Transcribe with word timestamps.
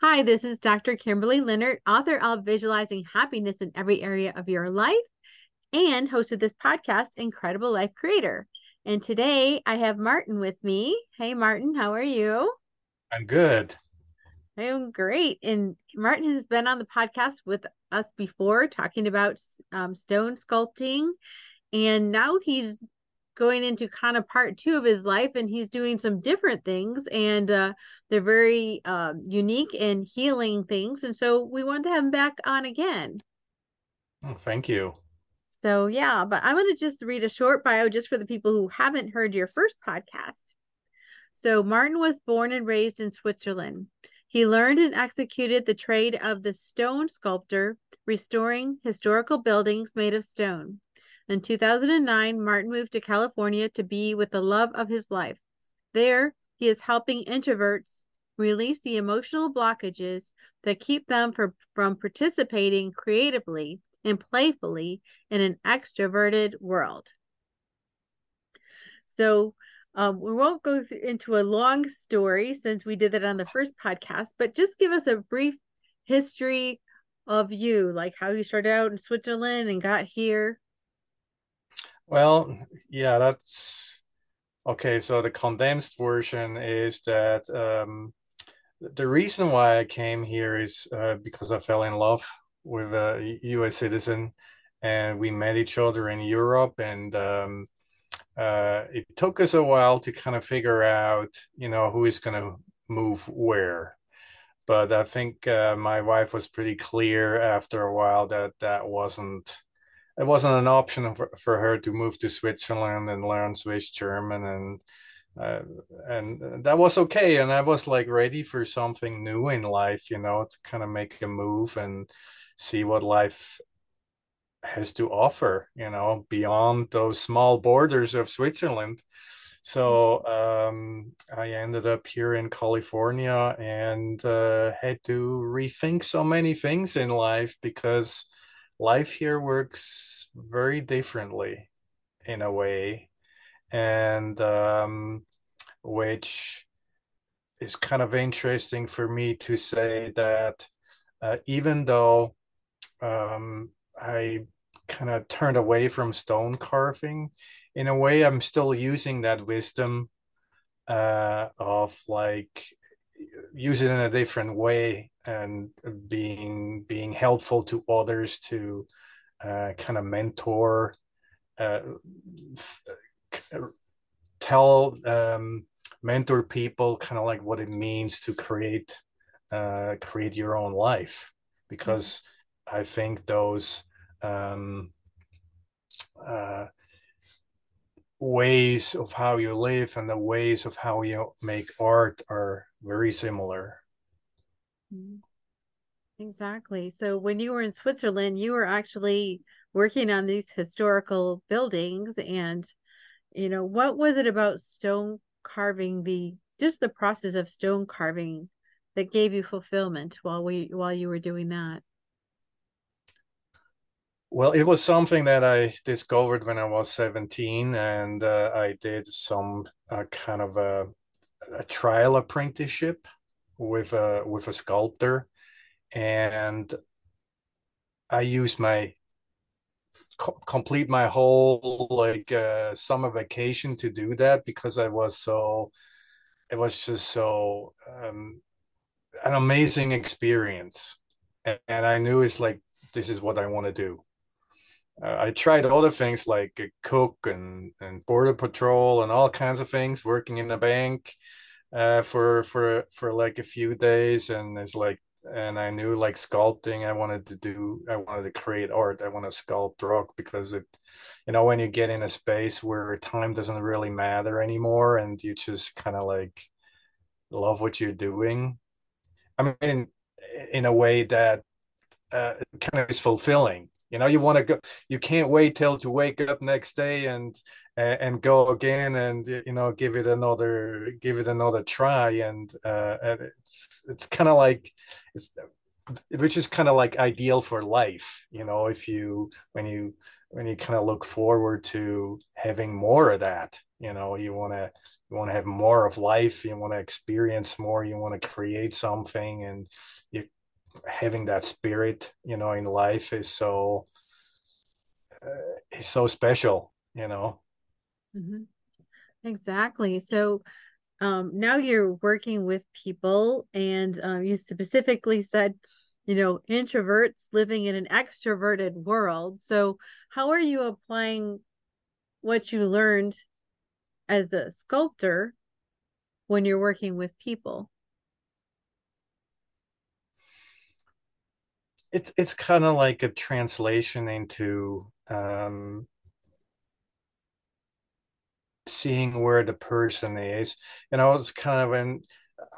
Hi, 0.00 0.22
this 0.22 0.44
is 0.44 0.60
Dr. 0.60 0.96
Kimberley 0.96 1.40
Linert, 1.40 1.78
author 1.86 2.18
of 2.18 2.44
Visualizing 2.44 3.04
Happiness 3.10 3.56
in 3.60 3.70
Every 3.74 4.02
Area 4.02 4.32
of 4.36 4.48
Your 4.48 4.68
Life 4.68 4.96
and 5.72 6.08
host 6.08 6.32
of 6.32 6.40
this 6.40 6.52
podcast, 6.52 7.10
Incredible 7.16 7.70
Life 7.70 7.92
Creator. 7.94 8.46
And 8.84 9.02
today 9.02 9.62
I 9.64 9.76
have 9.76 9.96
Martin 9.96 10.40
with 10.40 10.56
me. 10.62 11.00
Hey, 11.16 11.32
Martin, 11.32 11.74
how 11.74 11.94
are 11.94 12.02
you? 12.02 12.52
I'm 13.12 13.24
good. 13.24 13.74
I'm 14.58 14.90
great. 14.90 15.38
And 15.42 15.76
Martin 15.94 16.34
has 16.34 16.44
been 16.44 16.66
on 16.66 16.78
the 16.78 16.86
podcast 16.86 17.36
with 17.46 17.64
us 17.90 18.06
before 18.18 18.66
talking 18.66 19.06
about 19.06 19.40
um, 19.72 19.94
stone 19.94 20.36
sculpting. 20.36 21.08
And 21.72 22.12
now 22.12 22.38
he's 22.42 22.76
going 23.34 23.64
into 23.64 23.88
kind 23.88 24.16
of 24.16 24.28
part 24.28 24.56
two 24.56 24.76
of 24.76 24.84
his 24.84 25.04
life 25.04 25.32
and 25.34 25.50
he's 25.50 25.68
doing 25.68 25.98
some 25.98 26.20
different 26.20 26.64
things 26.64 27.06
and 27.10 27.50
uh, 27.50 27.72
they're 28.08 28.20
very 28.20 28.80
uh, 28.84 29.12
unique 29.26 29.74
and 29.78 30.06
healing 30.06 30.64
things 30.64 31.04
and 31.04 31.16
so 31.16 31.44
we 31.44 31.64
wanted 31.64 31.84
to 31.84 31.88
have 31.90 32.04
him 32.04 32.10
back 32.10 32.38
on 32.44 32.64
again. 32.64 33.22
Oh, 34.24 34.34
thank 34.34 34.68
you. 34.68 34.94
So 35.62 35.86
yeah 35.86 36.24
but 36.24 36.42
i'm 36.44 36.56
going 36.56 36.74
to 36.74 36.78
just 36.78 37.02
read 37.02 37.24
a 37.24 37.28
short 37.28 37.64
bio 37.64 37.88
just 37.88 38.08
for 38.08 38.18
the 38.18 38.26
people 38.26 38.52
who 38.52 38.68
haven't 38.68 39.12
heard 39.12 39.34
your 39.34 39.48
first 39.48 39.76
podcast. 39.86 40.32
So 41.34 41.62
martin 41.62 41.98
was 41.98 42.20
born 42.26 42.52
and 42.52 42.66
raised 42.66 43.00
in 43.00 43.10
switzerland. 43.10 43.86
He 44.28 44.46
learned 44.46 44.78
and 44.78 44.94
executed 44.94 45.64
the 45.64 45.74
trade 45.74 46.18
of 46.22 46.42
the 46.42 46.52
stone 46.52 47.08
sculptor 47.08 47.76
restoring 48.06 48.78
historical 48.82 49.38
buildings 49.38 49.90
made 49.94 50.12
of 50.12 50.24
stone 50.24 50.80
in 51.28 51.40
2009, 51.40 52.44
Martin 52.44 52.70
moved 52.70 52.92
to 52.92 53.00
California 53.00 53.68
to 53.70 53.82
be 53.82 54.14
with 54.14 54.30
the 54.30 54.42
love 54.42 54.70
of 54.74 54.88
his 54.88 55.10
life. 55.10 55.38
There, 55.94 56.34
he 56.58 56.68
is 56.68 56.80
helping 56.80 57.24
introverts 57.24 58.02
release 58.36 58.80
the 58.80 58.96
emotional 58.96 59.52
blockages 59.52 60.32
that 60.64 60.80
keep 60.80 61.06
them 61.06 61.32
for, 61.32 61.54
from 61.74 61.96
participating 61.96 62.92
creatively 62.92 63.80
and 64.04 64.20
playfully 64.20 65.00
in 65.30 65.40
an 65.40 65.56
extroverted 65.64 66.60
world. 66.60 67.08
So, 69.08 69.54
um, 69.94 70.20
we 70.20 70.32
won't 70.32 70.62
go 70.62 70.84
into 70.90 71.36
a 71.36 71.42
long 71.42 71.88
story 71.88 72.52
since 72.54 72.84
we 72.84 72.96
did 72.96 73.12
that 73.12 73.24
on 73.24 73.36
the 73.36 73.46
first 73.46 73.72
podcast, 73.82 74.26
but 74.38 74.54
just 74.54 74.76
give 74.78 74.90
us 74.90 75.06
a 75.06 75.18
brief 75.18 75.54
history 76.04 76.80
of 77.26 77.52
you, 77.52 77.92
like 77.92 78.14
how 78.18 78.30
you 78.30 78.42
started 78.42 78.70
out 78.70 78.90
in 78.90 78.98
Switzerland 78.98 79.68
and 79.68 79.80
got 79.80 80.04
here. 80.04 80.58
Well, 82.06 82.58
yeah, 82.90 83.18
that's 83.18 84.02
okay. 84.66 85.00
So 85.00 85.22
the 85.22 85.30
condensed 85.30 85.98
version 85.98 86.56
is 86.56 87.02
that 87.02 87.48
um, 87.50 88.12
the 88.80 89.08
reason 89.08 89.50
why 89.52 89.78
I 89.80 89.84
came 89.84 90.22
here 90.22 90.58
is 90.60 90.88
uh, 90.96 91.16
because 91.22 91.52
I 91.52 91.58
fell 91.60 91.84
in 91.84 91.94
love 91.94 92.26
with 92.64 92.94
a 92.94 93.38
U.S. 93.42 93.76
citizen, 93.76 94.32
and 94.82 95.18
we 95.18 95.30
met 95.30 95.56
each 95.56 95.78
other 95.78 96.10
in 96.10 96.20
Europe, 96.20 96.74
and 96.80 97.14
um, 97.16 97.66
uh, 98.38 98.84
it 98.92 99.06
took 99.16 99.40
us 99.40 99.54
a 99.54 99.62
while 99.62 100.00
to 100.00 100.12
kind 100.12 100.36
of 100.36 100.44
figure 100.44 100.82
out, 100.82 101.30
you 101.56 101.68
know, 101.68 101.90
who 101.90 102.06
is 102.06 102.20
going 102.20 102.40
to 102.42 102.56
move 102.88 103.28
where. 103.28 103.96
But 104.66 104.92
I 104.92 105.04
think 105.04 105.46
uh, 105.48 105.76
my 105.76 106.02
wife 106.02 106.34
was 106.34 106.48
pretty 106.48 106.76
clear 106.76 107.40
after 107.40 107.82
a 107.82 107.94
while 107.94 108.28
that 108.28 108.52
that 108.60 108.88
wasn't 108.88 109.50
it 110.18 110.26
wasn't 110.26 110.54
an 110.54 110.68
option 110.68 111.14
for, 111.14 111.30
for 111.36 111.58
her 111.58 111.78
to 111.78 111.92
move 111.92 112.18
to 112.18 112.28
Switzerland 112.28 113.08
and 113.08 113.24
learn 113.24 113.54
Swiss 113.54 113.90
German 113.90 114.44
and 114.44 114.80
uh, 115.40 115.60
and 116.08 116.62
that 116.62 116.78
was 116.78 116.96
okay 116.96 117.38
and 117.40 117.50
I 117.50 117.60
was 117.60 117.88
like 117.88 118.08
ready 118.08 118.44
for 118.44 118.64
something 118.64 119.24
new 119.24 119.48
in 119.48 119.62
life 119.62 120.08
you 120.08 120.18
know 120.18 120.46
to 120.48 120.56
kind 120.62 120.84
of 120.84 120.88
make 120.88 121.20
a 121.22 121.26
move 121.26 121.76
and 121.76 122.08
see 122.56 122.84
what 122.84 123.02
life 123.02 123.58
has 124.62 124.92
to 124.94 125.10
offer 125.10 125.68
you 125.74 125.90
know 125.90 126.24
beyond 126.28 126.88
those 126.90 127.18
small 127.18 127.58
borders 127.58 128.14
of 128.14 128.28
Switzerland. 128.28 129.02
So 129.66 130.22
um, 130.26 131.12
I 131.34 131.52
ended 131.52 131.86
up 131.86 132.06
here 132.06 132.34
in 132.34 132.50
California 132.50 133.56
and 133.58 134.22
uh, 134.22 134.72
had 134.78 135.02
to 135.04 135.42
rethink 135.42 136.04
so 136.04 136.22
many 136.22 136.52
things 136.52 136.96
in 136.96 137.08
life 137.08 137.56
because 137.62 138.26
life 138.78 139.12
here 139.12 139.40
works 139.40 140.28
very 140.34 140.80
differently 140.80 141.70
in 142.26 142.42
a 142.42 142.52
way. 142.52 143.08
And 143.70 144.40
um, 144.40 145.24
which 145.82 146.66
is 147.60 147.76
kind 147.76 148.02
of 148.02 148.14
interesting 148.14 148.86
for 148.86 149.08
me 149.08 149.34
to 149.36 149.56
say 149.56 150.12
that 150.16 150.68
uh, 151.22 151.38
even 151.46 151.84
though 151.84 152.34
um, 153.00 153.70
I 154.00 154.46
kind 154.88 155.10
of 155.10 155.28
turned 155.28 155.56
away 155.56 155.88
from 155.88 156.12
stone 156.12 156.56
carving, 156.56 157.30
in 157.74 157.88
a 157.88 157.96
way, 157.96 158.24
I'm 158.24 158.40
still 158.40 158.74
using 158.74 159.22
that 159.22 159.46
wisdom 159.46 160.08
uh, 160.86 161.48
of 161.58 161.98
like 162.08 162.64
use 163.54 163.82
it 163.82 163.90
in 163.90 164.00
a 164.00 164.10
different 164.10 164.56
way 164.56 165.10
and 165.26 165.70
being 166.08 166.84
being 166.88 167.12
helpful 167.12 167.62
to 167.62 167.84
others 167.88 168.38
to 168.38 168.86
uh, 169.42 169.72
kind 169.78 169.98
of 169.98 170.04
mentor 170.04 170.94
uh, 171.58 171.80
tell 174.40 174.96
um, 175.06 175.64
mentor 176.02 176.42
people 176.42 176.96
kind 176.96 177.18
of 177.18 177.24
like 177.24 177.42
what 177.42 177.60
it 177.60 177.68
means 177.68 178.20
to 178.20 178.34
create 178.34 178.92
uh, 179.52 179.94
create 180.00 180.36
your 180.36 180.56
own 180.56 180.72
life 180.72 181.32
because 181.68 182.22
mm-hmm. 182.68 182.80
I 182.80 182.84
think 182.84 183.26
those 183.26 183.84
um, 184.22 184.92
uh, 186.26 186.66
ways 188.20 188.94
of 188.94 189.12
how 189.12 189.36
you 189.36 189.54
live 189.54 189.96
and 189.96 190.08
the 190.08 190.18
ways 190.18 190.66
of 190.66 190.76
how 190.76 191.02
you 191.02 191.32
make 191.42 191.68
art 191.78 192.20
are 192.30 192.66
very 192.84 193.10
similar. 193.12 193.82
Exactly. 196.18 196.90
So 196.90 197.18
when 197.18 197.38
you 197.40 197.52
were 197.52 197.62
in 197.62 197.72
Switzerland, 197.72 198.38
you 198.38 198.52
were 198.52 198.64
actually 198.64 199.42
working 199.72 200.10
on 200.10 200.26
these 200.26 200.50
historical 200.50 201.42
buildings 201.48 202.18
and 202.18 202.66
you 203.34 203.48
know, 203.48 203.64
what 203.64 203.98
was 203.98 204.16
it 204.16 204.26
about 204.26 204.60
stone 204.60 205.20
carving 205.42 206.04
the 206.04 206.36
just 206.60 206.80
the 206.80 206.88
process 206.88 207.34
of 207.34 207.48
stone 207.48 207.86
carving 207.86 208.48
that 208.96 209.12
gave 209.12 209.32
you 209.34 209.42
fulfillment 209.42 210.18
while 210.22 210.44
we 210.44 210.68
while 210.72 210.92
you 210.92 211.08
were 211.08 211.18
doing 211.18 211.50
that? 211.50 211.82
Well, 214.30 214.52
it 214.52 214.64
was 214.64 214.82
something 214.82 215.24
that 215.24 215.42
I 215.44 215.74
discovered 215.84 216.44
when 216.46 216.58
I 216.58 216.64
was 216.64 216.90
17 216.90 217.74
and 217.74 218.22
uh, 218.22 218.50
I 218.54 218.72
did 218.72 219.06
some 219.06 219.64
uh, 219.88 220.04
kind 220.10 220.42
of 220.42 220.56
a 220.56 220.88
a 221.52 221.64
trial 221.64 222.16
apprenticeship 222.16 223.06
with 223.58 223.92
a 223.92 224.22
with 224.26 224.48
a 224.48 224.52
sculptor, 224.52 225.28
and 225.94 226.72
I 228.10 228.22
used 228.22 228.58
my 228.58 228.94
co- 230.18 230.38
complete 230.46 230.88
my 230.88 231.06
whole 231.08 231.86
like 231.90 232.32
uh, 232.32 232.74
summer 232.74 233.10
vacation 233.10 233.76
to 233.76 233.90
do 233.90 234.14
that 234.16 234.44
because 234.44 234.78
I 234.78 234.88
was 234.88 235.18
so 235.18 235.70
it 236.50 236.56
was 236.56 236.86
just 236.86 237.10
so 237.10 237.74
um, 237.92 238.40
an 239.24 239.34
amazing 239.34 239.92
experience, 239.92 240.98
and, 241.44 241.58
and 241.68 241.86
I 241.86 241.98
knew 241.98 242.22
it's 242.22 242.40
like 242.40 242.60
this 242.94 243.08
is 243.08 243.22
what 243.22 243.38
I 243.38 243.46
want 243.46 243.66
to 243.66 243.72
do. 243.72 244.04
Uh, 245.02 245.16
I 245.18 245.30
tried 245.32 245.66
other 245.66 245.90
things 245.90 246.26
like 246.26 246.60
cook 246.82 247.16
and, 247.24 247.72
and 247.80 248.04
border 248.06 248.34
patrol 248.34 249.02
and 249.02 249.10
all 249.10 249.28
kinds 249.28 249.60
of 249.60 249.68
things, 249.68 250.04
working 250.04 250.38
in 250.38 250.48
the 250.48 250.56
bank 250.56 251.14
uh, 251.72 252.02
for 252.02 252.44
for 252.44 252.86
for 252.92 253.12
like 253.12 253.38
a 253.38 253.44
few 253.44 253.74
days, 253.74 254.30
and 254.30 254.58
it's 254.58 254.74
like, 254.74 255.00
and 255.34 255.58
I 255.58 255.70
knew 255.70 255.96
like 255.96 256.16
sculpting. 256.16 256.86
I 256.86 256.92
wanted 256.92 257.26
to 257.26 257.36
do. 257.36 257.84
I 257.90 257.96
wanted 257.96 258.24
to 258.24 258.40
create 258.40 258.70
art. 258.70 259.02
I 259.02 259.08
want 259.08 259.30
to 259.30 259.44
sculpt 259.44 259.82
rock 259.82 260.08
because 260.16 260.54
it, 260.54 260.66
you 261.26 261.32
know, 261.32 261.44
when 261.44 261.58
you 261.60 261.68
get 261.68 261.90
in 261.90 262.02
a 262.04 262.08
space 262.08 262.62
where 262.62 262.96
time 262.98 263.34
doesn't 263.34 263.62
really 263.62 263.90
matter 263.90 264.42
anymore, 264.42 264.98
and 264.98 265.22
you 265.22 265.34
just 265.34 265.76
kind 265.76 265.96
of 265.96 266.04
like 266.06 266.40
love 267.30 267.60
what 267.60 267.80
you're 267.80 267.92
doing. 267.92 268.58
I 269.38 269.54
mean, 269.60 269.88
in 270.52 270.64
a 270.66 270.72
way 270.72 271.04
that 271.04 271.42
uh, 272.12 272.34
kind 272.60 272.84
of 272.84 272.90
is 272.90 273.00
fulfilling 273.00 273.68
you 273.94 274.00
know, 274.00 274.06
you 274.06 274.18
want 274.18 274.38
to 274.38 274.42
go. 274.42 274.58
You 274.88 274.98
can't 274.98 275.30
wait 275.30 275.54
till 275.54 275.76
to 275.76 275.88
wake 275.88 276.20
up 276.20 276.42
next 276.42 276.74
day 276.74 277.06
and 277.06 277.32
and 277.76 278.20
go 278.20 278.48
again 278.48 278.96
and 278.96 279.24
you 279.24 279.52
know 279.52 279.70
give 279.70 279.94
it 279.94 280.08
another 280.08 280.94
give 281.00 281.20
it 281.20 281.28
another 281.28 281.62
try. 281.62 282.10
And 282.10 282.52
uh, 282.64 282.96
and 283.00 283.20
it's 283.38 283.84
it's 283.86 284.06
kind 284.08 284.28
of 284.28 284.36
like 284.36 284.68
it's 285.14 285.30
which 286.18 286.36
is 286.36 286.48
kind 286.48 286.68
of 286.68 286.74
like 286.74 286.98
ideal 286.98 287.42
for 287.42 287.62
life 287.62 288.26
you 288.30 288.42
know 288.42 288.68
if 288.68 288.88
you 288.88 289.30
when 289.52 289.66
you 289.66 289.94
when 290.30 290.46
you 290.46 290.56
kind 290.56 290.78
of 290.78 290.86
look 290.86 291.04
forward 291.04 291.62
to 291.62 292.18
having 292.32 292.74
more 292.74 293.10
of 293.10 293.20
that 293.20 293.60
you 293.80 293.92
know 293.92 294.16
you 294.16 294.32
want 294.32 294.54
to 294.54 294.70
you 295.10 295.16
want 295.18 295.28
to 295.28 295.34
have 295.34 295.44
more 295.44 295.86
of 295.86 295.98
life 295.98 296.42
you 296.42 296.56
want 296.56 296.72
to 296.72 296.78
experience 296.78 297.58
more 297.58 297.84
you 297.84 297.98
want 297.98 298.18
to 298.18 298.28
create 298.28 298.72
something 298.72 299.44
and 299.44 299.66
you 300.10 300.24
having 300.88 301.26
that 301.26 301.44
spirit 301.44 302.12
you 302.24 302.36
know 302.36 302.52
in 302.52 302.64
life 302.64 303.12
is 303.12 303.28
so 303.28 303.86
uh, 305.24 305.56
is 305.72 305.86
so 305.86 306.06
special 306.06 306.72
you 306.94 307.08
know? 307.08 307.40
Mm-hmm. 308.16 308.42
exactly. 309.24 310.00
So 310.00 310.42
um, 311.00 311.32
now 311.34 311.56
you're 311.56 311.94
working 311.94 312.46
with 312.46 312.62
people 312.84 313.46
and 313.52 313.98
um, 314.02 314.22
you 314.22 314.36
specifically 314.36 315.22
said 315.22 315.54
you 316.06 316.14
know 316.14 316.38
introverts 316.48 317.28
living 317.32 317.64
in 317.64 317.74
an 317.74 317.88
extroverted 317.90 318.74
world. 318.74 319.40
So 319.42 319.78
how 320.08 320.30
are 320.30 320.40
you 320.40 320.62
applying 320.62 321.40
what 322.20 322.52
you 322.52 322.64
learned 322.64 323.16
as 324.08 324.32
a 324.32 324.52
sculptor 324.52 325.34
when 326.28 326.44
you're 326.44 326.58
working 326.58 326.96
with 326.96 327.18
people 327.18 327.70
it's 331.94 332.12
it's 332.16 332.34
kind 332.34 332.64
of 332.64 332.74
like 332.74 333.04
a 333.04 333.08
translation 333.08 334.08
into 334.08 334.84
um, 335.08 335.86
seeing 338.66 339.22
where 339.22 339.44
the 339.44 339.54
person 339.54 340.16
is. 340.16 340.56
You 340.90 340.98
know, 340.98 341.12
it's 341.12 341.30
kind 341.30 341.60
of 341.60 341.72
an 341.72 342.02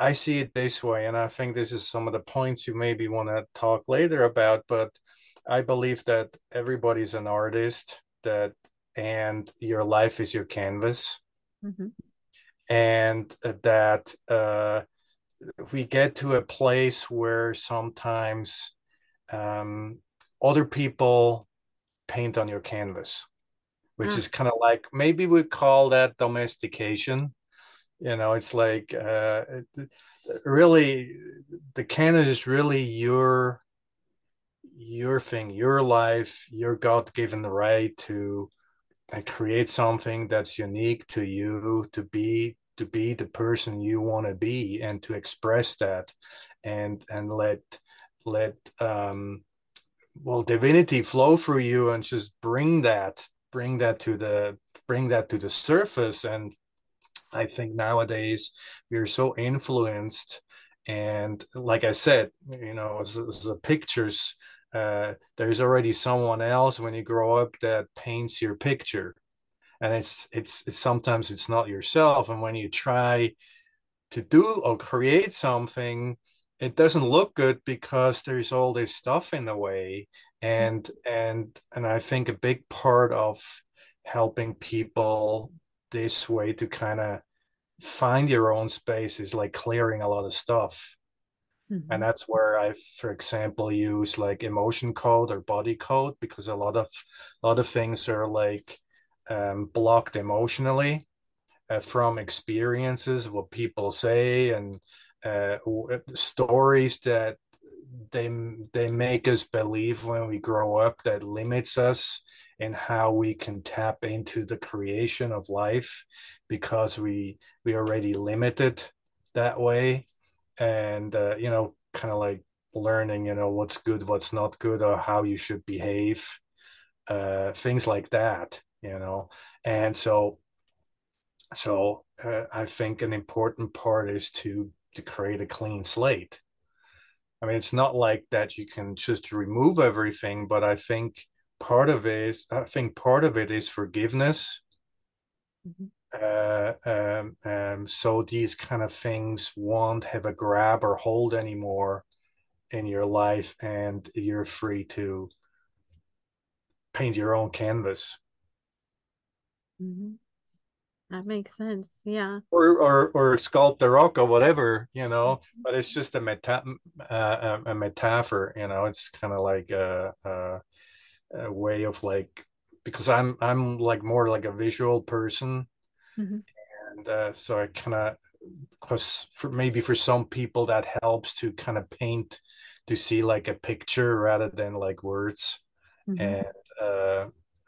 I 0.01 0.13
see 0.13 0.41
it 0.41 0.55
this 0.55 0.83
way, 0.83 1.07
and 1.07 1.17
I 1.17 1.29
think 1.29 1.55
this 1.55 1.71
is 1.71 1.87
some 1.87 2.07
of 2.07 2.15
the 2.15 2.21
points 2.21 2.67
you 2.67 2.75
maybe 2.75 3.09
want 3.09 3.29
to 3.29 3.45
talk 3.55 3.85
later 3.89 4.25
about. 4.25 4.65
But 4.69 4.91
I 5.47 5.61
believe 5.61 6.03
that 6.07 6.35
everybody's 6.51 7.13
an 7.13 7.27
artist, 7.27 8.01
that 8.23 8.53
and 8.97 9.53
your 9.59 9.85
life 9.85 10.19
is 10.19 10.33
your 10.33 10.47
canvas, 10.47 11.21
mm-hmm. 11.63 11.89
and 12.71 13.37
that 13.43 14.15
uh, 14.29 14.81
we 15.73 15.85
get 15.85 16.15
to 16.17 16.37
a 16.37 16.43
place 16.43 17.11
where 17.11 17.53
sometimes 17.53 18.76
um, 19.33 19.99
other 20.43 20.65
people 20.65 21.47
paint 22.09 22.39
on 22.39 22.49
your 22.49 22.61
canvas 22.61 23.27
which 23.97 24.11
mm. 24.11 24.19
is 24.19 24.29
kind 24.29 24.49
of 24.49 24.55
like 24.61 24.87
maybe 24.93 25.27
we 25.27 25.43
call 25.43 25.89
that 25.89 26.17
domestication 26.17 27.35
you 27.99 28.17
know 28.17 28.35
it's 28.35 28.55
like 28.55 28.95
uh, 28.95 29.45
really 30.45 31.17
the 31.75 31.85
canvas 31.85 32.29
is 32.29 32.47
really 32.47 32.83
your 32.83 33.61
your 34.77 35.19
thing 35.19 35.51
your 35.51 35.83
life 35.83 36.47
your 36.51 36.77
god-given 36.77 37.43
right 37.43 37.97
to 37.97 38.51
uh, 39.13 39.23
create 39.27 39.69
something 39.69 40.29
that's 40.29 40.59
unique 40.59 41.07
to 41.07 41.23
you 41.23 41.85
to 41.93 42.03
be 42.05 42.57
to 42.77 42.85
be 42.85 43.15
the 43.15 43.27
person 43.27 43.81
you 43.81 44.01
want 44.01 44.27
to 44.27 44.35
be 44.35 44.83
and 44.83 45.03
to 45.03 45.15
express 45.15 45.77
that 45.77 46.13
and 46.65 47.03
and 47.09 47.31
let 47.31 47.61
let 48.27 48.55
um 48.81 49.43
well 50.23 50.43
divinity 50.43 51.03
flow 51.03 51.37
through 51.37 51.59
you 51.59 51.91
and 51.91 52.03
just 52.03 52.33
bring 52.41 52.83
that 52.83 53.27
bring 53.53 53.79
that 53.79 53.99
to 54.01 54.17
the 54.17 54.57
bring 54.87 55.09
that 55.09 55.29
to 55.29 55.39
the 55.39 55.51
surface. 55.51 56.25
And 56.25 56.53
i 57.33 57.45
think 57.45 57.75
nowadays 57.75 58.53
we're 58.89 59.05
so 59.05 59.35
influenced 59.37 60.41
and 60.87 61.45
like 61.57 61.83
i 61.83 61.91
said 61.91 62.31
you 62.49 62.73
know 62.73 63.01
as, 63.01 63.15
the 63.15 63.59
pictures 63.65 64.37
uh, 64.77 65.15
there's 65.37 65.61
already 65.61 65.93
someone 65.93 66.43
else 66.43 66.79
when 66.79 66.93
you 66.93 67.03
grow 67.03 67.37
up 67.37 67.57
that 67.63 67.87
paints 67.97 68.43
your 68.43 68.55
picture. 68.55 69.15
And 69.81 69.95
it's, 69.95 70.29
it's 70.33 70.65
it's 70.67 70.79
sometimes 70.79 71.31
it's 71.31 71.49
not 71.49 71.69
yourself. 71.69 72.29
And 72.29 72.43
when 72.43 72.55
you 72.55 72.69
try 72.69 73.33
to 74.11 74.23
do 74.23 74.61
or 74.65 74.77
create 74.77 75.33
something 75.33 76.17
it 76.59 76.77
doesn't 76.77 77.05
look 77.05 77.35
good 77.35 77.61
because 77.65 78.23
there's 78.23 78.53
all 78.53 78.73
this 78.73 78.95
stuff 78.95 79.35
in 79.35 79.45
the 79.45 79.57
way 79.57 80.09
and 80.43 80.91
and 81.05 81.61
and 81.75 81.87
i 81.87 81.99
think 81.99 82.29
a 82.29 82.35
big 82.35 82.67
part 82.69 83.13
of 83.13 83.39
helping 84.05 84.55
people 84.55 85.51
this 85.91 86.29
way 86.29 86.53
to 86.53 86.67
kind 86.67 87.01
of 87.01 87.21
find 87.81 88.31
your 88.31 88.53
own 88.53 88.69
space 88.69 89.21
is 89.21 89.35
like 89.35 89.53
clearing 89.53 90.01
a 90.03 90.09
lot 90.09 90.25
of 90.25 90.33
stuff 90.33 90.97
mm-hmm. 91.71 91.91
and 91.91 92.03
that's 92.03 92.25
where 92.27 92.59
i 92.59 92.73
for 92.97 93.11
example 93.11 93.71
use 93.71 94.17
like 94.17 94.43
emotion 94.43 94.95
code 94.95 95.31
or 95.31 95.41
body 95.41 95.77
code 95.77 96.15
because 96.21 96.49
a 96.49 96.55
lot 96.55 96.77
of 96.77 96.89
a 97.43 97.47
lot 97.47 97.59
of 97.59 97.67
things 97.67 98.09
are 98.09 98.27
like 98.27 98.77
um, 99.29 99.69
blocked 99.75 100.17
emotionally 100.17 101.07
uh, 101.69 101.81
from 101.81 102.19
experiences 102.19 103.29
what 103.29 103.51
people 103.51 103.91
say 103.91 104.51
and 104.51 104.79
uh, 105.27 105.59
stories 106.15 107.01
that 107.01 107.37
they 108.13 108.29
they 108.73 108.91
make 108.91 109.27
us 109.29 109.45
believe 109.45 110.05
when 110.05 110.27
we 110.29 110.39
grow 110.39 110.79
up 110.79 111.03
that 111.03 111.23
limits 111.23 111.79
us 111.79 112.23
in 112.59 112.73
how 112.73 113.13
we 113.13 113.35
can 113.35 113.63
tap 113.63 113.99
into 114.03 114.45
the 114.45 114.57
creation 114.57 115.33
of 115.33 115.49
life 115.49 116.05
because 116.49 116.99
we 116.99 117.39
we 117.65 117.75
already 117.75 118.15
limited 118.15 118.83
that 119.35 119.61
way. 119.61 120.07
And 120.59 121.15
uh, 121.15 121.37
you 121.39 121.51
know 121.51 121.75
kind 121.93 122.13
of 122.13 122.19
like 122.19 122.43
learning 122.75 123.27
you 123.27 123.35
know 123.35 123.51
what's 123.51 123.79
good 123.79 124.07
what's 124.07 124.33
not 124.33 124.59
good 124.59 124.83
or 124.83 124.99
how 124.99 125.23
you 125.23 125.37
should 125.37 125.65
behave 125.67 126.39
uh, 127.09 127.53
things 127.53 127.87
like 127.87 128.11
that 128.11 128.61
you 128.83 128.99
know? 128.99 129.29
And 129.65 129.97
so 129.97 130.39
so 131.55 132.05
uh, 132.25 132.45
i 132.53 132.65
think 132.65 133.03
an 133.03 133.13
important 133.13 133.73
part 133.73 134.11
is 134.11 134.31
to 134.31 134.71
to 134.97 135.03
create 135.03 135.41
a 135.41 135.47
clean 135.47 135.85
slate 135.85 136.41
I 137.43 137.47
mean, 137.47 137.57
it's 137.57 137.73
not 137.73 137.95
like 137.95 138.25
that 138.31 138.57
you 138.57 138.67
can 138.67 138.97
just 138.97 139.33
remove 139.33 139.79
everything, 139.79 140.47
but 140.49 140.65
I 140.65 140.75
think 140.75 141.27
part 141.61 141.91
of 141.91 142.07
it 142.07 142.29
is, 142.29 142.47
I 142.51 142.65
think 142.65 142.97
part 142.97 143.25
of 143.25 143.37
it 143.37 143.51
is 143.51 143.69
forgiveness. 143.69 144.63
Mm-hmm. 145.69 145.87
Uh, 146.19 146.73
um, 146.91 147.37
um, 147.45 147.87
so 147.87 148.23
these 148.23 148.55
kind 148.55 148.83
of 148.83 148.91
things 148.91 149.53
won't 149.55 150.05
have 150.05 150.25
a 150.25 150.33
grab 150.33 150.83
or 150.83 150.97
hold 150.97 151.35
anymore 151.35 152.05
in 152.71 152.87
your 152.87 153.05
life, 153.05 153.55
and 153.61 154.09
you're 154.15 154.47
free 154.47 154.85
to 154.85 155.29
paint 156.95 157.17
your 157.17 157.35
own 157.35 157.51
canvas. 157.51 158.19
Mm-hmm. 159.83 160.15
That 161.11 161.25
makes 161.25 161.57
sense. 161.57 161.89
Yeah. 162.05 162.41
Or 162.51 162.79
or 162.79 163.11
or 163.15 163.37
sculpt 163.37 163.79
the 163.79 163.89
rock 163.89 164.19
or 164.19 164.25
whatever, 164.25 164.89
you 164.93 165.09
know. 165.09 165.37
Mm-hmm. 165.37 165.63
But 165.63 165.75
it's 165.75 165.93
just 165.93 166.15
a 166.17 166.21
meta 166.21 166.63
uh, 167.09 167.59
a 167.65 167.75
metaphor, 167.75 168.53
you 168.57 168.67
know. 168.67 168.87
It's 168.87 169.09
kind 169.11 169.33
of 169.33 169.41
like 169.41 169.71
a, 169.71 170.13
a, 170.25 170.61
a 171.35 171.53
way 171.53 171.85
of 171.85 172.03
like 172.03 172.45
because 172.85 173.09
I'm 173.09 173.37
I'm 173.41 173.79
like 173.79 174.03
more 174.03 174.29
like 174.29 174.47
a 174.47 174.53
visual 174.53 175.01
person, 175.01 175.69
mm-hmm. 176.19 176.39
and 176.97 177.09
uh, 177.09 177.33
so 177.33 177.61
I 177.61 177.69
kind 177.69 177.95
of 177.95 178.17
because 178.81 179.29
for 179.33 179.51
maybe 179.51 179.81
for 179.81 179.95
some 179.95 180.25
people 180.25 180.67
that 180.67 180.89
helps 181.03 181.35
to 181.35 181.53
kind 181.53 181.79
of 181.79 181.89
paint 181.91 182.41
to 182.89 182.97
see 182.97 183.23
like 183.23 183.47
a 183.47 183.55
picture 183.55 184.19
rather 184.19 184.49
than 184.49 184.75
like 184.75 185.05
words, 185.05 185.61
mm-hmm. 186.09 186.21
and 186.21 186.47
uh, 186.83 187.27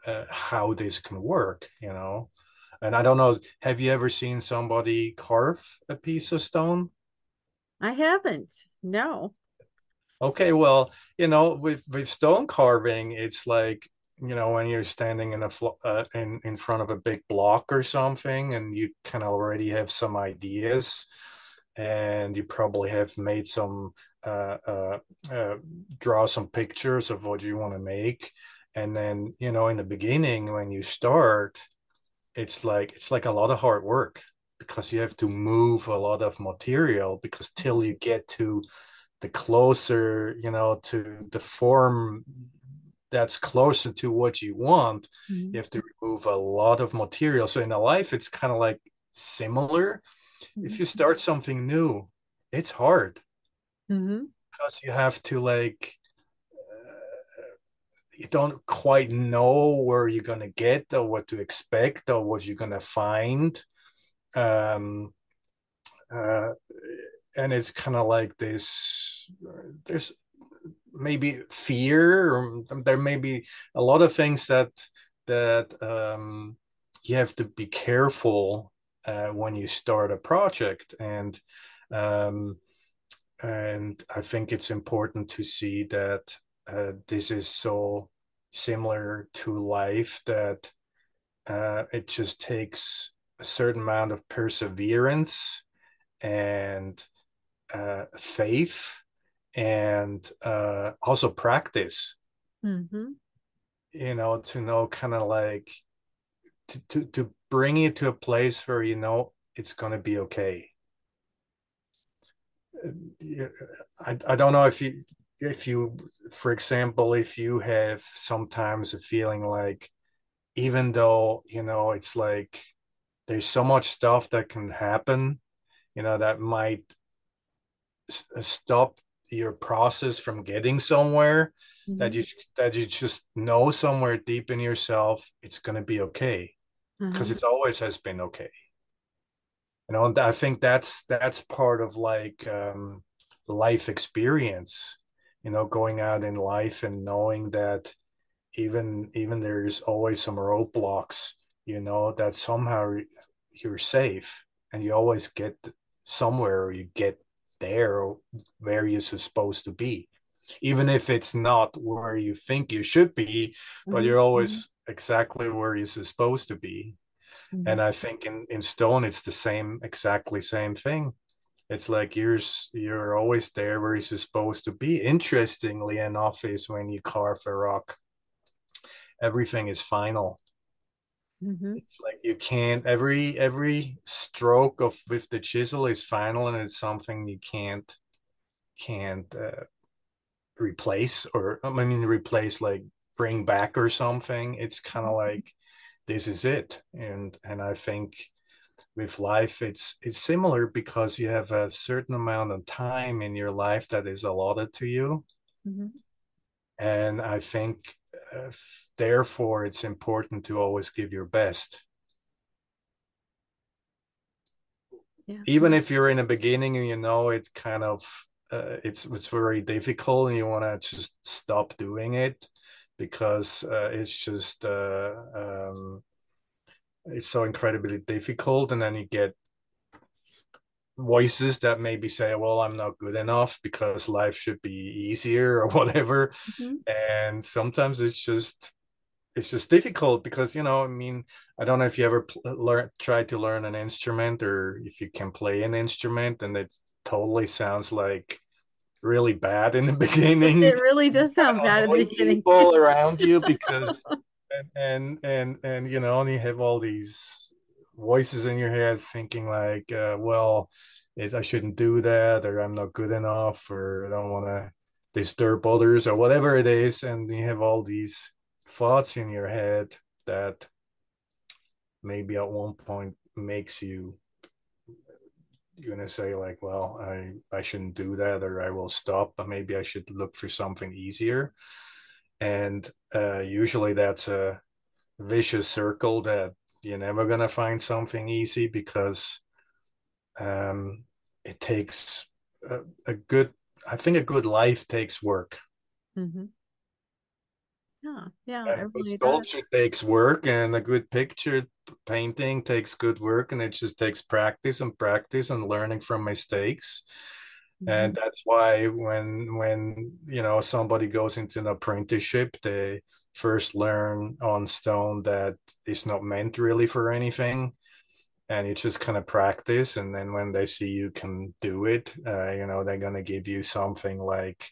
uh, 0.09 0.25
how 0.29 0.73
this 0.73 0.99
can 0.99 1.21
work, 1.21 1.69
you 1.81 1.93
know. 1.93 2.29
And 2.81 2.95
I 2.95 3.01
don't 3.01 3.17
know, 3.17 3.39
have 3.61 3.79
you 3.79 3.91
ever 3.91 4.09
seen 4.09 4.41
somebody 4.41 5.11
carve 5.11 5.65
a 5.89 5.95
piece 5.95 6.31
of 6.31 6.41
stone? 6.41 6.91
I 7.81 7.91
haven't. 7.91 8.51
No. 8.81 9.33
Okay, 10.21 10.51
well, 10.51 10.91
you 11.17 11.27
know, 11.27 11.55
with 11.55 11.83
with 11.87 12.09
stone 12.09 12.45
carving, 12.47 13.11
it's 13.13 13.47
like 13.47 13.89
you 14.21 14.35
know 14.35 14.51
when 14.51 14.67
you're 14.67 14.83
standing 14.83 15.31
in 15.33 15.43
a 15.43 15.49
uh, 15.85 16.03
in 16.13 16.41
in 16.43 16.57
front 16.57 16.81
of 16.81 16.89
a 16.89 16.97
big 16.97 17.21
block 17.29 17.71
or 17.71 17.83
something, 17.83 18.53
and 18.55 18.75
you 18.75 18.89
kind 19.05 19.23
of 19.23 19.29
already 19.29 19.69
have 19.69 19.89
some 19.89 20.17
ideas, 20.17 21.05
and 21.77 22.35
you 22.35 22.43
probably 22.43 22.89
have 22.89 23.17
made 23.17 23.47
some 23.47 23.93
uh, 24.25 24.57
uh, 24.67 24.97
uh, 25.31 25.55
draw 25.99 26.25
some 26.25 26.49
pictures 26.49 27.11
of 27.11 27.23
what 27.25 27.41
you 27.43 27.57
want 27.57 27.73
to 27.73 27.79
make, 27.79 28.33
and 28.75 28.95
then 28.95 29.33
you 29.39 29.53
know 29.53 29.69
in 29.69 29.77
the 29.77 29.85
beginning 29.85 30.51
when 30.51 30.69
you 30.69 30.81
start, 30.83 31.59
it's 32.39 32.63
like 32.63 32.93
it's 32.93 33.11
like 33.11 33.25
a 33.25 33.31
lot 33.31 33.51
of 33.51 33.59
hard 33.59 33.83
work 33.83 34.21
because 34.59 34.93
you 34.93 35.01
have 35.01 35.15
to 35.17 35.27
move 35.27 35.87
a 35.87 35.97
lot 35.97 36.21
of 36.21 36.39
material 36.39 37.19
because 37.21 37.51
till 37.51 37.83
you 37.83 37.93
get 37.95 38.27
to 38.27 38.63
the 39.21 39.29
closer 39.29 40.35
you 40.41 40.49
know 40.49 40.79
to 40.81 41.27
the 41.31 41.39
form 41.39 42.23
that's 43.11 43.37
closer 43.37 43.91
to 43.91 44.09
what 44.09 44.41
you 44.41 44.55
want 44.55 45.07
mm-hmm. 45.29 45.49
you 45.51 45.57
have 45.57 45.69
to 45.69 45.81
remove 46.01 46.25
a 46.25 46.35
lot 46.35 46.79
of 46.79 46.93
material 46.93 47.45
so 47.45 47.59
in 47.61 47.73
a 47.73 47.79
life 47.79 48.13
it's 48.13 48.29
kind 48.29 48.53
of 48.53 48.59
like 48.59 48.79
similar 49.11 50.01
mm-hmm. 50.41 50.65
if 50.65 50.79
you 50.79 50.85
start 50.85 51.19
something 51.19 51.67
new 51.67 52.07
it's 52.53 52.71
hard 52.71 53.19
mm-hmm. 53.91 54.23
because 54.51 54.81
you 54.81 54.91
have 54.91 55.21
to 55.23 55.41
like 55.41 55.98
you 58.19 58.27
don't 58.27 58.63
quite 58.65 59.09
know 59.09 59.81
where 59.83 60.07
you're 60.07 60.23
gonna 60.23 60.49
get 60.49 60.93
or 60.93 61.07
what 61.07 61.27
to 61.27 61.39
expect 61.39 62.09
or 62.09 62.23
what 62.23 62.45
you're 62.45 62.55
gonna 62.55 62.79
find. 62.79 63.63
Um 64.35 65.13
uh 66.13 66.49
and 67.35 67.53
it's 67.53 67.71
kind 67.71 67.95
of 67.95 68.07
like 68.07 68.35
this 68.37 69.31
there's 69.85 70.11
maybe 70.91 71.41
fear 71.49 72.33
or 72.33 72.63
there 72.83 72.97
may 72.97 73.15
be 73.15 73.45
a 73.75 73.81
lot 73.81 74.01
of 74.01 74.11
things 74.11 74.47
that 74.47 74.71
that 75.27 75.73
um 75.81 76.57
you 77.03 77.15
have 77.15 77.35
to 77.35 77.45
be 77.45 77.65
careful 77.65 78.71
uh, 79.05 79.29
when 79.29 79.55
you 79.55 79.67
start 79.67 80.11
a 80.11 80.17
project. 80.17 80.95
And 80.99 81.39
um, 81.91 82.57
and 83.41 84.01
I 84.13 84.21
think 84.21 84.51
it's 84.51 84.69
important 84.69 85.29
to 85.31 85.43
see 85.43 85.83
that 85.85 86.35
uh, 86.71 86.91
this 87.07 87.31
is 87.31 87.47
so 87.47 88.09
similar 88.51 89.27
to 89.33 89.59
life 89.59 90.21
that 90.25 90.71
uh, 91.47 91.83
it 91.91 92.07
just 92.07 92.41
takes 92.41 93.11
a 93.39 93.43
certain 93.43 93.81
amount 93.81 94.11
of 94.11 94.27
perseverance 94.29 95.63
and 96.21 97.03
uh, 97.73 98.05
faith 98.15 99.01
and 99.55 100.29
uh, 100.43 100.91
also 101.01 101.29
practice 101.29 102.15
Mm-hmm. 102.65 103.11
you 103.93 104.15
know 104.15 104.41
to 104.41 104.59
know 104.59 104.85
kind 104.87 105.13
of 105.13 105.29
like 105.29 105.71
to, 106.67 106.81
to 106.89 107.05
to 107.05 107.33
bring 107.49 107.77
you 107.77 107.89
to 107.91 108.09
a 108.09 108.13
place 108.13 108.67
where 108.67 108.83
you 108.83 108.97
know 108.97 109.31
it's 109.55 109.71
going 109.71 109.93
to 109.93 109.97
be 109.97 110.17
okay 110.19 110.67
I, 114.05 114.17
I 114.27 114.35
don't 114.35 114.51
know 114.51 114.65
if 114.65 114.81
you 114.81 114.93
if 115.41 115.67
you 115.67 115.95
for 116.31 116.51
example 116.51 117.13
if 117.13 117.37
you 117.37 117.59
have 117.59 118.01
sometimes 118.01 118.93
a 118.93 118.99
feeling 118.99 119.45
like 119.45 119.89
even 120.55 120.91
though 120.93 121.43
you 121.47 121.63
know 121.63 121.91
it's 121.91 122.15
like 122.15 122.61
there's 123.27 123.45
so 123.45 123.63
much 123.63 123.87
stuff 123.87 124.29
that 124.31 124.49
can 124.49 124.69
happen 124.69 125.39
you 125.95 126.03
know 126.03 126.17
that 126.17 126.39
might 126.39 126.83
s- 128.09 128.25
stop 128.41 128.99
your 129.29 129.53
process 129.53 130.19
from 130.19 130.43
getting 130.43 130.79
somewhere 130.79 131.53
that 131.99 132.13
Mm-hmm. 132.13 132.15
you 132.15 132.23
that 132.57 132.75
you 132.75 132.85
just 132.85 133.25
know 133.35 133.71
somewhere 133.71 134.17
deep 134.17 134.49
in 134.51 134.59
yourself 134.59 135.31
it's 135.41 135.59
going 135.59 135.75
to 135.75 135.81
be 135.81 136.01
okay 136.01 136.53
because 137.13 137.31
Uh-huh. 137.31 137.31
it 137.31 137.43
always 137.43 137.79
has 137.79 137.97
been 137.97 138.21
okay 138.21 138.49
you 139.89 139.93
know 139.93 140.05
and 140.05 140.17
i 140.19 140.31
think 140.31 140.61
that's 140.61 141.03
that's 141.03 141.43
part 141.43 141.81
of 141.81 141.95
like 141.95 142.47
um 142.47 143.03
life 143.47 143.89
experience 143.89 144.98
you 145.43 145.51
know 145.51 145.65
going 145.65 145.99
out 145.99 146.23
in 146.23 146.35
life 146.35 146.83
and 146.83 147.03
knowing 147.05 147.51
that 147.51 147.93
even 148.55 149.09
even 149.13 149.39
there's 149.41 149.81
always 149.81 150.19
some 150.19 150.35
roadblocks 150.37 151.33
you 151.65 151.81
know 151.81 152.11
that 152.13 152.35
somehow 152.35 152.95
you're 153.51 153.77
safe 153.77 154.45
and 154.73 154.83
you 154.83 154.93
always 154.93 155.27
get 155.29 155.55
somewhere 156.03 156.65
or 156.65 156.71
you 156.71 156.89
get 156.95 157.19
there 157.59 158.03
where 158.59 158.85
you're 158.85 159.01
supposed 159.01 159.65
to 159.65 159.71
be 159.71 160.07
even 160.61 160.89
if 160.89 161.09
it's 161.09 161.35
not 161.35 161.75
where 161.77 162.17
you 162.17 162.33
think 162.33 162.71
you 162.71 162.83
should 162.83 163.13
be 163.15 163.55
but 163.89 164.03
Mm-hmm. 164.03 164.03
you're 164.03 164.19
always 164.19 164.69
exactly 164.87 165.49
where 165.49 165.75
you're 165.75 165.85
supposed 165.85 166.47
to 166.47 166.55
be 166.55 166.95
Mm-hmm. 167.53 167.71
and 167.71 167.81
i 167.81 167.91
think 167.91 168.25
in 168.25 168.45
in 168.49 168.61
stone 168.61 169.03
it's 169.03 169.21
the 169.21 169.31
same 169.31 169.79
exactly 169.83 170.41
same 170.41 170.75
thing 170.75 171.13
it's 171.69 171.89
like 171.89 172.15
you're 172.15 172.39
you're 172.73 173.17
always 173.17 173.51
there 173.51 173.79
where 173.79 173.93
you're 173.93 174.01
supposed 174.01 174.65
to 174.65 174.71
be. 174.71 174.97
Interestingly 174.97 175.99
enough 175.99 176.43
is 176.43 176.69
when 176.69 176.89
you 176.89 177.01
carve 177.01 177.39
a 177.45 177.53
rock 177.53 177.97
everything 179.21 179.67
is 179.67 179.81
final. 179.81 180.39
Mm-hmm. 181.41 181.77
it's 181.77 181.99
like 182.03 182.19
you 182.21 182.35
can't 182.35 182.85
every 182.85 183.39
every 183.39 183.97
stroke 184.03 184.81
of 184.81 184.97
with 185.07 185.29
the 185.29 185.39
chisel 185.39 185.85
is 185.85 186.03
final 186.03 186.49
and 186.49 186.57
it's 186.57 186.77
something 186.77 187.29
you 187.29 187.39
can't 187.39 187.89
can't 188.85 189.33
uh, 189.33 189.63
replace 190.57 191.25
or 191.33 191.61
i 191.63 191.69
mean 191.69 192.03
replace 192.03 192.59
like 192.59 192.83
bring 193.15 193.45
back 193.45 193.77
or 193.77 193.89
something. 193.89 194.55
It's 194.55 194.79
kind 194.79 195.05
of 195.05 195.13
like 195.13 195.53
this 196.07 196.27
is 196.27 196.45
it. 196.45 196.81
And 196.93 197.37
and 197.43 197.61
i 197.61 197.73
think 197.73 198.15
with 198.99 199.19
life 199.19 199.61
it's 199.61 199.97
it's 200.01 200.19
similar 200.19 200.67
because 200.67 201.19
you 201.19 201.29
have 201.29 201.51
a 201.51 201.69
certain 201.69 202.15
amount 202.15 202.51
of 202.51 202.65
time 202.65 203.21
in 203.21 203.35
your 203.35 203.51
life 203.51 203.87
that 203.89 204.07
is 204.07 204.23
allotted 204.25 204.73
to 204.73 204.85
you 204.85 205.23
Mm-hmm. 205.67 205.87
and 206.79 207.21
i 207.21 207.39
think 207.39 207.95
uh, 208.35 208.51
therefore 208.97 209.65
it's 209.65 209.83
important 209.83 210.45
to 210.45 210.59
always 210.59 210.89
give 210.89 211.13
your 211.13 211.25
best 211.25 211.83
Yeah. 215.27 215.37
even 215.45 215.73
if 215.73 215.91
you're 215.91 216.09
in 216.09 216.17
the 216.17 216.23
beginning 216.23 216.77
and 216.77 216.87
you 216.87 216.95
know 216.97 217.29
it's 217.29 217.49
kind 217.49 217.83
of 217.83 218.01
uh, 218.51 218.77
it's 218.83 219.05
it's 219.05 219.27
very 219.27 219.61
difficult 219.61 220.29
and 220.29 220.37
you 220.37 220.47
want 220.47 220.63
to 220.63 220.89
just 220.95 221.13
stop 221.23 221.77
doing 221.77 222.15
it 222.15 222.47
because 222.97 223.63
uh, 223.63 223.89
it's 223.93 224.25
just 224.25 224.65
uh, 224.65 225.13
um, 225.35 226.01
it's 227.13 227.27
so 227.27 227.43
incredibly 227.43 227.99
difficult 227.99 228.71
and 228.71 228.81
then 228.81 228.95
you 228.95 229.05
get 229.05 229.33
voices 230.97 231.59
that 231.59 231.79
maybe 231.79 232.09
say 232.09 232.35
well 232.35 232.59
i'm 232.59 232.75
not 232.75 232.97
good 232.97 233.15
enough 233.15 233.57
because 233.63 234.09
life 234.09 234.35
should 234.35 234.61
be 234.61 234.73
easier 234.73 235.59
or 235.61 235.69
whatever 235.69 236.27
Mm-hmm. 236.29 236.75
and 237.25 237.43
sometimes 237.43 238.01
it's 238.01 238.23
just 238.25 238.71
it's 239.35 239.51
just 239.51 239.69
difficult 239.69 240.23
because 240.23 240.55
you 240.55 240.63
know 240.63 240.83
i 240.83 240.87
mean 240.87 241.23
i 241.59 241.63
don't 241.65 241.79
know 241.79 241.85
if 241.85 241.97
you 241.97 242.05
ever 242.05 242.23
pl- 242.23 242.41
learn 242.45 242.89
try 242.99 243.23
to 243.23 243.37
learn 243.37 243.63
an 243.65 243.75
instrument 243.75 244.43
or 244.43 244.81
if 244.83 244.99
you 244.99 245.09
can 245.09 245.31
play 245.31 245.63
an 245.63 245.73
instrument 245.73 246.43
and 246.43 246.57
it 246.57 246.73
totally 247.05 247.45
sounds 247.47 247.91
like 247.93 248.39
really 249.01 249.33
bad 249.33 249.75
in 249.75 249.85
the 249.85 249.93
beginning 250.07 250.63
It 250.63 250.75
really 250.81 251.09
does 251.09 251.33
sound 251.33 251.59
bad 251.59 251.83
at 251.83 251.89
the 251.89 252.05
beginning. 252.05 252.37
people 252.37 252.75
around 252.75 253.21
you 253.21 253.39
because 253.39 254.03
and 254.75 255.19
and 255.23 255.57
and 255.63 255.89
you 255.91 255.99
know 255.99 256.21
and 256.21 256.29
you 256.29 256.39
have 256.39 256.59
all 256.59 256.79
these 256.79 257.53
voices 257.97 258.45
in 258.45 258.57
your 258.57 258.69
head 258.69 258.99
thinking 258.99 259.47
like 259.47 259.91
uh, 259.91 260.15
well 260.17 260.69
is 261.17 261.35
i 261.35 261.41
shouldn't 261.41 261.75
do 261.75 262.01
that 262.01 262.45
or 262.45 262.59
i'm 262.59 262.73
not 262.73 262.93
good 262.93 263.11
enough 263.11 263.69
or 263.69 264.07
i 264.07 264.09
don't 264.09 264.31
want 264.31 264.45
to 264.45 264.71
disturb 265.13 265.65
others 265.65 266.07
or 266.07 266.15
whatever 266.15 266.55
it 266.57 266.67
is. 266.67 267.03
And 267.03 267.29
you 267.29 267.43
have 267.45 267.61
all 267.61 267.83
these 267.83 268.31
thoughts 268.67 269.17
in 269.17 269.29
your 269.29 269.47
head 269.47 269.95
that 270.25 270.67
maybe 272.03 272.35
at 272.35 272.49
one 272.49 272.73
point 272.73 273.15
makes 273.35 273.81
you 273.81 274.17
you're 275.77 275.95
gonna 275.95 276.07
say 276.07 276.35
like 276.35 276.57
well 276.61 276.97
i 277.01 277.31
i 277.55 277.61
shouldn't 277.61 277.95
do 277.95 278.17
that 278.17 278.43
or 278.43 278.61
i 278.61 278.69
will 278.69 278.89
stop 278.89 279.31
but 279.37 279.47
maybe 279.47 279.77
i 279.77 279.81
should 279.81 280.09
look 280.11 280.35
for 280.35 280.49
something 280.49 280.93
easier. 280.93 281.53
And 282.41 282.89
uh, 283.13 283.39
usually 283.39 283.93
that's 283.93 284.27
a 284.27 284.61
vicious 285.19 285.67
circle 285.67 286.21
that 286.21 286.53
you're 286.81 286.97
never 286.97 287.25
gonna 287.25 287.47
find 287.47 287.81
something 287.81 288.29
easy 288.29 288.67
because 288.67 289.41
um, 290.39 291.03
it 291.43 291.59
takes 291.59 292.27
a, 292.69 292.79
a 293.07 293.13
good 293.13 293.53
i 293.89 293.95
think 293.95 294.17
a 294.17 294.23
good 294.23 294.45
life 294.45 294.87
takes 294.87 295.21
work 295.21 295.57
Mm-hmm. 296.17 296.45
Yeah, 298.01 298.25
yeah, 298.45 298.65
and 298.65 298.81
it 298.81 298.87
really 298.93 299.17
does. 299.17 299.29
sculpture 299.29 299.67
takes 299.71 300.03
work 300.03 300.47
and 300.47 300.75
a 300.75 300.81
good 300.81 301.09
picture 301.09 301.65
painting 302.05 302.61
takes 302.61 302.95
good 302.95 303.19
work 303.19 303.51
and 303.51 303.61
it 303.61 303.73
just 303.73 303.97
takes 303.99 304.21
practice 304.21 304.81
and 304.81 304.97
practice 304.97 305.49
and 305.49 305.67
learning 305.67 305.99
from 305.99 306.23
mistakes 306.23 307.03
and 307.87 308.13
Mhm. 308.13 308.21
that's 308.21 308.41
why 308.45 308.87
when 308.87 309.55
when 309.57 310.17
you 310.25 310.41
know 310.41 310.61
somebody 310.61 311.07
goes 311.07 311.37
into 311.37 311.59
an 311.59 311.67
apprenticeship 311.67 312.57
they 312.63 313.01
first 313.33 313.75
learn 313.75 314.37
on 314.41 314.67
stone 314.67 315.23
that 315.23 315.55
it's 315.85 316.05
not 316.05 316.23
meant 316.23 316.57
really 316.57 316.87
for 316.87 317.11
anything 317.11 317.73
and 318.49 318.67
it's 318.67 318.81
just 318.81 318.99
kind 318.99 319.17
of 319.17 319.27
practice 319.27 319.97
and 319.97 320.13
then 320.13 320.33
when 320.33 320.51
they 320.51 320.65
see 320.65 320.89
you 320.89 321.11
can 321.11 321.53
do 321.61 321.85
it 321.85 322.13
uh, 322.27 322.51
you 322.51 322.65
know 322.65 322.83
they're 322.83 322.97
going 322.97 323.13
to 323.13 323.23
give 323.23 323.47
you 323.47 323.61
something 323.63 324.19
like 324.19 324.67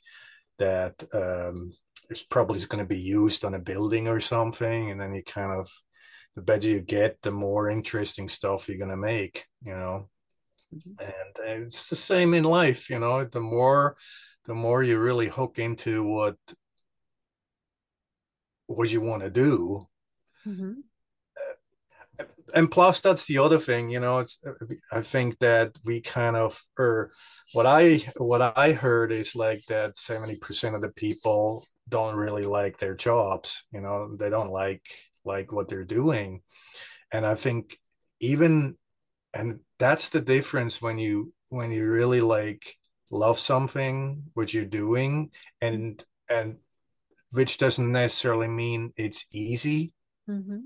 that 0.59 0.93
um, 1.13 1.71
it's 2.09 2.23
probably 2.23 2.59
going 2.67 2.83
to 2.83 2.87
be 2.87 2.99
used 2.99 3.45
on 3.45 3.53
a 3.55 3.59
building 3.59 4.07
or 4.07 4.19
something 4.19 4.91
and 4.91 4.99
then 5.01 5.13
you 5.13 5.23
kind 5.23 5.51
of 5.51 5.69
the 6.35 6.41
better 6.41 6.67
you 6.67 6.81
get 6.81 7.21
the 7.21 7.31
more 7.31 7.69
interesting 7.69 8.29
stuff 8.29 8.69
you're 8.69 8.77
going 8.77 8.89
to 8.91 8.97
make 8.97 9.45
you 9.63 9.73
know 9.73 10.09
Mhm. 10.71 10.97
and 10.99 11.61
it's 11.63 11.89
the 11.89 11.95
same 11.95 12.33
in 12.33 12.43
life 12.43 12.89
you 12.89 12.99
know 12.99 13.23
the 13.25 13.39
more 13.39 13.95
the 14.45 14.53
more 14.53 14.83
you 14.83 14.97
really 14.99 15.27
hook 15.27 15.59
into 15.59 16.03
what 16.05 16.37
what 18.67 18.91
you 18.91 19.01
want 19.01 19.23
to 19.23 19.29
do 19.29 19.81
Mhm. 20.45 20.83
and 22.53 22.71
plus 22.71 22.99
that's 22.99 23.25
the 23.25 23.37
other 23.37 23.57
thing 23.57 23.89
you 23.89 23.99
know 23.99 24.19
it's 24.19 24.39
i 24.91 25.01
think 25.01 25.37
that 25.39 25.77
we 25.85 26.01
kind 26.01 26.35
of 26.35 26.59
or 26.77 27.09
what 27.53 27.65
i 27.65 27.97
what 28.17 28.41
i 28.57 28.71
heard 28.71 29.11
is 29.11 29.35
like 29.35 29.59
that 29.65 29.95
70% 29.97 30.75
of 30.75 30.81
the 30.81 30.91
people 30.95 31.63
don't 31.89 32.15
really 32.15 32.45
like 32.45 32.77
their 32.77 32.95
jobs 32.95 33.65
you 33.71 33.81
know 33.81 34.15
they 34.15 34.29
don't 34.29 34.49
like 34.49 34.85
like 35.25 35.51
what 35.51 35.67
they're 35.67 35.83
doing 35.83 36.41
and 37.11 37.25
i 37.25 37.35
think 37.35 37.77
even 38.19 38.77
and 39.33 39.59
that's 39.79 40.09
the 40.09 40.21
difference 40.21 40.81
when 40.81 40.97
you 40.97 41.33
when 41.49 41.71
you 41.71 41.89
really 41.89 42.21
like 42.21 42.75
love 43.11 43.39
something 43.39 44.23
what 44.33 44.53
you're 44.53 44.65
doing 44.65 45.31
and 45.61 46.03
and 46.29 46.57
which 47.31 47.57
doesn't 47.57 47.91
necessarily 47.91 48.47
mean 48.47 48.91
it's 48.95 49.27
easy. 49.31 49.91
Mm-hmm. 50.29 50.59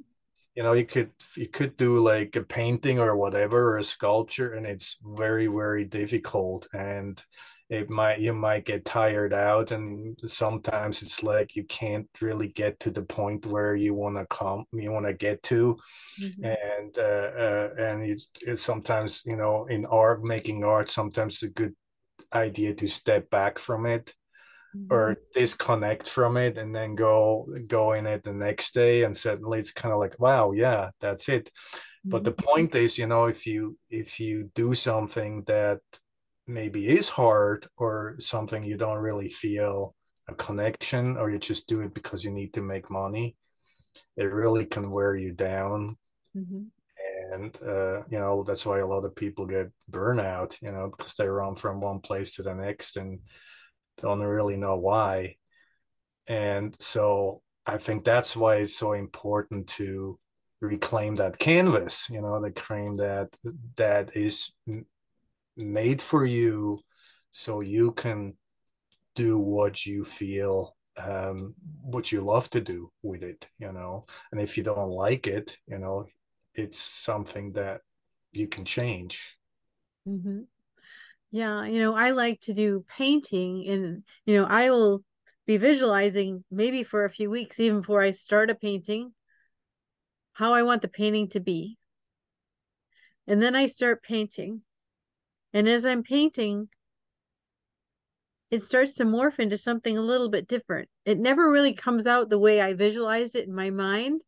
You 0.55 0.63
know 0.63 0.73
you 0.73 0.85
could 0.85 1.11
you 1.37 1.47
could 1.47 1.77
do 1.77 1.99
like 1.99 2.35
a 2.35 2.43
painting 2.43 2.99
or 2.99 3.15
whatever 3.15 3.73
or 3.73 3.77
a 3.77 3.83
sculpture 3.83 4.53
and 4.53 4.65
it's 4.65 4.97
very 5.01 5.47
very 5.47 5.85
difficult 5.85 6.67
and 6.73 7.23
it 7.71 7.89
might 7.89 8.19
you 8.19 8.33
might 8.33 8.65
get 8.65 8.83
tired 8.83 9.33
out 9.33 9.71
and 9.71 10.19
sometimes 10.25 11.01
it's 11.01 11.23
like 11.23 11.55
you 11.55 11.63
can't 11.63 12.07
really 12.21 12.49
get 12.49 12.77
to 12.81 12.91
the 12.91 13.01
point 13.01 13.45
where 13.45 13.75
you 13.75 13.93
want 13.93 14.17
to 14.17 14.25
come 14.27 14.65
you 14.73 14.91
want 14.91 15.07
to 15.07 15.13
get 15.13 15.41
to 15.41 15.77
mm-hmm. 16.21 16.43
and 16.43 16.97
uh, 16.97 17.31
uh, 17.45 17.69
and 17.79 18.03
it's, 18.03 18.29
it's 18.41 18.61
sometimes 18.61 19.23
you 19.25 19.37
know 19.37 19.65
in 19.67 19.85
art 19.85 20.21
making 20.21 20.63
art 20.65 20.89
sometimes 20.89 21.35
it's 21.35 21.43
a 21.43 21.49
good 21.49 21.73
idea 22.33 22.73
to 22.73 22.87
step 22.87 23.29
back 23.29 23.57
from 23.57 23.85
it 23.85 24.13
mm-hmm. 24.75 24.93
or 24.93 25.15
disconnect 25.33 26.09
from 26.09 26.35
it 26.35 26.57
and 26.57 26.75
then 26.75 26.93
go 26.93 27.47
go 27.67 27.93
in 27.93 28.05
it 28.05 28.21
the 28.23 28.33
next 28.33 28.73
day 28.73 29.03
and 29.03 29.15
suddenly 29.15 29.59
it's 29.59 29.71
kind 29.71 29.93
of 29.93 29.99
like 29.99 30.19
wow 30.19 30.51
yeah 30.51 30.89
that's 30.99 31.29
it 31.29 31.45
mm-hmm. 31.45 32.09
but 32.09 32.25
the 32.25 32.33
mm-hmm. 32.33 32.45
point 32.45 32.75
is 32.75 32.97
you 32.97 33.07
know 33.07 33.25
if 33.25 33.47
you 33.47 33.77
if 33.89 34.19
you 34.19 34.51
do 34.55 34.73
something 34.73 35.41
that 35.47 35.79
maybe 36.51 36.87
is 36.87 37.09
hard 37.09 37.65
or 37.77 38.15
something 38.19 38.63
you 38.63 38.77
don't 38.77 38.99
really 38.99 39.29
feel 39.29 39.95
a 40.27 40.35
connection 40.35 41.17
or 41.17 41.29
you 41.29 41.39
just 41.39 41.67
do 41.67 41.81
it 41.81 41.93
because 41.93 42.23
you 42.23 42.31
need 42.31 42.53
to 42.53 42.61
make 42.61 42.89
money 42.89 43.35
it 44.17 44.23
really 44.23 44.65
can 44.65 44.91
wear 44.91 45.15
you 45.15 45.33
down 45.33 45.97
mm-hmm. 46.37 46.63
and 47.33 47.57
uh, 47.63 48.03
you 48.09 48.19
know 48.19 48.43
that's 48.43 48.65
why 48.65 48.79
a 48.79 48.87
lot 48.87 49.05
of 49.05 49.15
people 49.15 49.45
get 49.45 49.71
burnout 49.89 50.61
you 50.61 50.71
know 50.71 50.89
because 50.89 51.13
they 51.15 51.27
run 51.27 51.55
from 51.55 51.81
one 51.81 51.99
place 51.99 52.35
to 52.35 52.43
the 52.43 52.53
next 52.53 52.97
and 52.97 53.19
don't 54.01 54.21
really 54.21 54.57
know 54.57 54.77
why. 54.77 55.35
And 56.27 56.75
so 56.81 57.41
I 57.65 57.77
think 57.77 58.03
that's 58.03 58.35
why 58.35 58.57
it's 58.57 58.75
so 58.75 58.93
important 58.93 59.67
to 59.69 60.19
reclaim 60.61 61.15
that 61.15 61.39
canvas, 61.39 62.09
you 62.09 62.21
know, 62.21 62.39
the 62.41 62.51
cream 62.51 62.97
that 62.97 63.35
that 63.75 64.15
is 64.15 64.51
made 65.57 66.01
for 66.01 66.25
you 66.25 66.79
so 67.31 67.61
you 67.61 67.91
can 67.93 68.33
do 69.15 69.37
what 69.37 69.85
you 69.85 70.03
feel 70.03 70.75
um, 70.97 71.55
what 71.81 72.11
you 72.11 72.21
love 72.21 72.49
to 72.49 72.61
do 72.61 72.91
with 73.01 73.23
it, 73.23 73.47
you 73.57 73.71
know. 73.71 74.05
And 74.31 74.41
if 74.41 74.57
you 74.57 74.63
don't 74.63 74.89
like 74.89 75.27
it, 75.27 75.57
you 75.65 75.79
know, 75.79 76.05
it's 76.53 76.77
something 76.77 77.53
that 77.53 77.81
you 78.33 78.47
can 78.47 78.65
change. 78.65 79.37
Mm-hmm. 80.07 80.41
Yeah, 81.31 81.65
you 81.65 81.79
know, 81.79 81.95
I 81.95 82.11
like 82.11 82.41
to 82.41 82.53
do 82.53 82.85
painting 82.97 83.67
and 83.69 84.03
you 84.25 84.35
know, 84.35 84.45
I 84.45 84.69
will 84.69 85.03
be 85.47 85.57
visualizing 85.57 86.43
maybe 86.51 86.83
for 86.83 87.05
a 87.05 87.09
few 87.09 87.29
weeks 87.29 87.59
even 87.59 87.81
before 87.81 88.01
I 88.01 88.11
start 88.11 88.49
a 88.49 88.55
painting 88.55 89.13
how 90.33 90.53
I 90.53 90.63
want 90.63 90.81
the 90.81 90.87
painting 90.87 91.29
to 91.29 91.39
be. 91.39 91.77
And 93.27 93.41
then 93.41 93.55
I 93.55 93.67
start 93.67 94.03
painting. 94.03 94.61
And 95.53 95.67
as 95.67 95.85
I'm 95.85 96.03
painting, 96.03 96.69
it 98.49 98.63
starts 98.63 98.95
to 98.95 99.05
morph 99.05 99.39
into 99.39 99.57
something 99.57 99.97
a 99.97 100.01
little 100.01 100.29
bit 100.29 100.47
different. 100.47 100.89
It 101.05 101.17
never 101.17 101.49
really 101.49 101.73
comes 101.73 102.05
out 102.05 102.29
the 102.29 102.39
way 102.39 102.61
I 102.61 102.73
visualized 102.73 103.35
it 103.35 103.47
in 103.47 103.53
my 103.53 103.69
mind, 103.69 104.21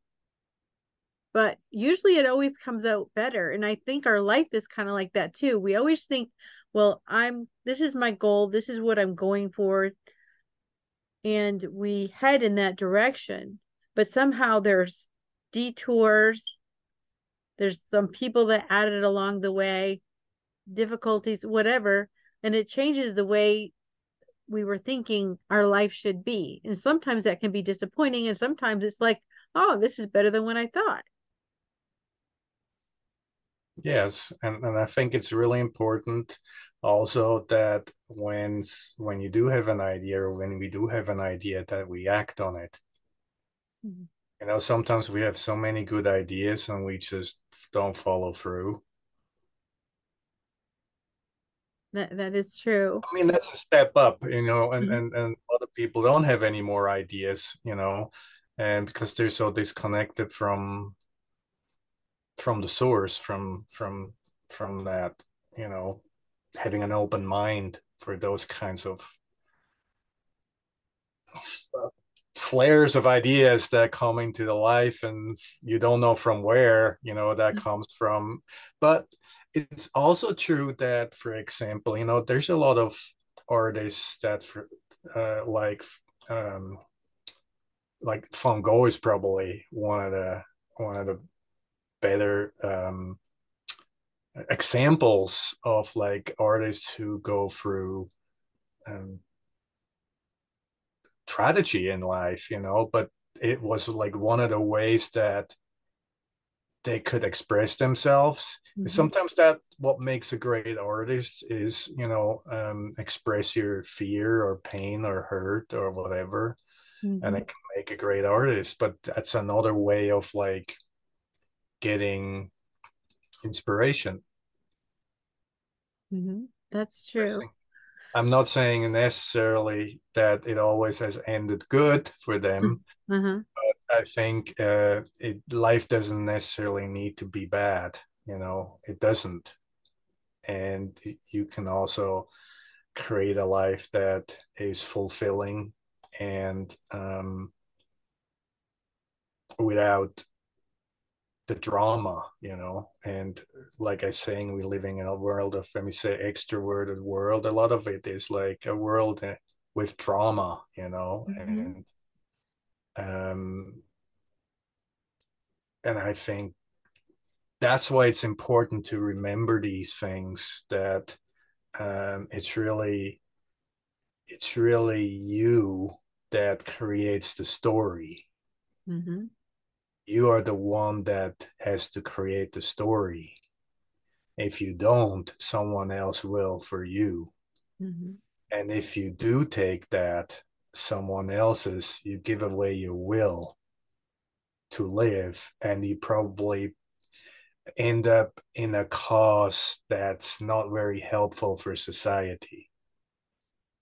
but 1.34 1.58
usually 1.72 2.18
it 2.18 2.25
always 2.25 2.56
comes 2.58 2.86
out 2.86 3.10
better. 3.15 3.50
And 3.50 3.65
I 3.65 3.75
think 3.75 4.06
our 4.06 4.22
life 4.22 4.48
is 4.53 4.68
kind 4.68 4.88
of 4.88 4.94
like 4.94 5.13
that 5.13 5.34
too. 5.34 5.60
We 5.60 5.75
always 5.75 6.06
think, 6.06 6.30
well, 6.74 7.01
I'm 7.08 7.48
this 7.65 7.82
is 7.82 7.96
my 7.96 8.12
goal, 8.12 8.50
this 8.50 8.70
is 8.70 8.80
what 8.80 9.00
I'm 9.00 9.15
going 9.15 9.50
for. 9.50 9.92
And 11.25 11.65
we 11.72 12.13
head 12.15 12.43
in 12.43 12.56
that 12.56 12.78
direction. 12.78 13.60
But 13.95 14.12
somehow 14.12 14.60
there's 14.60 15.08
detours, 15.52 16.58
there's 17.58 17.84
some 17.91 18.08
people 18.08 18.48
that 18.48 18.65
added 18.69 19.04
along 19.04 19.41
the 19.41 19.52
way, 19.52 20.02
difficulties, 20.71 21.45
whatever, 21.45 22.10
and 22.41 22.56
it 22.56 22.67
changes 22.67 23.13
the 23.13 23.26
way 23.26 23.71
we 24.47 24.63
were 24.63 24.78
thinking 24.78 25.38
our 25.49 25.65
life 25.65 25.93
should 25.93 26.23
be. 26.23 26.62
And 26.63 26.78
sometimes 26.78 27.23
that 27.23 27.39
can 27.39 27.52
be 27.52 27.62
disappointing, 27.62 28.28
and 28.28 28.38
sometimes 28.38 28.84
it's 28.84 29.02
like, 29.02 29.19
oh, 29.56 29.80
this 29.80 29.99
is 29.99 30.08
better 30.08 30.32
than 30.32 30.45
what 30.45 30.58
I 30.58 30.67
thought. 30.67 31.04
Yes, 33.84 34.32
and, 34.43 34.63
and 34.63 34.78
I 34.78 34.86
think 34.86 35.13
it's 35.13 35.34
really 35.34 35.60
important 35.60 36.38
also 36.84 37.45
that 37.49 37.89
when 38.10 38.62
when 38.97 39.19
you 39.19 39.30
do 39.30 39.47
have 39.47 39.69
an 39.69 39.80
idea 39.80 40.21
or 40.21 40.34
when 40.34 40.60
we 40.60 40.69
do 40.69 40.88
have 40.88 41.10
an 41.10 41.19
idea 41.19 41.63
that 41.69 41.88
we 41.88 42.08
act 42.08 42.39
on 42.41 42.58
it. 42.58 42.80
Mm-hmm. 43.86 44.04
You 44.41 44.47
know, 44.47 44.60
sometimes 44.60 45.10
we 45.10 45.21
have 45.21 45.38
so 45.38 45.56
many 45.56 45.86
good 45.86 46.06
ideas 46.06 46.67
and 46.67 46.86
we 46.86 46.97
just 46.97 47.39
don't 47.71 47.95
follow 47.95 48.34
through. 48.34 48.84
That 51.93 52.17
that 52.17 52.36
is 52.36 52.58
true. 52.58 53.01
I 53.03 53.15
mean, 53.15 53.27
that's 53.27 53.53
a 53.53 53.58
step 53.58 53.91
up, 53.95 54.17
you 54.23 54.41
know, 54.41 54.71
and 54.71 54.86
mm-hmm. 54.86 54.93
and 54.93 55.13
and 55.13 55.36
other 55.53 55.67
people 55.75 56.01
don't 56.01 56.23
have 56.23 56.43
any 56.43 56.62
more 56.62 56.89
ideas, 56.89 57.58
you 57.63 57.75
know, 57.75 58.10
and 58.58 58.86
because 58.86 59.13
they're 59.13 59.29
so 59.29 59.51
disconnected 59.51 60.32
from 60.32 60.95
from 62.38 62.62
the 62.62 62.67
source 62.67 63.17
from 63.17 63.65
from 63.69 64.13
from 64.49 64.84
that 64.86 65.13
you 65.58 65.69
know 65.69 66.01
having 66.58 66.84
an 66.84 66.91
open 66.91 67.25
mind 67.25 67.79
for 67.99 68.17
those 68.17 68.45
kinds 68.45 68.86
of 68.86 68.99
flares 72.36 72.95
of 72.95 73.08
ideas 73.08 73.69
that 73.69 73.91
come 73.91 74.19
into 74.19 74.43
the 74.45 74.53
life 74.53 75.03
and 75.03 75.38
you 75.62 75.79
don't 75.79 76.01
know 76.01 76.15
from 76.15 76.41
where 76.41 76.99
you 77.01 77.13
know 77.13 77.34
that 77.34 77.56
mm-hmm. 77.56 77.63
comes 77.63 77.93
from 77.97 78.41
but 78.82 79.06
it's 79.54 79.89
also 79.94 80.34
true 80.34 80.74
that 80.80 81.13
for 81.13 81.34
example 81.34 81.98
you 81.98 82.06
know 82.06 82.22
there's 82.22 82.50
a 82.50 82.58
lot 82.58 82.78
of 82.78 82.98
artists 83.50 84.18
that 84.18 84.44
for 84.44 84.68
uh, 85.16 85.46
like 85.46 85.84
um 86.30 86.78
like 88.04 88.28
Van 88.36 88.62
Gogh 88.62 88.86
is 88.86 88.98
probably 88.98 89.66
one 89.72 90.06
of 90.06 90.12
the 90.12 90.44
one 90.76 90.98
of 90.98 91.08
the 91.08 91.20
better 92.02 92.54
um, 92.63 93.18
examples 94.50 95.56
of 95.63 95.96
like 95.96 96.36
artists 96.38 96.94
who 96.94 97.20
go 97.20 97.48
through 97.48 98.10
um, 98.88 99.20
tragedy 101.26 101.89
in 101.89 102.02
life, 102.02 102.52
you 102.52 102.60
know, 102.60 102.89
but 102.92 103.10
it 103.42 103.62
was 103.62 103.88
like 103.88 104.16
one 104.16 104.42
of 104.42 104.50
the 104.50 104.60
ways 104.60 105.10
that 105.12 105.56
they 106.84 107.00
could 107.00 107.24
express 107.24 107.76
themselves. 107.76 108.60
Mm-hmm. 108.78 108.88
Sometimes 108.88 109.36
that 109.36 109.60
what 109.78 110.00
makes 110.00 110.34
a 110.34 110.38
great 110.38 110.78
artist 110.78 111.46
is, 111.50 111.91
you 111.98 112.08
know, 112.08 112.41
um, 112.50 112.93
express 112.98 113.56
your 113.56 113.84
fear 113.84 114.43
or 114.43 114.58
pain 114.60 115.06
or 115.06 115.24
hurt 115.24 115.74
or 115.74 115.91
whatever. 115.91 116.58
Mm-hmm. 117.04 117.26
And 117.26 117.38
it 117.38 117.48
can 117.48 117.56
make 117.76 117.91
a 117.91 117.98
great 117.98 118.26
artist, 118.26 118.80
but 118.80 118.96
that's 119.04 119.36
another 119.36 119.74
way 119.74 120.12
of 120.12 120.30
like 120.34 120.76
getting 121.82 122.52
inspiration. 123.43 124.24
Mm-hmm. 126.13 126.46
That's 126.72 127.08
true. 127.10 127.50
I'm 128.15 128.28
not 128.28 128.48
saying 128.48 128.91
necessarily 128.91 130.00
that 130.13 130.46
it 130.46 130.60
always 130.60 131.00
has 131.00 131.19
ended 131.26 131.67
good 131.67 132.10
for 132.19 132.38
them, 132.38 132.82
mm-hmm. 133.10 133.39
I 133.91 134.02
think 134.02 134.60
uh, 134.60 135.02
it 135.19 135.41
life 135.52 135.88
doesn't 135.88 136.26
necessarily 136.26 136.88
need 136.88 137.17
to 137.17 137.26
be 137.26 137.46
bad. 137.46 138.00
You 138.26 138.39
know, 138.39 138.80
it 138.88 139.00
doesn't, 139.00 139.56
and 140.48 140.98
you 141.32 141.46
can 141.46 141.67
also 141.67 142.28
create 142.96 143.38
a 143.38 143.46
life 143.46 143.89
that 143.91 144.38
is 144.58 144.84
fulfilling 144.84 145.74
and 146.19 146.76
um, 146.91 147.52
without 149.60 150.24
the 151.48 151.56
drama, 151.56 152.24
you 152.39 152.56
know, 152.56 152.89
and 153.04 153.39
like 153.78 154.04
I 154.04 154.10
saying, 154.12 154.54
we're 154.54 154.63
living 154.63 155.00
in 155.00 155.08
a 155.08 155.15
world 155.15 155.56
of 155.56 155.67
let 155.76 155.84
me 155.84 155.91
say 155.91 156.17
extroverted 156.24 157.02
world. 157.02 157.46
A 157.46 157.52
lot 157.52 157.72
of 157.72 157.88
it 157.88 158.08
is 158.08 158.32
like 158.32 158.65
a 158.65 158.76
world 158.76 159.24
eh, 159.24 159.36
with 159.76 159.98
drama, 159.98 160.62
you 160.78 160.89
know, 160.89 161.26
mm-hmm. 161.30 161.60
and 161.60 161.86
um, 162.95 163.82
and 165.84 165.97
I 165.97 166.13
think 166.13 166.53
that's 167.62 167.89
why 167.89 168.08
it's 168.08 168.23
important 168.23 168.86
to 168.88 168.99
remember 168.99 169.62
these 169.62 169.93
things 169.95 170.63
that 170.69 171.15
um, 171.79 172.27
it's 172.32 172.58
really 172.58 173.19
it's 174.27 174.58
really 174.58 175.06
you 175.06 175.91
that 176.32 176.65
creates 176.65 177.34
the 177.36 177.45
story 177.45 178.27
Mm-hmm. 178.89 179.25
you 180.06 180.29
are 180.29 180.41
the 180.41 180.53
one 180.53 181.03
that 181.03 181.47
has 181.60 181.89
to 181.91 182.01
create 182.01 182.51
the 182.51 182.62
story 182.62 183.34
if 184.38 184.60
you 184.62 184.73
don't 184.75 185.34
someone 185.38 185.91
else 185.91 186.25
will 186.25 186.60
for 186.60 186.84
you 186.84 187.32
Mm-hmm. 187.82 188.12
and 188.51 188.71
if 188.71 188.95
you 188.97 189.12
do 189.12 189.45
take 189.45 189.89
that 189.89 190.43
someone 190.74 191.30
else's 191.30 192.02
you 192.04 192.18
give 192.18 192.42
away 192.42 192.74
your 192.74 192.96
will 192.96 193.58
to 194.72 194.88
live 194.88 195.52
and 195.64 195.86
you 195.86 195.96
probably 195.96 196.74
end 197.78 198.08
up 198.08 198.40
in 198.56 198.76
a 198.76 198.86
cause 198.86 199.80
that's 199.88 200.42
not 200.42 200.72
very 200.72 201.00
helpful 201.00 201.56
for 201.56 201.76
society 201.76 202.70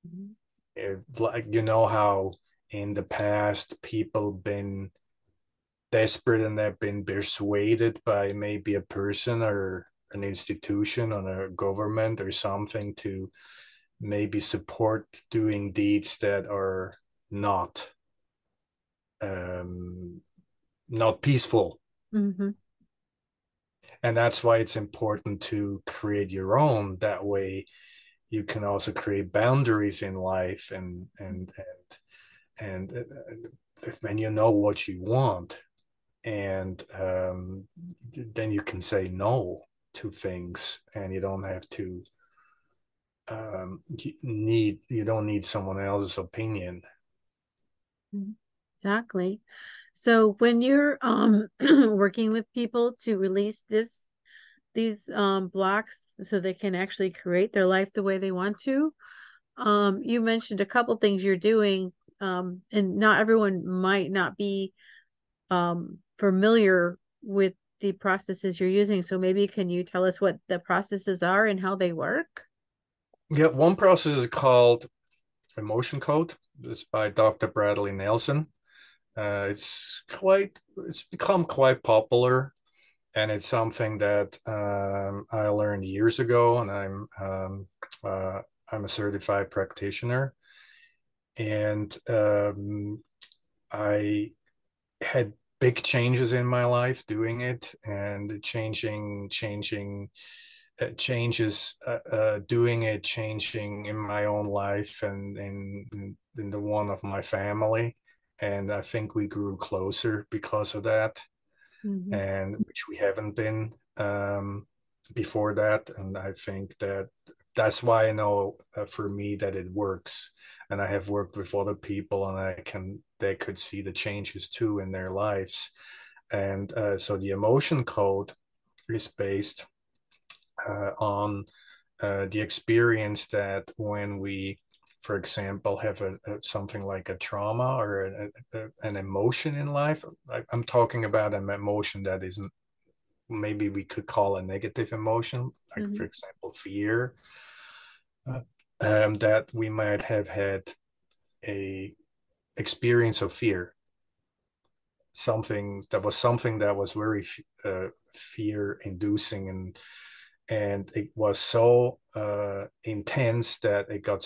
Mm-hmm. 0.07 0.31
It, 0.75 0.99
like 1.19 1.45
you 1.49 1.61
know 1.61 1.85
how 1.85 2.31
in 2.71 2.93
the 2.93 3.03
past 3.03 3.81
people 3.81 4.31
been 4.31 4.91
desperate 5.91 6.41
and 6.41 6.57
they've 6.57 6.79
been 6.79 7.03
persuaded 7.03 7.99
by 8.05 8.31
maybe 8.33 8.75
a 8.75 8.81
person 8.81 9.43
or 9.43 9.87
an 10.13 10.23
institution 10.23 11.11
or 11.11 11.45
a 11.45 11.51
government 11.51 12.21
or 12.21 12.31
something 12.31 12.95
to 12.95 13.29
maybe 14.01 14.39
support 14.39 15.05
doing 15.29 15.71
deeds 15.71 16.17
that 16.17 16.47
are 16.47 16.95
not 17.29 17.91
um, 19.21 20.21
not 20.89 21.21
peaceful. 21.21 21.79
Mm-hmm. 22.13 22.49
and 24.03 24.17
that's 24.17 24.43
why 24.43 24.57
it's 24.57 24.75
important 24.75 25.41
to 25.41 25.81
create 25.85 26.29
your 26.29 26.59
own. 26.59 26.97
That 26.99 27.23
way 27.23 27.65
you 28.29 28.43
can 28.43 28.63
also 28.65 28.91
create 28.91 29.31
boundaries 29.31 30.01
in 30.01 30.15
life 30.15 30.71
and 30.73 31.07
and 31.19 31.51
and 32.59 32.91
and, 32.91 32.91
and 32.91 33.47
when 34.01 34.17
you 34.17 34.29
know 34.31 34.51
what 34.51 34.87
you 34.87 35.01
want. 35.01 35.59
And 36.23 36.83
um, 36.99 37.67
then 38.11 38.51
you 38.51 38.61
can 38.61 38.81
say 38.81 39.09
no 39.09 39.61
to 39.95 40.11
things 40.11 40.81
and 40.93 41.13
you 41.13 41.19
don't 41.19 41.43
have 41.43 41.67
to 41.69 42.03
um, 43.31 43.81
need 44.23 44.79
you 44.89 45.05
don't 45.05 45.25
need 45.25 45.45
someone 45.45 45.79
else's 45.79 46.17
opinion 46.17 46.81
Exactly. 48.77 49.39
So 49.93 50.33
when 50.39 50.61
you're 50.61 50.97
um 51.01 51.47
working 51.59 52.31
with 52.31 52.51
people 52.53 52.93
to 53.03 53.17
release 53.17 53.63
this 53.69 53.95
these 54.73 55.07
um 55.13 55.49
blocks 55.49 56.13
so 56.23 56.39
they 56.39 56.53
can 56.53 56.75
actually 56.75 57.11
create 57.11 57.53
their 57.53 57.65
life 57.65 57.89
the 57.93 58.03
way 58.03 58.17
they 58.17 58.31
want 58.31 58.59
to, 58.61 58.93
um 59.57 60.01
you 60.03 60.21
mentioned 60.21 60.61
a 60.61 60.65
couple 60.65 60.95
things 60.97 61.23
you're 61.23 61.35
doing 61.35 61.91
um 62.21 62.61
and 62.71 62.97
not 62.97 63.19
everyone 63.19 63.67
might 63.67 64.11
not 64.11 64.37
be 64.37 64.73
um 65.49 65.99
familiar 66.19 66.97
with 67.23 67.53
the 67.81 67.91
processes 67.91 68.59
you're 68.59 68.69
using. 68.69 69.03
So 69.03 69.17
maybe 69.17 69.47
can 69.47 69.69
you 69.69 69.83
tell 69.83 70.05
us 70.05 70.21
what 70.21 70.37
the 70.47 70.59
processes 70.59 71.23
are 71.23 71.45
and 71.45 71.59
how 71.59 71.75
they 71.75 71.93
work? 71.93 72.45
Yeah 73.31 73.47
one 73.47 73.75
process 73.75 74.15
is 74.17 74.27
called 74.27 74.87
emotion 75.57 75.99
code. 75.99 76.35
It's 76.63 76.83
by 76.85 77.09
dr 77.09 77.47
bradley 77.47 77.91
nelson. 77.91 78.47
Uh, 79.17 79.47
it's 79.49 80.03
quite 80.09 80.59
it's 80.87 81.03
become 81.03 81.43
quite 81.43 81.83
popular 81.83 82.53
and 83.15 83.31
it's 83.31 83.47
something 83.47 83.97
that 83.97 84.37
um, 84.45 85.25
I 85.31 85.47
learned 85.47 85.85
years 85.85 86.19
ago, 86.19 86.59
and 86.59 86.71
I'm 86.71 87.07
um, 87.19 87.67
uh, 88.03 88.41
I'm 88.71 88.85
a 88.85 88.89
certified 88.89 89.51
practitioner, 89.51 90.33
and 91.37 91.95
um, 92.07 93.03
I 93.71 94.31
had 95.01 95.33
big 95.59 95.83
changes 95.83 96.33
in 96.33 96.45
my 96.45 96.65
life 96.65 97.05
doing 97.05 97.41
it, 97.41 97.73
and 97.83 98.41
changing 98.43 99.29
changing 99.29 100.09
changes 100.97 101.75
uh, 101.87 101.99
uh, 102.11 102.39
doing 102.47 102.83
it, 102.83 103.03
changing 103.03 103.85
in 103.85 103.97
my 103.97 104.25
own 104.25 104.45
life 104.45 105.03
and 105.03 105.37
in 105.37 105.85
in 106.37 106.49
the 106.51 106.59
one 106.59 106.89
of 106.89 107.03
my 107.03 107.21
family, 107.21 107.95
and 108.39 108.71
I 108.71 108.81
think 108.81 109.15
we 109.15 109.27
grew 109.27 109.57
closer 109.57 110.27
because 110.29 110.75
of 110.75 110.83
that 110.83 111.19
Mm-hmm. 111.85 112.13
and 112.13 112.55
which 112.57 112.83
we 112.89 112.97
haven't 112.97 113.35
been 113.35 113.71
um, 113.97 114.67
before 115.15 115.55
that. 115.55 115.89
And 115.97 116.17
I 116.17 116.31
think 116.33 116.77
that 116.77 117.09
that's 117.55 117.81
why 117.83 118.07
I 118.07 118.11
know 118.11 118.57
uh, 118.77 118.85
for 118.85 119.09
me 119.09 119.35
that 119.37 119.55
it 119.55 119.71
works. 119.71 120.29
And 120.69 120.81
I 120.81 120.87
have 120.87 121.09
worked 121.09 121.37
with 121.37 121.55
other 121.55 121.75
people, 121.75 122.27
and 122.29 122.37
I 122.37 122.53
can 122.63 123.01
they 123.19 123.35
could 123.35 123.57
see 123.57 123.81
the 123.81 123.91
changes 123.91 124.47
too 124.47 124.79
in 124.79 124.91
their 124.91 125.11
lives. 125.11 125.71
And 126.31 126.71
uh, 126.73 126.97
so 126.97 127.17
the 127.17 127.31
emotion 127.31 127.83
code 127.83 128.31
is 128.87 129.07
based 129.07 129.65
uh, 129.65 129.70
on 130.99 131.45
uh, 132.01 132.25
the 132.29 132.41
experience 132.41 133.27
that 133.27 133.71
when 133.77 134.19
we 134.19 134.59
for 135.01 135.15
example, 135.15 135.77
have 135.77 135.99
a, 136.01 136.13
a, 136.27 136.41
something 136.43 136.83
like 136.83 137.09
a 137.09 137.17
trauma 137.17 137.75
or 137.75 138.05
a, 138.05 138.29
a, 138.53 138.67
an 138.83 138.95
emotion 138.95 139.55
in 139.55 139.73
life. 139.73 140.05
I, 140.29 140.43
I'm 140.51 140.63
talking 140.63 141.05
about 141.05 141.33
an 141.33 141.49
emotion 141.49 142.03
that 142.03 142.23
isn't 142.23 142.51
maybe 143.29 143.69
we 143.69 143.83
could 143.83 144.05
call 144.05 144.35
a 144.35 144.43
negative 144.43 144.91
emotion, 144.91 145.51
like 145.75 145.85
Mhm. 145.85 145.97
for 145.97 146.03
example, 146.03 146.53
fear. 146.53 147.13
Uh, 148.27 148.41
um, 148.81 149.15
that 149.15 149.51
we 149.53 149.69
might 149.69 150.01
have 150.03 150.27
had 150.27 150.71
a 151.47 151.93
experience 152.57 153.21
of 153.21 153.33
fear 153.33 153.73
something 155.13 155.83
that 155.91 156.03
was 156.03 156.15
something 156.15 156.59
that 156.59 156.75
was 156.75 156.93
very 156.93 157.23
uh, 157.65 157.87
fear 158.13 158.79
inducing 158.83 159.49
and 159.49 159.79
and 160.51 160.91
it 160.93 161.07
was 161.15 161.39
so 161.39 161.97
uh, 162.13 162.65
intense 162.83 163.57
that 163.59 163.89
it 163.89 164.03
got 164.03 164.23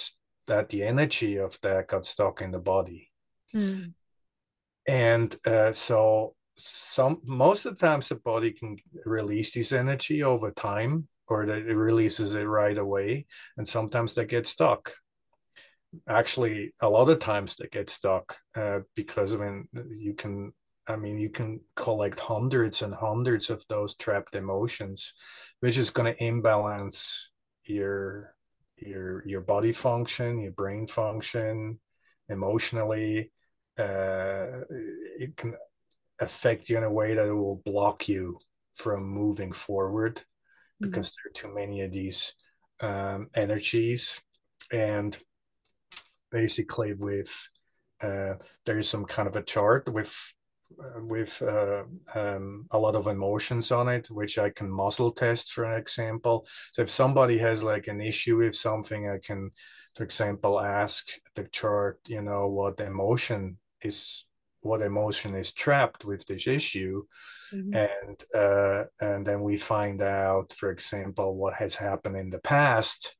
that 0.47 0.67
the 0.69 0.83
energy 0.83 1.37
of 1.37 1.57
that 1.61 1.87
got 1.87 2.05
stuck 2.05 2.41
in 2.41 2.51
the 2.51 2.59
body 2.59 3.09
Mm. 3.53 3.93
and 4.85 5.37
uh, 5.45 5.71
so 5.71 6.35
some 6.57 7.21
most 7.23 7.65
of 7.65 7.77
the 7.77 7.87
times 7.87 8.09
the 8.09 8.15
body 8.15 8.51
can 8.51 8.75
release 9.05 9.53
this 9.53 9.71
energy 9.71 10.23
over 10.23 10.51
time 10.51 11.07
or 11.27 11.45
that 11.45 11.59
it 11.59 11.75
releases 11.75 12.35
it 12.35 12.43
right 12.43 12.77
away 12.77 13.25
and 13.57 13.65
sometimes 13.67 14.13
they 14.13 14.25
get 14.25 14.45
stuck 14.45 14.91
actually 16.07 16.73
a 16.81 16.89
lot 16.89 17.09
of 17.09 17.19
times 17.19 17.55
they 17.55 17.67
get 17.67 17.89
stuck 17.89 18.37
uh, 18.55 18.79
because 18.95 19.37
when 19.37 19.67
you 19.95 20.13
can 20.13 20.51
I 20.87 20.95
mean 20.95 21.17
you 21.17 21.29
can 21.29 21.61
collect 21.75 22.19
hundreds 22.19 22.81
and 22.81 22.93
hundreds 22.93 23.49
of 23.49 23.65
those 23.67 23.95
trapped 23.95 24.35
emotions 24.35 25.13
which 25.59 25.77
is 25.77 25.89
going 25.89 26.13
to 26.13 26.23
imbalance 26.23 27.31
your 27.63 28.35
your 28.77 29.27
your 29.27 29.41
body 29.41 29.71
function 29.71 30.39
your 30.39 30.51
brain 30.51 30.85
function 30.87 31.79
emotionally 32.29 33.31
uh, 33.79 34.61
it 35.19 35.35
can 35.35 35.55
affect 36.19 36.69
you 36.69 36.77
in 36.77 36.83
a 36.83 36.91
way 36.91 37.13
that 37.13 37.25
it 37.25 37.33
will 37.33 37.61
block 37.65 38.07
you 38.07 38.39
from 38.75 39.03
moving 39.03 39.51
forward 39.51 40.21
Mm-hmm. 40.81 40.91
because 40.91 41.15
there 41.15 41.29
are 41.29 41.33
too 41.33 41.55
many 41.55 41.81
of 41.81 41.91
these 41.93 42.33
um, 42.81 43.29
energies 43.33 44.21
and 44.73 45.17
basically 46.31 46.93
with 46.93 47.49
uh, 48.01 48.33
there's 48.65 48.89
some 48.89 49.05
kind 49.05 49.29
of 49.29 49.37
a 49.37 49.41
chart 49.41 49.87
with 49.87 50.33
with 50.97 51.41
uh, 51.41 51.83
um, 52.15 52.65
a 52.71 52.79
lot 52.79 52.95
of 52.95 53.07
emotions 53.07 53.71
on 53.71 53.87
it 53.89 54.07
which 54.09 54.37
i 54.37 54.49
can 54.49 54.69
muscle 54.69 55.11
test 55.11 55.51
for 55.53 55.63
an 55.65 55.79
example 55.79 56.45
so 56.71 56.81
if 56.81 56.89
somebody 56.89 57.37
has 57.37 57.63
like 57.63 57.87
an 57.87 58.01
issue 58.01 58.37
with 58.37 58.55
something 58.55 59.09
i 59.09 59.17
can 59.17 59.51
for 59.95 60.03
example 60.03 60.59
ask 60.59 61.07
the 61.35 61.47
chart 61.47 61.99
you 62.07 62.21
know 62.21 62.47
what 62.47 62.79
emotion 62.79 63.57
is 63.81 64.25
what 64.61 64.81
emotion 64.81 65.35
is 65.35 65.53
trapped 65.53 66.05
with 66.05 66.25
this 66.25 66.47
issue 66.47 67.03
Mhm. 67.53 67.75
and 67.75 68.23
uh, 68.33 68.85
and 68.99 69.25
then 69.25 69.41
we 69.43 69.55
find 69.57 70.01
out 70.01 70.51
for 70.53 70.71
example 70.71 71.35
what 71.35 71.53
has 71.53 71.75
happened 71.75 72.17
in 72.17 72.29
the 72.31 72.39
past 72.39 73.15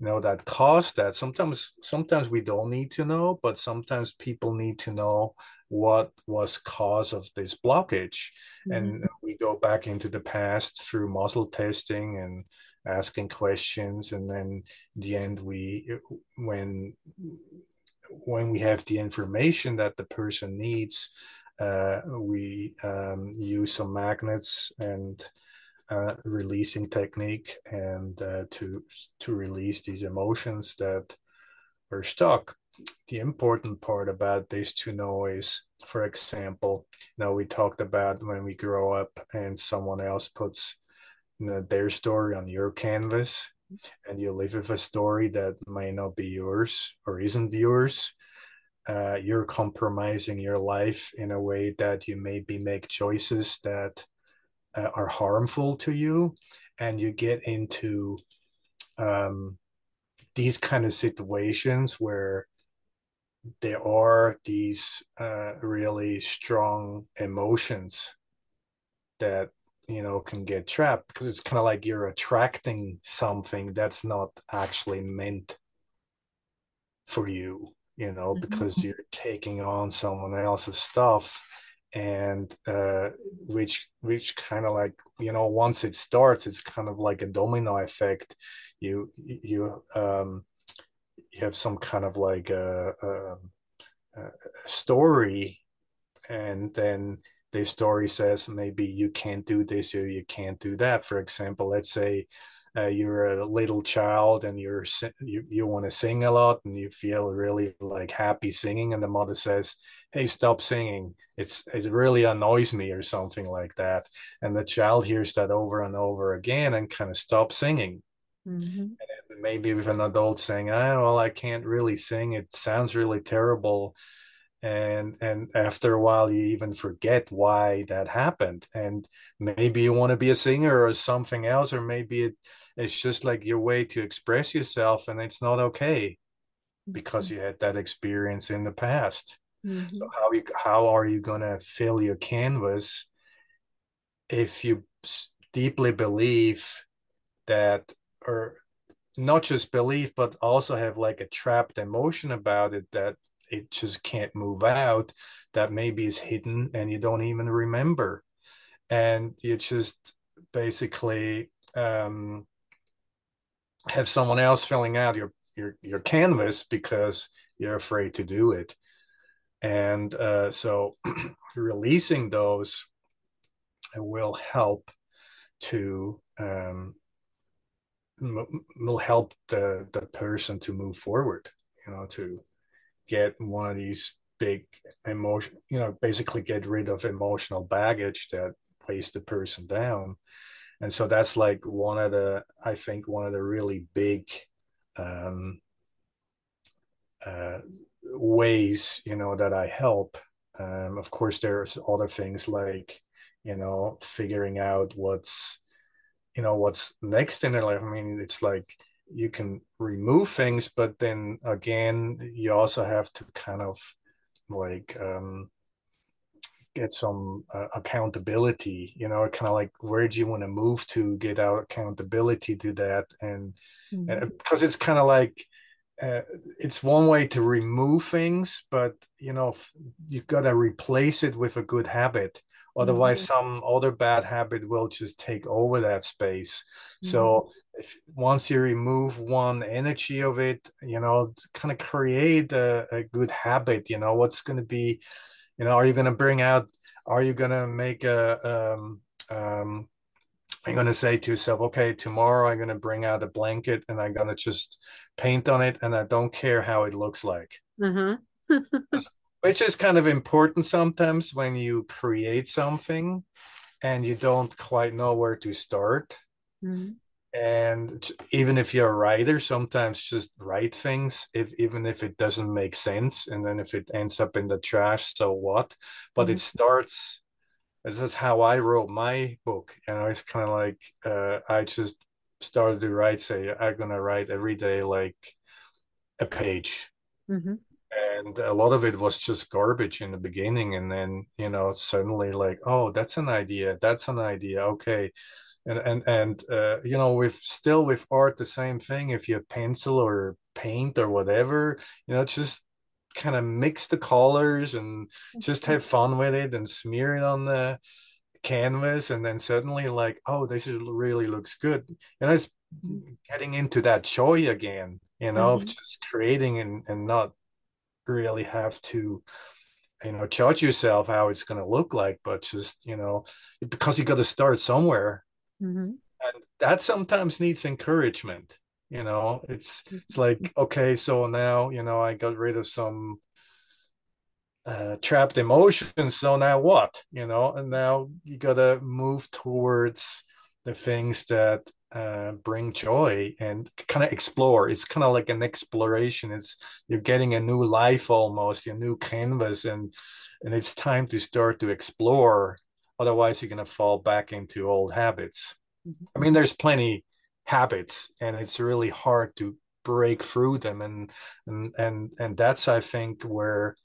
you 0.00 0.06
know 0.06 0.20
that 0.20 0.44
cause 0.44 0.92
that 0.94 1.14
sometimes 1.14 1.72
sometimes 1.82 2.30
we 2.30 2.40
don't 2.40 2.70
need 2.70 2.90
to 2.90 3.04
know 3.04 3.38
but 3.42 3.58
sometimes 3.58 4.14
people 4.14 4.54
need 4.54 4.78
to 4.78 4.92
know 4.92 5.34
what 5.68 6.10
was 6.26 6.58
cause 6.58 7.12
of 7.12 7.28
this 7.36 7.54
blockage 7.56 8.32
Mhm. 8.66 8.76
and 8.76 9.04
we 9.22 9.36
go 9.36 9.56
back 9.56 9.86
into 9.86 10.08
the 10.08 10.20
past 10.20 10.82
through 10.82 11.08
muscle 11.12 11.46
testing 11.46 12.18
and 12.18 12.44
asking 12.86 13.28
questions 13.28 14.12
and 14.12 14.28
then 14.30 14.62
in 14.96 15.00
the 15.00 15.16
end 15.16 15.38
we 15.40 15.88
when 16.36 16.94
when 18.24 18.50
we 18.50 18.58
have 18.58 18.84
the 18.86 18.98
information 18.98 19.76
that 19.76 19.96
the 19.96 20.04
person 20.04 20.56
needs 20.56 21.10
uh, 21.60 22.00
we 22.18 22.74
um, 22.82 23.30
use 23.36 23.74
some 23.74 23.92
magnets 23.92 24.72
and 24.80 25.22
uh, 25.90 26.14
releasing 26.24 26.88
technique 26.88 27.56
and 27.70 28.20
uh, 28.22 28.44
to 28.50 28.84
to 29.20 29.34
release 29.34 29.82
these 29.82 30.02
emotions 30.02 30.74
that 30.76 31.16
are 31.90 32.02
stuck. 32.02 32.56
The 33.08 33.18
important 33.18 33.80
part 33.80 34.08
about 34.08 34.48
these 34.48 34.72
two 34.72 34.92
noise, 34.92 35.64
for 35.86 36.04
example, 36.04 36.86
you 37.18 37.24
know, 37.24 37.32
we 37.32 37.44
talked 37.44 37.80
about 37.80 38.24
when 38.24 38.44
we 38.44 38.54
grow 38.54 38.92
up 38.92 39.10
and 39.34 39.58
someone 39.58 40.00
else 40.00 40.28
puts 40.28 40.76
you 41.38 41.46
know, 41.46 41.60
their 41.62 41.90
story 41.90 42.36
on 42.36 42.48
your 42.48 42.70
canvas 42.70 43.50
and 44.08 44.20
you 44.20 44.32
live 44.32 44.54
with 44.54 44.70
a 44.70 44.76
story 44.76 45.28
that 45.28 45.56
may 45.66 45.90
not 45.90 46.16
be 46.16 46.28
yours 46.28 46.96
or 47.06 47.20
isn't 47.20 47.52
yours 47.52 48.14
uh, 48.88 49.18
you're 49.22 49.44
compromising 49.44 50.38
your 50.38 50.58
life 50.58 51.12
in 51.16 51.30
a 51.30 51.40
way 51.40 51.74
that 51.78 52.08
you 52.08 52.16
maybe 52.16 52.58
make 52.58 52.88
choices 52.88 53.58
that 53.62 54.04
uh, 54.74 54.88
are 54.94 55.06
harmful 55.06 55.76
to 55.76 55.92
you 55.92 56.34
and 56.78 57.00
you 57.00 57.12
get 57.12 57.40
into 57.44 58.18
um, 58.98 59.58
these 60.34 60.58
kind 60.58 60.84
of 60.84 60.92
situations 60.92 61.94
where 61.94 62.46
there 63.60 63.82
are 63.82 64.36
these 64.44 65.02
uh, 65.18 65.52
really 65.62 66.20
strong 66.20 67.06
emotions 67.18 68.14
that 69.18 69.50
you 69.88 70.02
know 70.02 70.20
can 70.20 70.44
get 70.44 70.66
trapped 70.66 71.08
because 71.08 71.26
it's 71.26 71.40
kind 71.40 71.58
of 71.58 71.64
like 71.64 71.84
you're 71.84 72.08
attracting 72.08 72.98
something 73.02 73.72
that's 73.72 74.04
not 74.04 74.30
actually 74.52 75.00
meant 75.00 75.58
for 77.06 77.28
you 77.28 77.66
you 77.96 78.12
know 78.12 78.34
mm-hmm. 78.34 78.48
because 78.48 78.84
you're 78.84 79.04
taking 79.10 79.60
on 79.60 79.90
someone 79.90 80.34
else's 80.34 80.78
stuff 80.78 81.44
and 81.94 82.54
uh, 82.66 83.08
which 83.46 83.88
which 84.00 84.36
kind 84.36 84.64
of 84.64 84.72
like 84.72 84.94
you 85.18 85.32
know 85.32 85.48
once 85.48 85.84
it 85.84 85.94
starts 85.94 86.46
it's 86.46 86.62
kind 86.62 86.88
of 86.88 86.98
like 86.98 87.22
a 87.22 87.26
domino 87.26 87.78
effect 87.78 88.36
you 88.78 89.10
you 89.16 89.82
um 89.94 90.44
you 91.32 91.44
have 91.44 91.54
some 91.54 91.76
kind 91.76 92.04
of 92.04 92.16
like 92.16 92.50
a, 92.50 92.92
a, 93.02 94.20
a 94.20 94.30
story 94.66 95.58
and 96.28 96.72
then 96.74 97.18
the 97.52 97.64
story 97.64 98.08
says 98.08 98.48
maybe 98.48 98.86
you 98.86 99.10
can't 99.10 99.44
do 99.44 99.64
this 99.64 99.94
or 99.94 100.06
you 100.06 100.24
can't 100.26 100.58
do 100.60 100.76
that. 100.76 101.04
For 101.04 101.18
example, 101.18 101.68
let's 101.68 101.90
say 101.90 102.26
uh, 102.76 102.86
you're 102.86 103.38
a 103.38 103.44
little 103.44 103.82
child 103.82 104.44
and 104.44 104.58
you're 104.58 104.84
you, 105.20 105.44
you 105.48 105.66
want 105.66 105.84
to 105.84 105.90
sing 105.90 106.24
a 106.24 106.30
lot 106.30 106.60
and 106.64 106.78
you 106.78 106.88
feel 106.88 107.32
really 107.32 107.74
like 107.80 108.10
happy 108.10 108.50
singing 108.50 108.94
and 108.94 109.02
the 109.02 109.08
mother 109.08 109.34
says 109.34 109.76
hey 110.12 110.26
stop 110.26 110.60
singing. 110.60 111.14
It's 111.36 111.66
it 111.72 111.90
really 111.90 112.24
annoys 112.24 112.72
me 112.74 112.92
or 112.92 113.02
something 113.02 113.46
like 113.46 113.74
that. 113.76 114.08
And 114.42 114.56
the 114.56 114.64
child 114.64 115.04
hears 115.04 115.34
that 115.34 115.50
over 115.50 115.82
and 115.82 115.96
over 115.96 116.34
again 116.34 116.74
and 116.74 116.90
kind 116.90 117.10
of 117.10 117.16
stops 117.16 117.56
singing. 117.56 118.02
Mm-hmm. 118.48 118.94
maybe 119.42 119.74
with 119.74 119.86
an 119.86 120.00
adult 120.00 120.40
saying 120.40 120.70
oh 120.70 121.04
well 121.04 121.18
i 121.18 121.28
can't 121.28 121.66
really 121.66 121.96
sing. 121.96 122.32
It 122.32 122.54
sounds 122.54 122.96
really 122.96 123.20
terrible 123.20 123.94
and 124.62 125.16
and 125.22 125.48
after 125.54 125.94
a 125.94 126.00
while 126.00 126.30
you 126.30 126.42
even 126.42 126.74
forget 126.74 127.30
why 127.30 127.82
that 127.88 128.08
happened 128.08 128.66
and 128.74 129.08
maybe 129.38 129.80
you 129.82 129.92
want 129.92 130.10
to 130.10 130.16
be 130.16 130.30
a 130.30 130.34
singer 130.34 130.84
or 130.84 130.92
something 130.92 131.46
else 131.46 131.72
or 131.72 131.80
maybe 131.80 132.24
it, 132.24 132.34
it's 132.76 133.00
just 133.00 133.24
like 133.24 133.44
your 133.44 133.58
way 133.58 133.84
to 133.84 134.02
express 134.02 134.54
yourself 134.54 135.08
and 135.08 135.20
it's 135.20 135.40
not 135.40 135.58
okay 135.58 136.18
because 136.90 137.28
mm-hmm. 137.28 137.36
you 137.36 137.40
had 137.40 137.58
that 137.60 137.76
experience 137.76 138.50
in 138.50 138.64
the 138.64 138.72
past 138.72 139.38
mm-hmm. 139.66 139.86
so 139.92 140.08
how 140.14 140.30
you 140.32 140.42
how 140.62 140.88
are 140.88 141.06
you 141.06 141.20
going 141.20 141.40
to 141.40 141.58
fill 141.60 142.02
your 142.02 142.16
canvas 142.16 143.08
if 144.28 144.62
you 144.64 144.84
deeply 145.54 145.90
believe 145.90 146.84
that 147.46 147.92
or 148.26 148.56
not 149.16 149.42
just 149.42 149.72
believe 149.72 150.12
but 150.14 150.36
also 150.42 150.76
have 150.76 150.98
like 150.98 151.22
a 151.22 151.26
trapped 151.26 151.78
emotion 151.78 152.30
about 152.30 152.74
it 152.74 152.86
that 152.92 153.16
it 153.50 153.70
just 153.70 154.02
can't 154.02 154.34
move 154.34 154.62
out 154.62 155.12
that 155.52 155.72
maybe 155.72 156.06
is 156.06 156.18
hidden 156.18 156.70
and 156.74 156.90
you 156.90 156.98
don't 156.98 157.22
even 157.22 157.48
remember. 157.48 158.22
And 158.88 159.34
you 159.42 159.56
just 159.56 160.14
basically 160.52 161.50
um, 161.76 162.46
have 163.88 164.08
someone 164.08 164.38
else 164.38 164.64
filling 164.64 164.96
out 164.96 165.16
your 165.16 165.32
your 165.56 165.76
your 165.82 166.00
canvas 166.00 166.64
because 166.64 167.28
you're 167.58 167.76
afraid 167.76 168.14
to 168.14 168.24
do 168.24 168.52
it. 168.52 168.74
And 169.62 170.12
uh, 170.14 170.50
so 170.50 170.96
releasing 171.56 172.30
those 172.30 172.86
will 173.96 174.34
help 174.34 174.90
to 175.60 176.20
um, 176.38 176.94
will 178.20 178.98
help 178.98 179.34
the 179.48 179.88
the 179.92 180.02
person 180.02 180.58
to 180.60 180.72
move 180.72 180.96
forward 180.96 181.48
you 181.86 181.92
know 181.92 182.06
to 182.06 182.40
get 183.10 183.34
one 183.38 183.70
of 183.70 183.76
these 183.76 184.14
big 184.38 184.64
emotion, 185.04 185.56
you 185.68 185.78
know, 185.78 185.96
basically 186.00 186.42
get 186.42 186.64
rid 186.66 186.88
of 186.88 187.04
emotional 187.04 187.64
baggage 187.64 188.28
that 188.28 188.52
weighs 188.88 189.10
the 189.10 189.20
person 189.20 189.66
down. 189.66 190.16
And 190.80 190.90
so 190.90 191.06
that's 191.06 191.36
like 191.36 191.66
one 191.66 191.98
of 191.98 192.12
the, 192.12 192.42
I 192.64 192.74
think, 192.74 193.06
one 193.06 193.26
of 193.26 193.32
the 193.32 193.42
really 193.42 193.84
big 193.94 194.22
um, 194.96 195.60
uh, 197.26 197.58
ways, 198.04 199.02
you 199.04 199.16
know, 199.16 199.36
that 199.36 199.52
I 199.52 199.66
help. 199.66 200.16
Um, 200.58 200.96
of 200.96 201.10
course, 201.10 201.38
there's 201.38 201.78
other 201.86 202.08
things 202.08 202.48
like, 202.48 203.02
you 203.44 203.56
know, 203.56 203.98
figuring 204.00 204.58
out 204.58 204.92
what's, 204.96 205.60
you 206.34 206.42
know, 206.42 206.56
what's 206.56 206.94
next 207.02 207.44
in 207.44 207.52
their 207.52 207.64
life. 207.64 207.82
I 207.82 207.90
mean, 207.90 208.20
it's 208.20 208.40
like, 208.40 208.64
you 209.14 209.30
can 209.30 209.60
remove 209.78 210.28
things 210.28 210.68
but 210.68 210.98
then 210.98 211.38
again 211.44 212.18
you 212.34 212.52
also 212.52 212.84
have 212.84 213.12
to 213.12 213.24
kind 213.34 213.62
of 213.62 213.78
like 214.48 214.96
um, 215.00 215.48
get 216.74 216.92
some 216.92 217.44
uh, 217.52 217.66
accountability 217.74 218.92
you 218.96 219.08
know 219.08 219.28
kind 219.28 219.48
of 219.48 219.54
like 219.54 219.72
where 219.80 220.06
do 220.08 220.18
you 220.18 220.26
want 220.26 220.42
to 220.42 220.48
move 220.48 220.86
to 220.86 221.16
get 221.18 221.38
out 221.38 221.62
accountability 221.62 222.56
to 222.56 222.72
that 222.72 223.06
and, 223.20 223.54
mm-hmm. 223.92 224.28
because 224.38 224.62
it's 224.62 224.76
kind 224.76 224.98
of 224.98 225.06
like 225.06 225.44
uh, 226.02 226.22
it's 226.58 226.82
one 226.82 227.08
way 227.08 227.26
to 227.26 227.42
remove 227.42 228.02
things 228.04 228.64
but 228.70 228.94
you 229.18 229.32
know 229.32 229.54
you've 230.08 230.26
got 230.26 230.42
to 230.42 230.54
replace 230.54 231.22
it 231.22 231.36
with 231.36 231.56
a 231.56 231.62
good 231.62 231.86
habit 231.86 232.42
Otherwise, 232.80 233.22
mm-hmm. 233.22 233.40
some 233.40 233.62
other 233.66 233.92
bad 233.92 234.24
habit 234.24 234.66
will 234.66 234.88
just 234.88 235.18
take 235.18 235.46
over 235.46 235.80
that 235.80 236.02
space. 236.02 236.64
Mm-hmm. 237.04 237.08
So, 237.08 237.50
if 237.74 237.96
once 238.14 238.50
you 238.50 238.60
remove 238.60 239.18
one 239.18 239.62
energy 239.62 240.20
of 240.20 240.38
it, 240.38 240.70
you 240.82 240.98
know, 240.98 241.34
kind 241.52 241.72
of 241.72 241.78
create 241.78 242.52
a, 242.52 242.86
a 242.90 243.04
good 243.04 243.30
habit. 243.30 243.90
You 243.90 243.98
know, 243.98 244.14
what's 244.14 244.40
going 244.40 244.58
to 244.58 244.64
be, 244.64 245.00
you 245.58 245.64
know, 245.66 245.72
are 245.72 245.84
you 245.84 245.92
going 245.92 246.06
to 246.06 246.16
bring 246.24 246.40
out? 246.40 246.68
Are 247.06 247.22
you 247.22 247.34
going 247.34 247.50
to 247.50 247.66
make 247.66 248.04
a 248.04 248.74
um, 248.74 249.00
um, 249.30 249.88
I'm 250.66 250.74
going 250.74 250.86
to 250.86 250.94
say 250.94 251.16
to 251.16 251.30
yourself, 251.30 251.60
okay, 251.60 251.94
tomorrow 251.94 252.48
I'm 252.48 252.58
going 252.58 252.68
to 252.68 252.74
bring 252.74 253.04
out 253.04 253.22
a 253.22 253.26
blanket 253.26 253.84
and 253.88 254.00
I'm 254.00 254.12
going 254.12 254.28
to 254.28 254.34
just 254.34 254.78
paint 255.16 255.48
on 255.48 255.62
it 255.62 255.78
and 255.82 255.94
I 255.94 256.04
don't 256.04 256.32
care 256.32 256.60
how 256.60 256.84
it 256.84 256.94
looks 256.94 257.24
like. 257.24 257.52
Mm-hmm. 257.80 258.56
which 259.42 259.62
is 259.62 259.76
kind 259.76 259.98
of 259.98 260.06
important 260.06 260.66
sometimes 260.66 261.34
when 261.34 261.56
you 261.56 261.84
create 261.84 262.48
something 262.48 263.24
and 263.82 264.04
you 264.04 264.14
don't 264.14 264.54
quite 264.56 264.94
know 264.94 265.14
where 265.14 265.36
to 265.36 265.52
start. 265.52 266.16
Mm-hmm. 266.62 266.92
And 267.32 268.10
even 268.32 268.58
if 268.58 268.74
you're 268.74 268.90
a 268.90 268.92
writer, 268.92 269.38
sometimes 269.38 270.02
just 270.02 270.32
write 270.38 270.74
things, 270.74 271.28
if 271.32 271.54
even 271.58 271.86
if 271.86 272.02
it 272.02 272.16
doesn't 272.16 272.52
make 272.52 272.74
sense, 272.74 273.28
and 273.28 273.46
then 273.46 273.60
if 273.60 273.72
it 273.72 273.90
ends 273.94 274.18
up 274.18 274.36
in 274.36 274.48
the 274.48 274.58
trash, 274.58 275.14
so 275.14 275.32
what? 275.32 275.76
But 276.14 276.24
mm-hmm. 276.24 276.32
it 276.32 276.40
starts. 276.40 277.22
This 277.84 278.00
is 278.00 278.16
how 278.16 278.40
I 278.40 278.58
wrote 278.58 278.90
my 278.90 279.38
book. 279.46 279.76
You 279.86 279.94
know, 279.94 280.06
it's 280.06 280.22
kind 280.22 280.48
of 280.48 280.54
like 280.54 280.80
uh, 281.04 281.38
I 281.48 281.64
just 281.64 281.96
started 282.40 282.80
to 282.80 282.90
write. 282.90 283.20
Say, 283.20 283.54
I'm 283.58 283.76
gonna 283.76 284.02
write 284.02 284.28
every 284.28 284.56
day 284.56 284.82
like 284.82 285.16
a 286.18 286.26
page. 286.26 286.90
Mm-hmm 287.30 287.54
and 287.92 288.38
a 288.38 288.52
lot 288.52 288.72
of 288.72 288.84
it 288.84 288.98
was 288.98 289.18
just 289.18 289.50
garbage 289.50 290.00
in 290.00 290.10
the 290.10 290.16
beginning 290.16 290.74
and 290.74 290.90
then 290.90 291.24
you 291.38 291.50
know 291.50 291.72
suddenly 291.72 292.32
like 292.32 292.58
oh 292.64 292.90
that's 292.92 293.16
an 293.16 293.28
idea 293.28 293.78
that's 293.80 294.08
an 294.08 294.18
idea 294.18 294.62
okay. 294.62 295.10
And 295.66 295.78
and 295.78 296.02
and 296.06 296.44
uh, 296.50 296.80
you 296.82 296.96
know 296.96 297.12
with 297.12 297.34
still 297.34 297.84
with 297.84 298.06
art 298.10 298.38
the 298.38 298.46
same 298.46 298.78
thing 298.78 299.10
if 299.10 299.28
you 299.28 299.34
have 299.34 299.48
pencil 299.50 299.98
or 299.98 300.36
paint 300.54 300.98
or 300.98 301.10
whatever 301.10 301.76
you 302.06 302.14
know 302.14 302.24
just 302.24 302.64
kind 303.14 303.36
of 303.36 303.44
mix 303.44 303.86
the 303.86 303.98
colors 303.98 304.74
and 304.74 305.10
just 305.38 305.66
have 305.66 305.84
fun 305.84 306.16
with 306.16 306.34
it 306.34 306.54
and 306.54 306.66
smear 306.66 307.16
it 307.16 307.22
on 307.22 307.44
the 307.44 307.78
canvas 308.42 309.10
and 309.10 309.22
then 309.22 309.38
suddenly 309.38 309.86
like 309.90 310.18
oh 310.26 310.46
this 310.46 310.66
is, 310.66 310.80
really 310.80 311.26
looks 311.26 311.56
good. 311.56 311.86
And 312.22 312.30
it's 312.30 312.50
getting 313.28 313.52
into 313.52 313.82
that 313.82 314.04
joy 314.04 314.48
again 314.48 315.00
you 315.18 315.32
know 315.32 315.48
mm-hmm. 315.48 315.62
of 315.62 315.66
just 315.66 316.06
creating 316.10 316.58
and, 316.58 316.84
and 316.88 317.06
not 317.06 317.32
really 318.10 318.44
have 318.44 318.80
to 318.82 319.22
you 320.04 320.12
know 320.12 320.26
judge 320.26 320.62
yourself 320.62 321.06
how 321.06 321.28
it's 321.28 321.44
going 321.44 321.58
to 321.58 321.66
look 321.66 321.94
like 321.94 322.18
but 322.24 322.42
just 322.42 322.86
you 322.86 322.96
know 322.96 323.24
because 323.66 323.98
you 323.98 324.04
got 324.04 324.16
to 324.16 324.24
start 324.24 324.58
somewhere. 324.58 325.24
Mm-hmm. 325.62 325.90
and 325.90 326.44
that 326.58 326.80
sometimes 326.80 327.38
needs 327.38 327.66
encouragement 327.66 328.58
you 328.90 329.04
know? 329.04 329.40
It's 329.48 329.84
it's 329.92 330.18
like 330.18 330.52
okay 330.56 330.96
so 330.96 331.26
now 331.26 331.70
you 331.70 331.82
know 331.82 332.00
i 332.00 332.14
got 332.14 332.36
rid 332.36 332.56
of 332.56 332.66
some 332.66 333.20
uh, 334.66 334.96
trapped 335.00 335.38
emotions 335.38 336.16
so 336.16 336.36
now 336.36 336.60
what 336.60 337.02
you 337.10 337.26
know? 337.26 337.52
And 337.52 337.70
now 337.70 338.10
you 338.24 338.36
gotta 338.36 338.78
move 338.82 339.30
towards 339.30 340.22
the 340.64 340.74
things 340.74 341.24
that 341.26 341.62
uh, 341.92 342.32
bring 342.32 342.72
joy 342.72 343.34
and 343.40 343.68
kind 343.88 344.04
of 344.04 344.12
explore. 344.12 344.68
It's 344.68 344.84
kind 344.84 345.04
of 345.04 345.12
like 345.12 345.28
an 345.28 345.42
exploration. 345.42 346.32
It's 346.32 346.82
you're 346.88 347.00
getting 347.00 347.34
a 347.34 347.40
new 347.40 347.64
life 347.64 348.10
almost 348.10 348.66
a 348.66 348.74
new 348.74 348.96
canvas 348.96 349.64
and 349.64 349.92
and 350.42 350.54
it's 350.54 350.74
time 350.74 351.06
to 351.08 351.18
start 351.18 351.60
to 351.60 351.68
explore. 351.68 352.58
Otherwise 352.98 353.42
you're 353.42 353.56
to 353.56 353.64
fall 353.64 353.98
back 353.98 354.32
into 354.32 354.68
old 354.68 354.92
habits. 354.92 355.56
Mm-hmm. 355.88 356.04
i 356.14 356.18
mean 356.20 356.32
there's 356.34 356.52
plenty 356.52 357.04
habits 357.44 358.12
and 358.20 358.36
it's 358.36 358.60
really 358.60 358.90
hard 358.90 359.34
to 359.36 359.56
break 359.82 360.22
through 360.22 360.58
them 360.58 360.82
and 360.82 361.10
and 361.46 361.74
and, 361.78 362.12
and 362.18 362.36
that's 362.36 362.68
i 362.68 362.80
think 362.80 363.22
where 363.22 363.76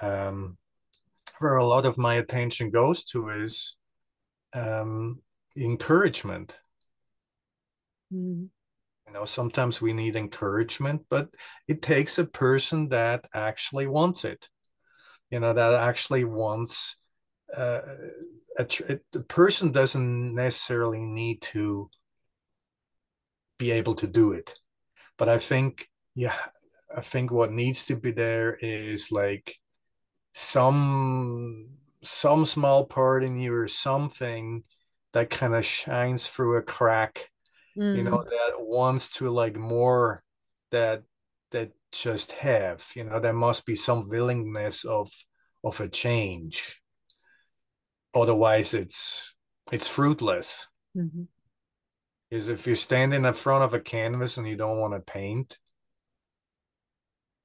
um 0.00 0.58
where 1.38 1.56
a 1.56 1.66
lot 1.66 1.86
of 1.86 1.96
my 1.96 2.16
attention 2.16 2.68
goes 2.68 3.04
to 3.04 3.28
is 3.28 3.78
um 4.52 5.18
encouragement 5.56 6.60
mm. 8.14 8.48
you 9.06 9.12
know 9.12 9.24
sometimes 9.24 9.82
we 9.82 9.92
need 9.92 10.16
encouragement 10.16 11.02
but 11.08 11.28
it 11.68 11.82
takes 11.82 12.18
a 12.18 12.24
person 12.24 12.88
that 12.88 13.26
actually 13.34 13.86
wants 13.86 14.24
it 14.24 14.48
you 15.30 15.40
know 15.40 15.52
that 15.52 15.74
actually 15.74 16.24
wants 16.24 16.96
uh, 17.56 17.80
a, 18.58 18.66
a, 19.14 19.20
person 19.20 19.70
doesn't 19.72 20.34
necessarily 20.34 21.04
need 21.04 21.40
to 21.42 21.88
be 23.58 23.70
able 23.72 23.94
to 23.96 24.06
do 24.06 24.32
it. 24.32 24.54
But 25.16 25.28
I 25.28 25.38
think, 25.38 25.88
yeah, 26.14 26.36
I 26.94 27.00
think 27.00 27.30
what 27.30 27.52
needs 27.52 27.86
to 27.86 27.96
be 27.96 28.10
there 28.12 28.56
is 28.60 29.10
like 29.12 29.56
some 30.32 31.68
some 32.02 32.44
small 32.44 32.84
part 32.84 33.24
in 33.24 33.38
you 33.38 33.54
or 33.54 33.68
something 33.68 34.62
that 35.12 35.30
kind 35.30 35.54
of 35.54 35.64
shines 35.64 36.28
through 36.28 36.56
a 36.56 36.62
crack, 36.62 37.30
mm. 37.76 37.96
you 37.96 38.04
know, 38.04 38.18
mm. 38.18 38.24
that 38.24 38.52
wants 38.58 39.18
to 39.18 39.30
like 39.30 39.56
more 39.56 40.22
that 40.70 41.02
that 41.50 41.72
just 41.92 42.32
have, 42.32 42.84
you 42.96 43.04
know, 43.04 43.20
there 43.20 43.32
must 43.32 43.66
be 43.66 43.74
some 43.74 44.08
willingness 44.08 44.84
of 44.84 45.10
of 45.62 45.80
a 45.80 45.88
change. 45.88 46.80
Otherwise 48.14 48.74
it's 48.74 49.36
it's 49.72 49.88
fruitless. 49.88 50.68
Mm-hmm 50.96 51.24
is 52.34 52.48
if 52.48 52.66
you're 52.66 52.76
standing 52.76 53.24
in 53.24 53.34
front 53.34 53.62
of 53.62 53.74
a 53.74 53.80
canvas 53.80 54.38
and 54.38 54.48
you 54.48 54.56
don't 54.56 54.80
want 54.80 54.92
to 54.92 55.00
paint 55.00 55.56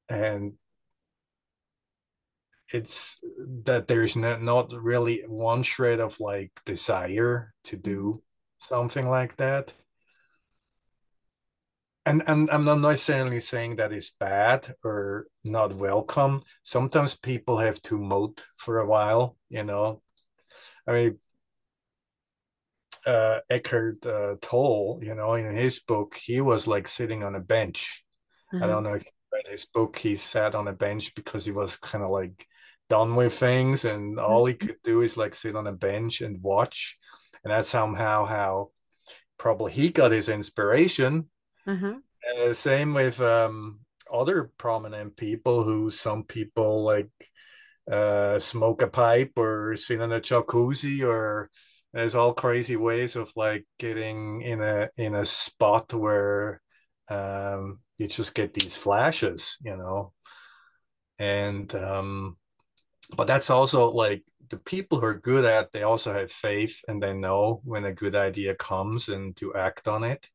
and 0.10 0.54
it's 2.72 3.20
that 3.64 3.88
there's 3.88 4.16
not, 4.16 4.42
not 4.42 4.74
really 4.74 5.24
one 5.28 5.62
shred 5.62 6.00
of 6.00 6.20
like 6.20 6.52
desire 6.66 7.54
to 7.64 7.78
do 7.78 8.22
something 8.58 9.08
like 9.08 9.36
that 9.38 9.72
and 12.10 12.24
and 12.28 12.50
i'm 12.50 12.66
not 12.66 12.80
necessarily 12.80 13.40
saying 13.40 13.76
that 13.76 13.94
it's 13.94 14.16
bad 14.20 14.74
or 14.84 15.28
not 15.44 15.74
welcome 15.74 16.42
sometimes 16.64 17.16
people 17.16 17.58
have 17.58 17.80
to 17.82 17.98
moat 17.98 18.44
for 18.58 18.80
a 18.80 18.86
while 18.86 19.38
you 19.50 19.64
know 19.64 20.02
i 20.88 20.92
mean 20.92 21.20
uh, 23.06 23.40
Eckhart 23.50 24.06
uh, 24.06 24.36
Tolle, 24.42 25.00
you 25.02 25.16
know, 25.16 25.34
in 25.34 25.56
his 25.56 25.80
book, 25.80 26.16
he 26.22 26.42
was 26.42 26.68
like 26.68 26.88
sitting 26.88 27.24
on 27.24 27.34
a 27.34 27.40
bench. 27.40 28.04
Mm-hmm. 28.54 28.64
I 28.64 28.68
don't 28.68 28.84
know 28.84 28.94
if 28.94 29.06
you 29.06 29.12
read 29.32 29.48
his 29.48 29.66
book. 29.66 29.98
He 29.98 30.16
sat 30.18 30.54
on 30.54 30.68
a 30.68 30.74
bench 30.74 31.16
because 31.16 31.46
he 31.46 31.52
was 31.52 31.78
kind 31.78 32.04
of 32.04 32.10
like 32.10 32.46
done 32.90 33.16
with 33.16 33.34
things, 33.34 33.86
and 33.86 34.18
mm-hmm. 34.18 34.26
all 34.26 34.46
he 34.46 34.54
could 34.54 34.76
do 34.84 35.02
is 35.02 35.18
like 35.18 35.34
sit 35.34 35.56
on 35.56 35.66
a 35.66 35.72
bench 35.72 36.22
and 36.22 36.44
watch. 36.44 36.98
And 37.44 37.52
that's 37.52 37.70
somehow 37.70 38.26
how 38.26 38.72
probably 39.38 39.72
he 39.72 39.90
got 39.90 40.12
his 40.12 40.28
inspiration. 40.28 41.30
Mm-hmm. 41.70 41.98
Uh, 42.48 42.54
same 42.54 42.94
with 42.94 43.22
um, 43.22 43.80
other 44.12 44.52
prominent 44.58 45.16
people 45.16 45.64
who 45.64 45.92
some 45.92 46.24
people 46.24 46.84
like 46.84 47.10
uh, 47.92 48.40
smoke 48.40 48.82
a 48.82 48.88
pipe 48.88 49.34
or 49.38 49.76
sit 49.76 50.02
in 50.02 50.12
a 50.12 50.20
jacuzzi 50.20 51.08
or 51.08 51.50
there's 51.94 52.16
all 52.16 52.34
crazy 52.34 52.76
ways 52.76 53.16
of 53.16 53.32
like 53.36 53.66
getting 53.78 54.42
in 54.42 54.62
a 54.62 54.90
in 54.98 55.16
a 55.16 55.26
spot 55.26 55.94
where 55.94 56.62
um, 57.10 57.80
you 57.98 58.08
just 58.08 58.36
get 58.36 58.54
these 58.54 58.76
flashes, 58.76 59.58
you 59.64 59.76
know, 59.76 60.14
and 61.18 61.74
um, 61.76 62.38
but 63.16 63.28
that's 63.28 63.50
also 63.50 63.92
like 63.92 64.24
the 64.50 64.58
people 64.58 65.00
who 65.00 65.06
are 65.06 65.20
good 65.20 65.46
at 65.46 65.72
they 65.72 65.84
also 65.84 66.14
have 66.14 66.32
faith 66.32 66.82
and 66.88 67.02
they 67.02 67.14
know 67.14 67.62
when 67.64 67.86
a 67.86 67.94
good 67.94 68.16
idea 68.16 68.56
comes 68.56 69.10
and 69.10 69.36
to 69.36 69.54
act 69.56 69.88
on 69.88 70.04
it 70.04 70.28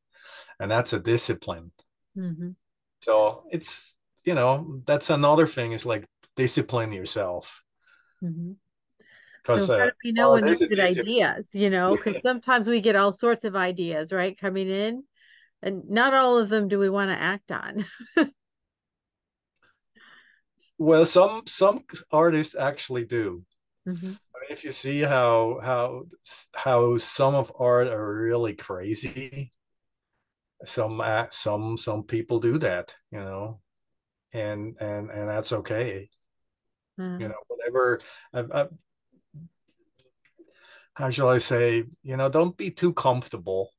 and 0.59 0.71
that's 0.71 0.93
a 0.93 0.99
discipline 0.99 1.71
mm-hmm. 2.17 2.51
so 2.99 3.43
it's 3.49 3.95
you 4.25 4.33
know 4.33 4.81
that's 4.85 5.09
another 5.09 5.47
thing 5.47 5.71
is 5.71 5.85
like 5.85 6.05
discipline 6.35 6.91
yourself 6.91 7.63
mm-hmm. 8.23 8.53
Because 9.45 9.67
so 9.67 9.77
how 9.77 9.85
uh, 9.85 9.87
do 9.87 9.93
we 10.03 10.11
know 10.11 10.31
when 10.31 10.41
there's 10.41 10.57
good 10.57 10.79
ideas? 10.79 11.49
You 11.53 11.69
know, 11.69 11.91
because 11.91 12.19
sometimes 12.23 12.67
we 12.67 12.81
get 12.81 12.95
all 12.95 13.13
sorts 13.13 13.43
of 13.43 13.55
ideas, 13.55 14.11
right, 14.11 14.35
coming 14.35 14.67
in, 14.67 15.03
and 15.61 15.87
not 15.89 16.15
all 16.15 16.39
of 16.39 16.49
them 16.49 16.67
do 16.67 16.79
we 16.79 16.89
want 16.89 17.11
to 17.11 17.21
act 17.21 17.51
on. 17.51 17.85
well, 20.79 21.05
some 21.05 21.43
some 21.45 21.83
artists 22.11 22.55
actually 22.55 23.05
do. 23.05 23.43
Mm-hmm. 23.87 24.07
I 24.07 24.09
mean, 24.09 24.49
if 24.49 24.63
you 24.63 24.71
see 24.71 25.01
how 25.01 25.59
how 25.61 26.05
how 26.55 26.97
some 26.97 27.35
of 27.35 27.51
art 27.59 27.87
are 27.87 28.15
really 28.15 28.55
crazy, 28.55 29.51
some 30.65 31.01
some 31.31 31.77
some 31.77 32.03
people 32.03 32.39
do 32.39 32.57
that, 32.59 32.95
you 33.11 33.19
know, 33.19 33.59
and 34.33 34.75
and 34.79 35.09
and 35.09 35.29
that's 35.29 35.53
okay. 35.53 36.09
Mm-hmm. 36.99 37.21
You 37.21 37.27
know, 37.29 37.35
whatever. 37.47 37.99
I've, 38.33 38.51
I've, 38.51 38.69
how 40.93 41.09
shall 41.09 41.29
I 41.29 41.39
say, 41.39 41.83
you 42.03 42.17
know, 42.17 42.29
don't 42.29 42.55
be 42.55 42.71
too 42.71 42.93
comfortable. 42.93 43.71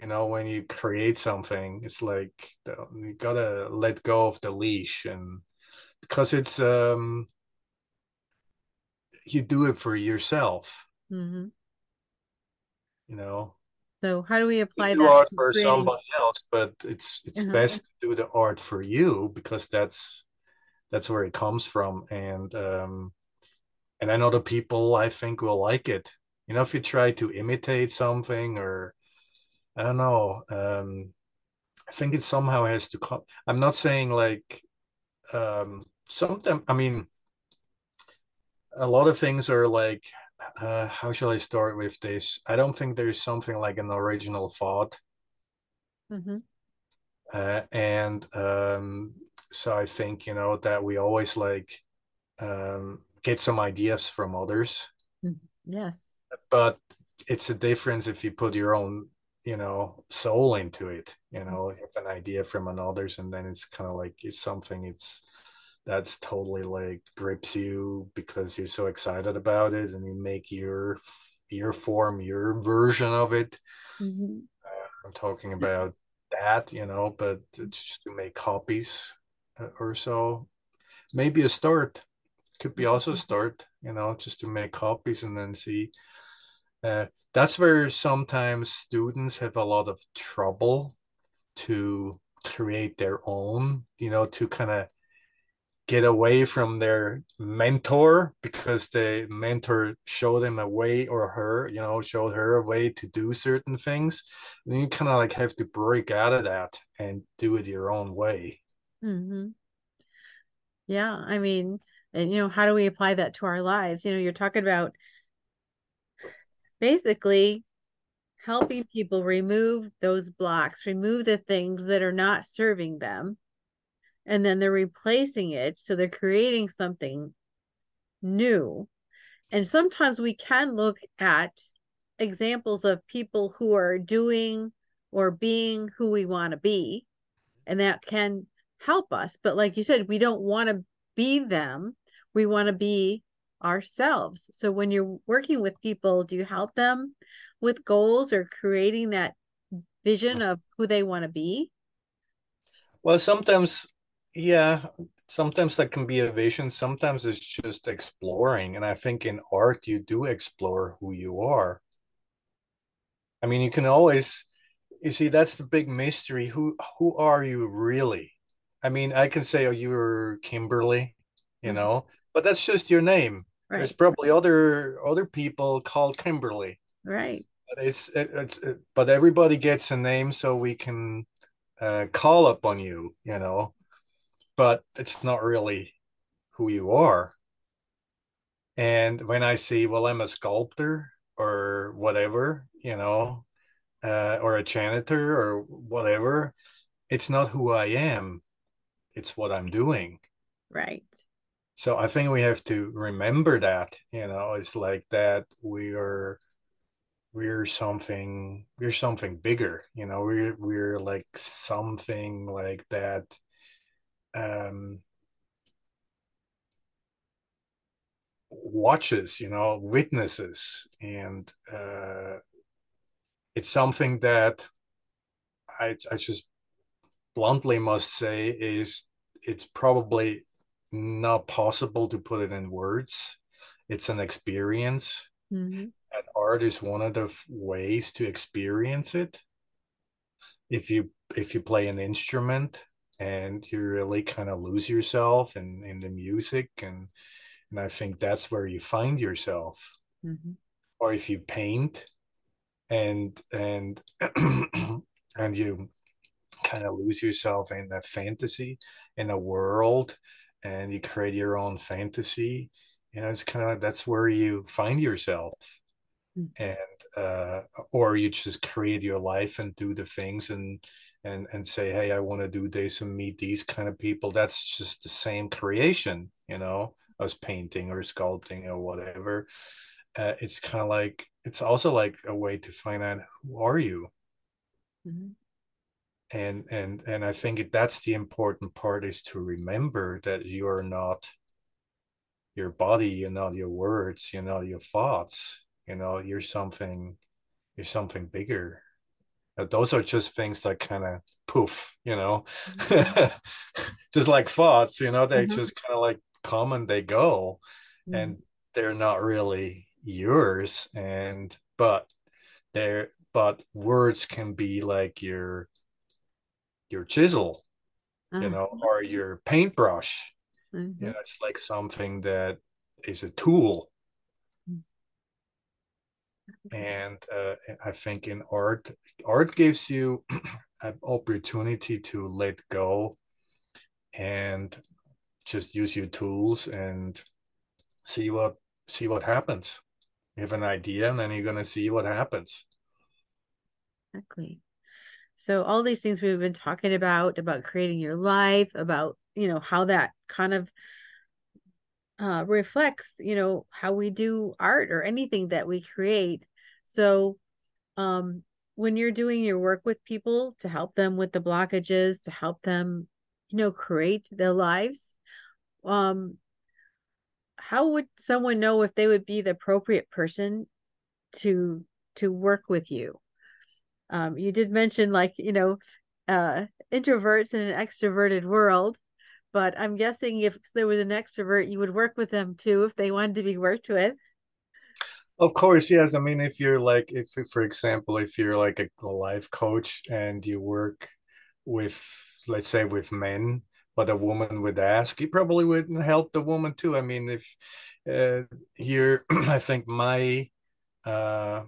You 0.00 0.06
know, 0.06 0.26
when 0.26 0.46
you 0.46 0.62
create 0.64 1.18
something, 1.18 1.80
it's 1.84 2.02
like 2.02 2.32
you 2.66 3.14
gotta 3.18 3.68
let 3.68 4.02
go 4.02 4.26
of 4.28 4.40
the 4.40 4.50
leash, 4.50 5.04
and 5.04 5.40
because 6.00 6.32
it's 6.32 6.58
um, 6.60 7.28
you 9.26 9.42
do 9.42 9.66
it 9.66 9.76
for 9.76 9.94
yourself. 9.94 10.86
Mm-hmm. 11.12 11.46
You 13.08 13.16
know. 13.16 13.54
So 14.02 14.22
how 14.22 14.38
do 14.38 14.46
we 14.46 14.60
apply 14.60 14.94
that? 14.94 15.02
art 15.02 15.28
for 15.34 15.52
creating... 15.52 15.70
somebody 15.70 16.02
else, 16.18 16.44
but 16.50 16.72
it's 16.84 17.20
it's 17.24 17.42
uh-huh. 17.42 17.52
best 17.52 17.84
to 17.84 18.08
do 18.08 18.14
the 18.14 18.28
art 18.32 18.58
for 18.58 18.80
you 18.80 19.30
because 19.34 19.68
that's 19.68 20.24
that's 20.90 21.10
where 21.10 21.24
it 21.24 21.32
comes 21.32 21.66
from, 21.66 22.04
and 22.10 22.54
um, 22.54 23.12
and 24.00 24.10
I 24.10 24.16
know 24.16 24.30
the 24.30 24.40
people 24.40 24.94
I 24.94 25.08
think 25.08 25.42
will 25.42 25.60
like 25.60 25.88
it 25.88 26.10
you 26.50 26.54
know 26.54 26.62
if 26.62 26.74
you 26.74 26.80
try 26.80 27.12
to 27.12 27.30
imitate 27.30 27.92
something 27.92 28.58
or 28.58 28.92
i 29.76 29.84
don't 29.84 29.96
know 29.96 30.42
um 30.50 31.12
i 31.88 31.92
think 31.92 32.12
it 32.12 32.24
somehow 32.24 32.64
has 32.64 32.88
to 32.88 32.98
come 32.98 33.20
i'm 33.46 33.60
not 33.60 33.76
saying 33.76 34.10
like 34.10 34.60
um 35.32 35.84
sometimes 36.08 36.62
i 36.66 36.72
mean 36.72 37.06
a 38.76 38.88
lot 38.88 39.06
of 39.06 39.16
things 39.16 39.48
are 39.48 39.68
like 39.68 40.02
uh 40.60 40.88
how 40.88 41.12
shall 41.12 41.30
i 41.30 41.38
start 41.38 41.76
with 41.76 41.98
this? 42.00 42.40
I 42.46 42.56
don't 42.56 42.72
think 42.72 42.96
there's 42.96 43.22
something 43.22 43.56
like 43.58 43.78
an 43.78 43.90
original 43.90 44.48
thought. 44.48 45.00
Mm-hmm. 46.12 46.38
uh, 47.32 47.60
and 47.70 48.26
um 48.34 49.14
so 49.52 49.76
i 49.76 49.86
think 49.86 50.26
you 50.26 50.34
know 50.34 50.56
that 50.56 50.82
we 50.82 50.96
always 50.96 51.36
like 51.36 51.70
um 52.40 53.02
get 53.22 53.38
some 53.38 53.60
ideas 53.60 54.08
from 54.08 54.34
others. 54.34 54.88
Mm-hmm. 55.24 55.72
yes. 55.72 56.06
But 56.50 56.78
it's 57.28 57.50
a 57.50 57.54
difference 57.54 58.08
if 58.08 58.24
you 58.24 58.32
put 58.32 58.54
your 58.54 58.74
own 58.74 59.08
you 59.44 59.56
know 59.56 60.04
soul 60.10 60.56
into 60.56 60.88
it 60.88 61.16
you 61.30 61.44
know 61.44 61.70
if 61.70 61.96
an 61.96 62.06
idea 62.06 62.44
from 62.44 62.68
another's 62.68 63.18
and 63.18 63.32
then 63.32 63.46
it's 63.46 63.64
kind 63.64 63.88
of 63.88 63.96
like 63.96 64.14
it's 64.22 64.40
something 64.40 64.84
it's 64.84 65.22
that's 65.86 66.18
totally 66.18 66.62
like 66.62 67.02
grips 67.16 67.56
you 67.56 68.08
because 68.14 68.58
you're 68.58 68.66
so 68.66 68.86
excited 68.86 69.36
about 69.36 69.72
it 69.72 69.90
and 69.90 70.06
you 70.06 70.14
make 70.14 70.50
your 70.50 70.98
your 71.48 71.72
form 71.72 72.20
your 72.20 72.60
version 72.62 73.08
of 73.12 73.32
it. 73.32 73.58
Mm-hmm. 74.00 74.38
uh, 74.64 75.06
i'm 75.06 75.12
talking 75.12 75.52
about 75.52 75.94
that 76.30 76.72
you 76.72 76.86
know 76.86 77.14
but 77.18 77.40
just 77.70 78.02
to 78.04 78.14
make 78.14 78.34
copies 78.34 79.14
uh, 79.60 79.68
or 79.78 79.94
so. 79.94 80.48
Maybe 81.12 81.42
a 81.42 81.48
start. 81.48 82.02
Could 82.60 82.74
be 82.74 82.86
also 82.86 83.10
a 83.10 83.14
mm-hmm. 83.14 83.20
start 83.20 83.66
you 83.82 83.92
know 83.92 84.14
just 84.14 84.40
to 84.40 84.46
make 84.48 84.72
copies 84.72 85.22
and 85.22 85.36
then 85.36 85.54
see. 85.54 85.90
Uh, 86.82 87.06
that's 87.34 87.58
where 87.58 87.90
sometimes 87.90 88.72
students 88.72 89.38
have 89.38 89.56
a 89.56 89.64
lot 89.64 89.88
of 89.88 90.00
trouble 90.14 90.94
to 91.54 92.18
create 92.44 92.96
their 92.96 93.20
own, 93.26 93.84
you 93.98 94.10
know, 94.10 94.24
to 94.24 94.48
kind 94.48 94.70
of 94.70 94.88
get 95.90 96.04
away 96.04 96.44
from 96.44 96.78
their 96.78 97.20
mentor 97.36 98.32
because 98.42 98.88
the 98.90 99.26
mentor 99.28 99.96
showed 100.04 100.38
them 100.38 100.60
a 100.60 100.68
way 100.68 101.08
or 101.08 101.28
her, 101.30 101.68
you 101.68 101.80
know, 101.80 102.00
showed 102.00 102.32
her 102.32 102.58
a 102.58 102.62
way 102.64 102.90
to 102.90 103.08
do 103.08 103.32
certain 103.32 103.76
things. 103.76 104.22
And 104.64 104.80
you 104.80 104.86
kind 104.86 105.08
of 105.08 105.16
like 105.16 105.32
have 105.32 105.56
to 105.56 105.64
break 105.64 106.12
out 106.12 106.32
of 106.32 106.44
that 106.44 106.78
and 107.00 107.22
do 107.38 107.56
it 107.56 107.66
your 107.66 107.90
own 107.90 108.14
way. 108.14 108.60
Mm-hmm. 109.04 109.48
Yeah, 110.86 111.12
I 111.12 111.38
mean, 111.38 111.80
and 112.14 112.30
you 112.30 112.38
know, 112.38 112.48
how 112.48 112.66
do 112.66 112.74
we 112.74 112.86
apply 112.86 113.14
that 113.14 113.34
to 113.34 113.46
our 113.46 113.60
lives? 113.60 114.04
You 114.04 114.12
know, 114.12 114.18
you're 114.18 114.32
talking 114.32 114.62
about 114.62 114.92
basically 116.80 117.64
helping 118.44 118.84
people 118.92 119.24
remove 119.24 119.90
those 120.00 120.30
blocks, 120.30 120.86
remove 120.86 121.24
the 121.24 121.38
things 121.38 121.86
that 121.86 122.02
are 122.02 122.12
not 122.12 122.46
serving 122.46 123.00
them, 123.00 123.36
and 124.26 124.44
then 124.44 124.58
they're 124.58 124.70
replacing 124.70 125.52
it. 125.52 125.78
So 125.78 125.96
they're 125.96 126.08
creating 126.08 126.68
something 126.70 127.32
new. 128.22 128.88
And 129.50 129.66
sometimes 129.66 130.18
we 130.18 130.34
can 130.34 130.76
look 130.76 130.98
at 131.18 131.52
examples 132.18 132.84
of 132.84 133.06
people 133.06 133.54
who 133.58 133.74
are 133.74 133.98
doing 133.98 134.72
or 135.10 135.30
being 135.30 135.88
who 135.98 136.10
we 136.10 136.24
want 136.24 136.52
to 136.52 136.56
be, 136.56 137.04
and 137.66 137.80
that 137.80 138.04
can 138.04 138.46
help 138.78 139.12
us. 139.12 139.36
But 139.42 139.56
like 139.56 139.76
you 139.76 139.82
said, 139.82 140.06
we 140.08 140.18
don't 140.18 140.40
want 140.40 140.68
to 140.68 140.84
be 141.16 141.40
them, 141.40 141.96
we 142.32 142.46
want 142.46 142.68
to 142.68 142.72
be 142.72 143.22
ourselves. 143.62 144.48
So 144.54 144.70
when 144.70 144.90
you're 144.90 145.18
working 145.26 145.60
with 145.60 145.80
people, 145.80 146.24
do 146.24 146.36
you 146.36 146.44
help 146.44 146.74
them 146.74 147.14
with 147.60 147.84
goals 147.84 148.32
or 148.32 148.48
creating 148.60 149.10
that 149.10 149.34
vision 150.04 150.42
of 150.42 150.60
who 150.78 150.86
they 150.86 151.02
want 151.02 151.24
to 151.24 151.28
be? 151.28 151.70
Well, 153.02 153.18
sometimes, 153.18 153.88
yeah, 154.34 154.86
sometimes 155.28 155.76
that 155.76 155.90
can 155.90 156.06
be 156.06 156.20
a 156.20 156.32
vision. 156.32 156.70
Sometimes 156.70 157.24
it's 157.24 157.40
just 157.40 157.88
exploring. 157.88 158.76
And 158.76 158.84
I 158.84 158.94
think 158.94 159.26
in 159.26 159.40
art, 159.52 159.86
you 159.86 160.00
do 160.00 160.24
explore 160.24 160.96
who 161.00 161.12
you 161.12 161.40
are. 161.40 161.80
I 163.42 163.46
mean, 163.46 163.60
you 163.60 163.70
can 163.70 163.86
always, 163.86 164.44
you 165.02 165.10
see, 165.10 165.28
that's 165.28 165.56
the 165.56 165.64
big 165.64 165.88
mystery. 165.88 166.46
Who 166.46 166.76
who 166.98 167.16
are 167.16 167.42
you 167.42 167.68
really? 167.68 168.32
I 168.82 168.88
mean, 168.88 169.12
I 169.12 169.28
can 169.28 169.44
say, 169.44 169.66
oh, 169.66 169.70
you're 169.70 170.38
Kimberley, 170.42 171.14
you 171.62 171.70
mm-hmm. 171.70 171.76
know, 171.76 172.06
but 172.34 172.44
that's 172.44 172.64
just 172.64 172.90
your 172.90 173.02
name. 173.02 173.44
Right. 173.70 173.78
There's 173.78 173.92
probably 173.92 174.30
other 174.30 174.98
other 175.06 175.26
people 175.26 175.80
called 175.80 176.18
Kimberley. 176.18 176.80
Right. 177.04 177.44
But 177.68 177.84
it's 177.84 178.08
it, 178.10 178.30
it's 178.34 178.58
it, 178.58 178.78
but 178.94 179.08
everybody 179.08 179.56
gets 179.56 179.90
a 179.90 179.96
name 179.96 180.32
so 180.32 180.56
we 180.56 180.74
can 180.74 181.24
uh, 181.80 182.06
call 182.12 182.48
upon 182.48 182.78
you, 182.78 183.14
you 183.24 183.38
know. 183.38 183.74
But 184.60 184.84
it's 184.98 185.24
not 185.24 185.42
really 185.42 185.94
who 186.50 186.70
you 186.70 186.90
are. 186.90 187.32
And 188.76 189.18
when 189.22 189.42
I 189.42 189.54
see, 189.54 189.86
well, 189.86 190.06
I'm 190.06 190.20
a 190.20 190.28
sculptor 190.28 191.08
or 191.38 191.94
whatever, 191.96 192.66
you 192.84 192.94
know, 192.94 193.46
uh, 194.04 194.38
or 194.42 194.58
a 194.58 194.62
janitor 194.62 195.34
or 195.34 195.62
whatever, 195.62 196.52
it's 197.08 197.30
not 197.30 197.48
who 197.48 197.72
I 197.72 197.86
am. 197.86 198.42
It's 199.14 199.34
what 199.34 199.50
I'm 199.50 199.70
doing. 199.70 200.18
Right. 200.68 201.04
So 201.72 201.96
I 201.96 202.06
think 202.06 202.28
we 202.28 202.42
have 202.42 202.62
to 202.64 202.90
remember 202.92 203.60
that, 203.60 203.96
you 204.12 204.26
know, 204.26 204.52
it's 204.58 204.76
like 204.76 205.06
that 205.10 205.46
we 205.62 205.94
are 205.94 206.38
we're 207.32 207.64
something 207.64 208.66
we're 208.78 208.92
something 208.92 209.38
bigger, 209.38 209.84
you 209.94 210.04
know, 210.04 210.20
we're 210.20 210.54
we're 210.58 210.98
like 210.98 211.24
something 211.34 212.44
like 212.44 212.84
that 212.90 213.24
um 214.34 215.00
watches, 218.50 219.40
you 219.40 219.48
know, 219.48 219.78
witnesses 219.82 220.86
and 221.00 221.52
uh 221.72 222.36
it's 223.54 223.68
something 223.68 224.20
that 224.20 224.66
I 225.78 225.96
I 226.10 226.16
just 226.16 226.46
bluntly 227.34 227.78
must 227.78 228.14
say 228.14 228.48
is 228.48 229.06
it's 229.42 229.66
probably 229.66 230.44
not 230.92 231.46
possible 231.46 232.08
to 232.08 232.18
put 232.18 232.42
it 232.42 232.52
in 232.52 232.70
words. 232.70 233.38
It's 233.88 234.08
an 234.08 234.20
experience. 234.20 235.28
Mm-hmm. 235.52 235.80
And 236.12 236.24
art 236.36 236.62
is 236.62 236.82
one 236.82 237.02
of 237.02 237.14
the 237.14 237.34
ways 237.48 238.12
to 238.12 238.26
experience 238.26 239.14
it. 239.14 239.38
If 240.68 240.90
you 240.90 241.10
if 241.36 241.54
you 241.54 241.60
play 241.60 241.88
an 241.88 241.98
instrument 241.98 242.84
and 243.20 243.64
you 243.70 243.80
really 243.80 244.22
kind 244.22 244.48
of 244.48 244.60
lose 244.60 244.88
yourself 244.88 245.56
in, 245.56 245.84
in 245.84 246.00
the 246.00 246.10
music 246.10 246.70
and 246.82 247.08
and 247.70 247.78
I 247.78 247.86
think 247.86 248.18
that's 248.18 248.50
where 248.50 248.66
you 248.66 248.80
find 248.80 249.20
yourself. 249.20 249.96
Mm-hmm. 250.26 250.52
Or 250.98 251.12
if 251.12 251.30
you 251.30 251.38
paint 251.38 252.04
and 252.88 253.40
and 253.52 254.02
and 255.36 255.56
you 255.56 255.88
kind 256.64 256.84
of 256.84 256.94
lose 256.98 257.22
yourself 257.22 257.70
in 257.70 257.88
a 257.92 258.00
fantasy 258.02 258.78
in 259.16 259.30
a 259.30 259.38
world 259.38 260.18
and 260.64 260.92
you 260.92 261.00
create 261.00 261.34
your 261.34 261.56
own 261.56 261.78
fantasy 261.78 262.70
you 263.12 263.20
know 263.20 263.28
it's 263.28 263.44
kind 263.44 263.64
of 263.64 263.70
like 263.70 263.80
that's 263.80 264.06
where 264.06 264.28
you 264.28 264.62
find 264.64 265.00
yourself. 265.00 265.54
And 266.58 266.76
uh 267.16 267.60
or 267.92 268.16
you 268.16 268.30
just 268.30 268.62
create 268.62 269.02
your 269.02 269.18
life 269.18 269.58
and 269.58 269.74
do 269.76 269.94
the 269.94 270.04
things 270.04 270.50
and 270.50 270.82
and 271.24 271.46
and 271.52 271.66
say 271.66 271.92
hey 271.92 272.12
i 272.12 272.18
want 272.18 272.40
to 272.40 272.48
do 272.48 272.68
this 272.68 273.00
and 273.00 273.14
meet 273.14 273.38
these 273.38 273.62
kind 273.62 273.88
of 273.88 273.98
people. 273.98 274.30
That's 274.30 274.76
just 274.78 275.02
the 275.02 275.08
same 275.08 275.48
creation 275.48 276.30
you 276.48 276.58
know 276.58 276.94
as 277.20 277.34
painting 277.34 277.90
or 277.90 278.00
sculpting 278.02 278.66
or 278.66 278.78
whatever. 278.78 279.46
Uh, 280.16 280.32
it's 280.40 280.58
kind 280.58 280.82
of 280.82 280.88
like 280.88 281.26
it's 281.44 281.62
also 281.62 281.92
like 281.92 282.16
a 282.26 282.34
way 282.34 282.58
to 282.58 282.72
find 282.72 283.02
out 283.02 283.20
who 283.42 283.62
are 283.62 283.78
you? 283.78 284.08
Mm-hmm. 285.06 285.28
And 286.32 286.64
and 286.70 287.02
and 287.08 287.24
i 287.24 287.32
think 287.32 287.72
that's 287.72 288.02
the 288.02 288.14
important 288.14 288.72
part 288.74 289.04
is 289.04 289.20
to 289.22 289.40
remember 289.40 290.20
that 290.22 290.46
you 290.46 290.68
are 290.68 290.82
not 290.82 291.26
your 292.54 292.70
body 292.70 293.08
you're 293.08 293.30
not 293.30 293.54
your 293.54 293.68
words 293.68 294.30
you're 294.32 294.42
not 294.42 294.66
your 294.66 294.78
thoughts 294.78 295.64
you 295.90 295.96
know 295.96 296.18
you're 296.18 296.40
something 296.40 297.16
you're 297.76 297.84
something 297.84 298.26
bigger 298.26 298.82
those 299.70 299.92
are 299.92 300.02
just 300.02 300.34
things 300.34 300.62
that 300.62 300.78
kind 300.78 301.04
of 301.04 301.20
poof 301.46 301.94
you 302.04 302.16
know 302.16 302.44
mm-hmm. 302.46 303.36
just 304.14 304.28
like 304.28 304.48
thoughts 304.48 305.00
you 305.00 305.10
know 305.10 305.26
they 305.26 305.44
mm-hmm. 305.44 305.54
just 305.54 305.80
kind 305.82 305.94
of 305.94 306.00
like 306.00 306.18
come 306.42 306.72
and 306.72 306.88
they 306.88 307.02
go 307.02 307.58
mm-hmm. 308.08 308.14
and 308.14 308.36
they're 308.72 308.94
not 308.94 309.20
really 309.20 309.86
yours 310.02 310.88
and 310.94 311.58
but 311.76 312.06
they're 312.72 313.10
but 313.32 313.62
words 313.74 314.26
can 314.26 314.54
be 314.54 314.80
like 314.80 315.22
your 315.22 315.68
your 316.90 317.04
chisel, 317.04 317.64
you 318.32 318.50
know, 318.50 318.78
or 318.82 319.02
your 319.02 319.40
paintbrush. 319.44 320.34
Mm-hmm. 320.74 321.04
You 321.04 321.12
know, 321.12 321.18
it's 321.20 321.38
like 321.40 321.58
something 321.58 322.20
that 322.22 322.58
is 323.04 323.22
a 323.22 323.30
tool. 323.30 323.90
And 326.72 327.18
uh, 327.34 327.56
I 327.84 327.90
think 327.90 328.28
in 328.28 328.42
art, 328.52 328.90
art 329.26 329.54
gives 329.54 329.90
you 329.90 330.24
an 330.82 330.98
opportunity 331.02 331.98
to 331.98 332.28
let 332.28 332.60
go 332.70 333.16
and 334.14 334.76
just 335.44 335.74
use 335.74 335.96
your 335.96 336.06
tools 336.06 336.68
and 336.68 337.20
see 338.04 338.30
what 338.30 338.54
see 338.88 339.08
what 339.08 339.22
happens. 339.22 339.80
You 340.36 340.42
have 340.42 340.52
an 340.52 340.62
idea, 340.62 341.10
and 341.10 341.18
then 341.18 341.30
you're 341.30 341.44
gonna 341.44 341.64
see 341.64 341.90
what 341.90 342.04
happens. 342.04 342.66
Exactly. 344.14 344.60
So 345.36 345.62
all 345.62 345.82
these 345.82 346.02
things 346.02 346.20
we've 346.20 346.38
been 346.38 346.52
talking 346.52 346.94
about, 346.94 347.38
about 347.38 347.64
creating 347.64 347.98
your 347.98 348.16
life, 348.16 348.70
about, 348.74 349.16
you 349.34 349.48
know, 349.48 349.58
how 349.58 349.86
that 349.86 350.10
kind 350.28 350.52
of 350.52 350.70
uh, 352.18 352.44
reflects, 352.46 353.14
you 353.18 353.34
know, 353.34 353.66
how 353.70 353.92
we 353.92 354.10
do 354.10 354.54
art 354.60 354.90
or 354.90 355.02
anything 355.02 355.48
that 355.48 355.66
we 355.66 355.80
create. 355.80 356.44
So 356.92 357.38
um, 357.96 358.42
when 358.74 358.96
you're 358.96 359.10
doing 359.10 359.44
your 359.44 359.58
work 359.58 359.82
with 359.84 360.04
people 360.04 360.56
to 360.60 360.68
help 360.68 360.94
them 360.94 361.16
with 361.16 361.32
the 361.32 361.40
blockages, 361.40 362.22
to 362.22 362.30
help 362.30 362.62
them, 362.62 363.06
you 363.48 363.58
know, 363.58 363.72
create 363.72 364.28
their 364.30 364.52
lives, 364.52 365.06
um, 365.84 366.36
how 367.56 367.88
would 367.88 368.06
someone 368.18 368.58
know 368.58 368.82
if 368.82 368.94
they 368.94 369.06
would 369.06 369.26
be 369.26 369.42
the 369.42 369.50
appropriate 369.50 370.10
person 370.10 370.66
to 371.32 371.84
to 372.16 372.32
work 372.32 372.64
with 372.68 372.90
you? 372.90 373.20
Um, 374.08 374.36
you 374.38 374.50
did 374.50 374.70
mention 374.70 375.12
like, 375.12 375.34
you 375.38 375.52
know, 375.52 375.78
uh, 376.26 376.66
introverts 376.92 377.54
in 377.54 377.60
an 377.60 377.86
extroverted 377.86 378.44
world, 378.44 378.98
but 379.52 379.78
I'm 379.78 379.96
guessing 379.96 380.40
if 380.40 380.56
there 380.74 380.86
was 380.86 380.98
an 380.98 381.10
extrovert, 381.10 381.70
you 381.70 381.78
would 381.78 381.94
work 381.94 382.14
with 382.16 382.30
them 382.30 382.56
too 382.56 382.84
if 382.84 382.96
they 382.96 383.10
wanted 383.10 383.36
to 383.36 383.42
be 383.42 383.56
worked 383.56 383.88
with. 383.88 384.14
Of 385.40 385.54
course, 385.54 385.90
yes. 385.90 386.14
I 386.14 386.20
mean, 386.20 386.40
if 386.40 386.60
you're 386.60 386.78
like, 386.78 387.12
if 387.12 387.30
for 387.50 387.62
example, 387.62 388.18
if 388.18 388.38
you're 388.38 388.56
like 388.58 388.78
a, 388.78 388.88
a 389.02 389.08
life 389.08 389.50
coach 389.50 390.02
and 390.10 390.44
you 390.44 390.60
work 390.60 391.08
with, 391.64 391.96
let's 392.48 392.68
say, 392.68 392.84
with 392.84 393.10
men, 393.12 393.62
but 393.96 394.10
a 394.10 394.16
woman 394.16 394.62
would 394.62 394.78
ask, 394.78 395.20
you 395.20 395.28
probably 395.28 395.64
wouldn't 395.64 396.04
help 396.04 396.32
the 396.32 396.42
woman 396.42 396.74
too. 396.74 396.96
I 396.96 397.00
mean, 397.02 397.28
if 397.30 397.56
uh, 398.10 398.42
here, 398.74 399.24
I 399.30 399.58
think 399.60 399.88
my 399.88 400.50
uh, 401.06 401.62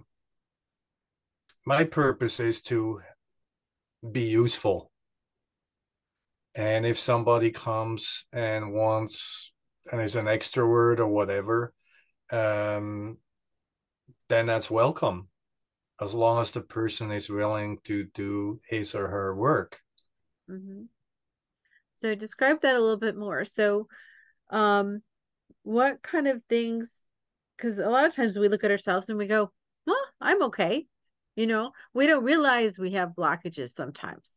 my 1.65 1.83
purpose 1.83 2.39
is 2.39 2.61
to 2.61 3.01
be 4.11 4.21
useful. 4.29 4.91
And 6.55 6.85
if 6.85 6.99
somebody 6.99 7.51
comes 7.51 8.25
and 8.31 8.73
wants 8.73 9.51
and 9.91 10.01
is 10.01 10.15
an 10.15 10.25
extrovert 10.25 10.99
or 10.99 11.07
whatever, 11.07 11.73
um, 12.31 13.17
then 14.33 14.47
that's 14.47 14.71
welcome 14.71 15.27
as 16.01 16.15
long 16.15 16.41
as 16.41 16.49
the 16.49 16.61
person 16.61 17.11
is 17.11 17.29
willing 17.29 17.77
to 17.83 18.05
do 18.15 18.59
his 18.67 18.95
or 18.95 19.07
her 19.07 19.35
work. 19.35 19.79
Mm-hmm. 20.49 20.85
So 22.01 22.15
describe 22.15 22.61
that 22.61 22.75
a 22.75 22.79
little 22.79 22.97
bit 22.97 23.15
more. 23.15 23.45
So, 23.45 23.87
um, 24.49 25.03
what 25.61 26.01
kind 26.01 26.27
of 26.27 26.41
things? 26.49 26.91
Because 27.55 27.77
a 27.77 27.87
lot 27.87 28.05
of 28.05 28.15
times 28.15 28.37
we 28.37 28.47
look 28.49 28.63
at 28.63 28.71
ourselves 28.71 29.07
and 29.09 29.19
we 29.19 29.27
go, 29.27 29.51
"Well, 29.85 30.03
I'm 30.19 30.41
okay." 30.45 30.87
You 31.35 31.45
know, 31.45 31.71
we 31.93 32.07
don't 32.07 32.23
realize 32.23 32.77
we 32.77 32.93
have 32.93 33.09
blockages 33.09 33.73
sometimes. 33.73 34.27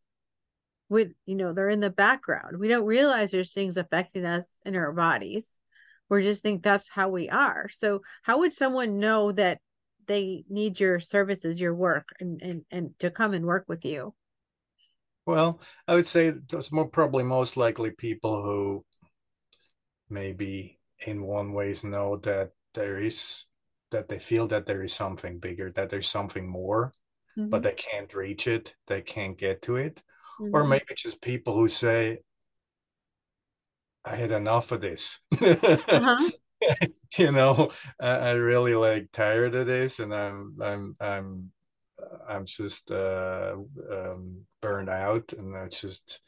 We, 0.91 1.15
you 1.25 1.35
know, 1.37 1.55
they're 1.55 1.71
in 1.71 1.81
the 1.81 1.91
background. 1.91 2.59
We 2.59 2.69
don't 2.69 2.85
realize 2.85 3.31
there's 3.31 3.53
things 3.53 3.79
affecting 3.79 4.27
us 4.27 4.45
in 4.65 4.77
our 4.77 4.93
bodies. 4.93 5.51
We 6.09 6.23
just 6.23 6.43
think 6.43 6.63
that's 6.63 6.89
how 6.89 7.09
we 7.09 7.31
are. 7.31 7.69
So, 7.71 8.03
how 8.23 8.41
would 8.41 8.53
someone 8.53 8.99
know 9.01 9.33
that 9.33 9.59
they 10.07 10.45
need 10.49 10.79
your 10.81 11.01
services, 11.01 11.61
your 11.61 11.75
work, 11.75 12.09
and 12.21 12.41
and 12.43 12.65
and 12.71 12.99
to 13.01 13.11
come 13.11 13.35
and 13.35 13.45
work 13.45 13.65
with 13.69 13.85
you? 13.85 14.15
Well, 15.27 15.61
I 15.89 15.95
would 15.95 16.07
say 16.07 16.31
those 16.31 16.71
more 16.71 16.89
probably 16.89 17.25
most 17.25 17.57
likely 17.57 17.91
people 17.91 18.43
who 18.43 18.85
maybe 20.09 20.79
in 21.05 21.23
one 21.23 21.53
ways 21.53 21.83
know 21.83 22.17
that 22.19 22.51
there 22.75 23.01
is 23.01 23.45
that 23.91 24.09
they 24.09 24.19
feel 24.19 24.47
that 24.49 24.67
there 24.67 24.83
is 24.83 24.93
something 24.93 25.39
bigger, 25.39 25.71
that 25.73 25.89
there's 25.89 26.09
something 26.09 26.49
more, 26.49 26.93
mm-hmm. 27.39 27.51
but 27.51 27.63
they 27.63 27.73
can't 27.73 28.15
reach 28.15 28.47
it, 28.47 28.75
they 28.87 29.03
can't 29.03 29.39
get 29.39 29.63
to 29.63 29.77
it. 29.77 30.03
Mm-hmm. 30.41 30.55
Or 30.55 30.65
maybe 30.65 30.95
just 30.97 31.23
people 31.23 31.55
who 31.55 31.69
say, 31.69 32.19
I 34.05 34.17
had 34.17 34.33
enough 34.33 34.73
of 34.73 34.81
this. 34.81 35.21
Uh-huh. 35.41 36.31
you 37.19 37.33
know, 37.33 37.71
I, 38.01 38.09
I, 38.09 38.31
really 38.33 38.75
like 38.75 39.13
tired 39.13 39.55
of 39.55 39.67
this 39.67 40.01
and 40.01 40.15
I'm 40.15 40.57
I'm 40.61 40.97
I'm 41.01 41.53
I'm 42.29 42.45
just 42.45 42.91
uh, 42.91 43.55
um, 43.91 44.43
burned 44.61 44.89
out, 44.89 45.33
and 45.33 45.57
I 45.57 45.69
just 45.69 46.21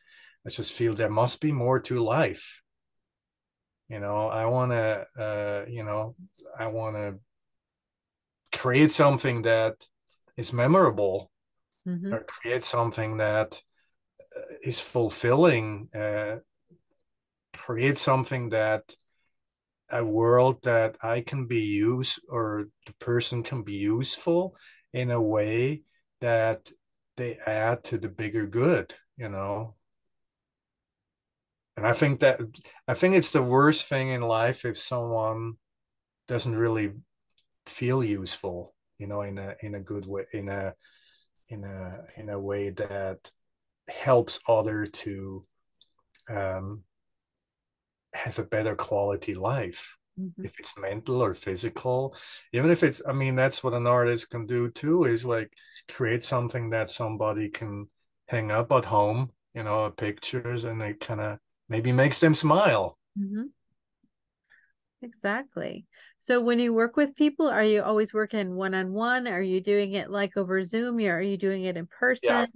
I 0.46 0.50
just 0.50 0.72
feel 0.72 0.94
there 0.94 1.10
must 1.10 1.40
be 1.40 1.52
more 1.52 1.80
to 1.80 1.98
life. 1.98 2.62
You 3.88 4.00
know, 4.00 4.28
I 4.28 4.46
want 4.46 4.72
to, 4.72 5.06
uh, 5.18 5.64
you 5.68 5.82
know, 5.82 6.14
I 6.58 6.66
want 6.66 6.96
to 6.96 7.18
create 8.56 8.90
something 8.90 9.42
that 9.42 9.74
is 10.36 10.52
memorable, 10.52 11.30
mm-hmm. 11.86 12.12
or 12.12 12.24
create 12.24 12.64
something 12.64 13.18
that 13.18 13.60
uh, 14.36 14.70
fulfilling. 14.72 15.88
Uh, 15.94 16.36
create 17.56 17.98
something 17.98 18.50
that 18.50 18.94
a 19.90 20.04
world 20.04 20.62
that 20.64 20.96
I 21.02 21.20
can 21.20 21.46
be 21.46 21.60
used 21.60 22.20
or 22.28 22.68
the 22.86 22.94
person 22.94 23.42
can 23.42 23.62
be 23.62 23.74
useful 23.74 24.56
in 24.92 25.10
a 25.10 25.20
way 25.20 25.82
that 26.20 26.70
they 27.16 27.38
add 27.46 27.84
to 27.84 27.98
the 27.98 28.08
bigger 28.08 28.46
good, 28.46 28.94
you 29.16 29.28
know. 29.28 29.74
And 31.76 31.86
I 31.86 31.92
think 31.92 32.20
that 32.20 32.40
I 32.88 32.94
think 32.94 33.14
it's 33.14 33.30
the 33.30 33.42
worst 33.42 33.88
thing 33.88 34.08
in 34.08 34.20
life 34.20 34.64
if 34.64 34.76
someone 34.76 35.54
doesn't 36.26 36.56
really 36.56 36.92
feel 37.66 38.02
useful, 38.02 38.74
you 38.98 39.06
know, 39.06 39.22
in 39.22 39.38
a 39.38 39.54
in 39.60 39.74
a 39.74 39.80
good 39.80 40.06
way, 40.06 40.24
in 40.32 40.48
a 40.48 40.74
in 41.48 41.64
a 41.64 42.04
in 42.16 42.28
a 42.30 42.40
way 42.40 42.70
that 42.70 43.30
helps 43.88 44.40
other 44.48 44.84
to 44.84 45.46
um, 46.28 46.82
have 48.24 48.38
a 48.38 48.44
better 48.44 48.74
quality 48.74 49.34
life 49.34 49.96
mm-hmm. 50.18 50.44
if 50.44 50.58
it's 50.58 50.78
mental 50.78 51.22
or 51.22 51.34
physical. 51.34 52.14
Even 52.52 52.70
if 52.70 52.82
it's 52.82 53.02
i 53.06 53.12
mean 53.12 53.36
that's 53.36 53.62
what 53.62 53.74
an 53.74 53.86
artist 53.86 54.30
can 54.30 54.46
do 54.46 54.70
too 54.70 55.04
is 55.04 55.24
like 55.24 55.52
create 55.90 56.24
something 56.24 56.70
that 56.70 56.90
somebody 56.90 57.48
can 57.48 57.88
hang 58.28 58.50
up 58.50 58.70
at 58.72 58.84
home 58.84 59.30
you 59.54 59.62
know 59.62 59.90
pictures 59.90 60.64
and 60.64 60.82
it 60.82 61.00
kind 61.00 61.20
of 61.20 61.38
maybe 61.68 61.92
makes 61.92 62.18
them 62.20 62.34
smile. 62.34 62.98
Mm-hmm. 63.18 63.44
exactly. 65.02 65.86
So 66.18 66.40
when 66.40 66.58
you 66.58 66.72
work 66.72 66.96
with 66.96 67.14
people 67.14 67.48
are 67.48 67.64
you 67.64 67.82
always 67.82 68.12
working 68.14 68.54
one-on-one? 68.54 69.28
Are 69.28 69.42
you 69.42 69.60
doing 69.60 69.92
it 69.92 70.10
like 70.10 70.36
over 70.36 70.62
zoom? 70.62 70.98
Or 70.98 71.18
are 71.18 71.22
you 71.22 71.36
doing 71.36 71.64
it 71.64 71.76
in 71.76 71.86
person? 71.86 72.28
Yeah 72.28 72.46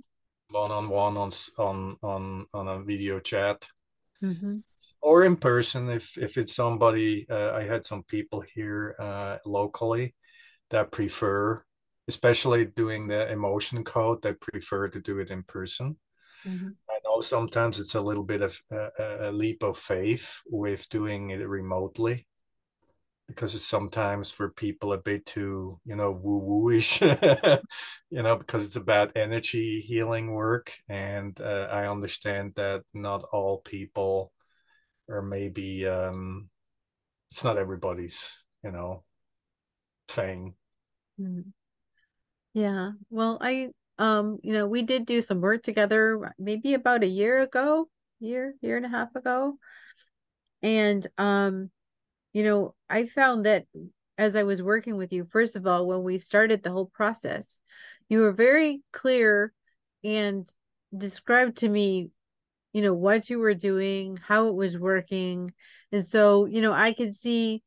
one-on-one 0.53 1.17
on 1.17 1.33
on 1.59 1.97
on 2.03 2.47
on 2.53 2.69
a 2.69 2.83
video 2.83 3.19
chat 3.19 3.67
mm-hmm. 4.23 4.59
or 5.01 5.25
in 5.25 5.37
person 5.37 5.91
if 5.91 6.17
if 6.19 6.39
it's 6.39 6.55
somebody. 6.55 7.27
Uh, 7.29 7.53
I 7.53 7.65
had 7.65 7.85
some 7.85 8.03
people 8.05 8.41
here 8.41 8.95
uh, 8.99 9.39
locally 9.45 10.15
that 10.71 10.93
prefer, 10.93 11.63
especially 12.09 12.67
doing 12.67 13.09
the 13.09 13.31
emotion 13.31 13.85
code, 13.85 14.23
they 14.23 14.35
prefer 14.35 14.89
to 14.89 15.01
do 15.01 15.19
it 15.19 15.31
in 15.31 15.43
person. 15.43 15.97
Mm-hmm. 16.47 16.69
I 16.91 16.99
know 17.05 17.21
sometimes 17.21 17.79
it's 17.79 17.95
a 17.95 18.01
little 18.01 18.25
bit 18.25 18.43
of 18.43 18.61
a, 18.71 19.29
a 19.29 19.33
leap 19.33 19.63
of 19.63 19.79
faith 19.79 20.41
with 20.47 20.89
doing 20.89 21.31
it 21.31 21.47
remotely 21.47 22.27
because 23.33 23.55
it's 23.55 23.65
sometimes 23.67 24.31
for 24.31 24.51
people 24.51 24.93
a 24.93 24.99
bit 24.99 25.27
too, 25.27 25.81
you 25.85 25.97
know, 25.97 26.13
woo 26.13 26.39
woo-ish, 26.39 27.01
you 28.11 28.23
know, 28.23 28.37
because 28.37 28.67
it's 28.67 28.77
about 28.77 29.17
energy 29.17 29.81
healing 29.81 30.33
work. 30.33 30.73
And 30.89 31.39
uh, 31.41 31.69
I 31.71 31.89
understand 31.89 32.53
that 32.57 32.83
not 32.95 33.25
all 33.33 33.59
people 33.59 34.33
or 35.09 35.23
maybe 35.23 35.87
um, 35.87 36.49
it's 37.31 37.45
not 37.45 37.59
everybody's, 37.59 38.45
you 38.63 38.71
know, 38.71 39.05
thing. 40.09 40.55
Mm-hmm. 41.21 41.51
Yeah. 42.55 42.93
Well, 43.11 43.39
I, 43.41 43.71
um, 43.99 44.39
you 44.43 44.53
know, 44.53 44.67
we 44.67 44.83
did 44.83 45.07
do 45.07 45.21
some 45.21 45.41
work 45.41 45.63
together 45.63 46.33
maybe 46.39 46.75
about 46.75 47.03
a 47.03 47.07
year 47.07 47.41
ago, 47.41 47.89
year, 48.21 48.55
year 48.61 48.77
and 48.77 48.87
a 48.87 48.91
half 48.91 49.15
ago. 49.17 49.59
And, 50.63 51.07
um, 51.19 51.71
you 52.33 52.43
know, 52.45 52.75
I 52.89 53.07
found 53.07 53.47
that 53.47 53.67
as 54.19 54.37
I 54.37 54.43
was 54.45 54.63
working 54.63 54.97
with 54.97 55.13
you, 55.13 55.25
first 55.31 55.57
of 55.57 55.67
all, 55.67 55.87
when 55.87 56.03
we 56.03 56.19
started 56.19 56.63
the 56.63 56.71
whole 56.71 56.87
process, 56.87 57.61
you 58.09 58.21
were 58.21 58.33
very 58.33 58.83
clear 58.93 59.53
and 60.05 60.49
described 60.97 61.59
to 61.59 61.69
me, 61.69 62.11
you 62.73 62.83
know, 62.83 62.95
what 62.95 63.31
you 63.31 63.39
were 63.39 63.55
doing, 63.55 64.19
how 64.19 64.49
it 64.49 64.55
was 64.55 64.79
working. 64.79 65.53
And 65.93 66.05
so, 66.07 66.47
you 66.47 66.61
know, 66.63 66.73
I 66.73 66.93
could 66.93 67.15
see 67.15 67.63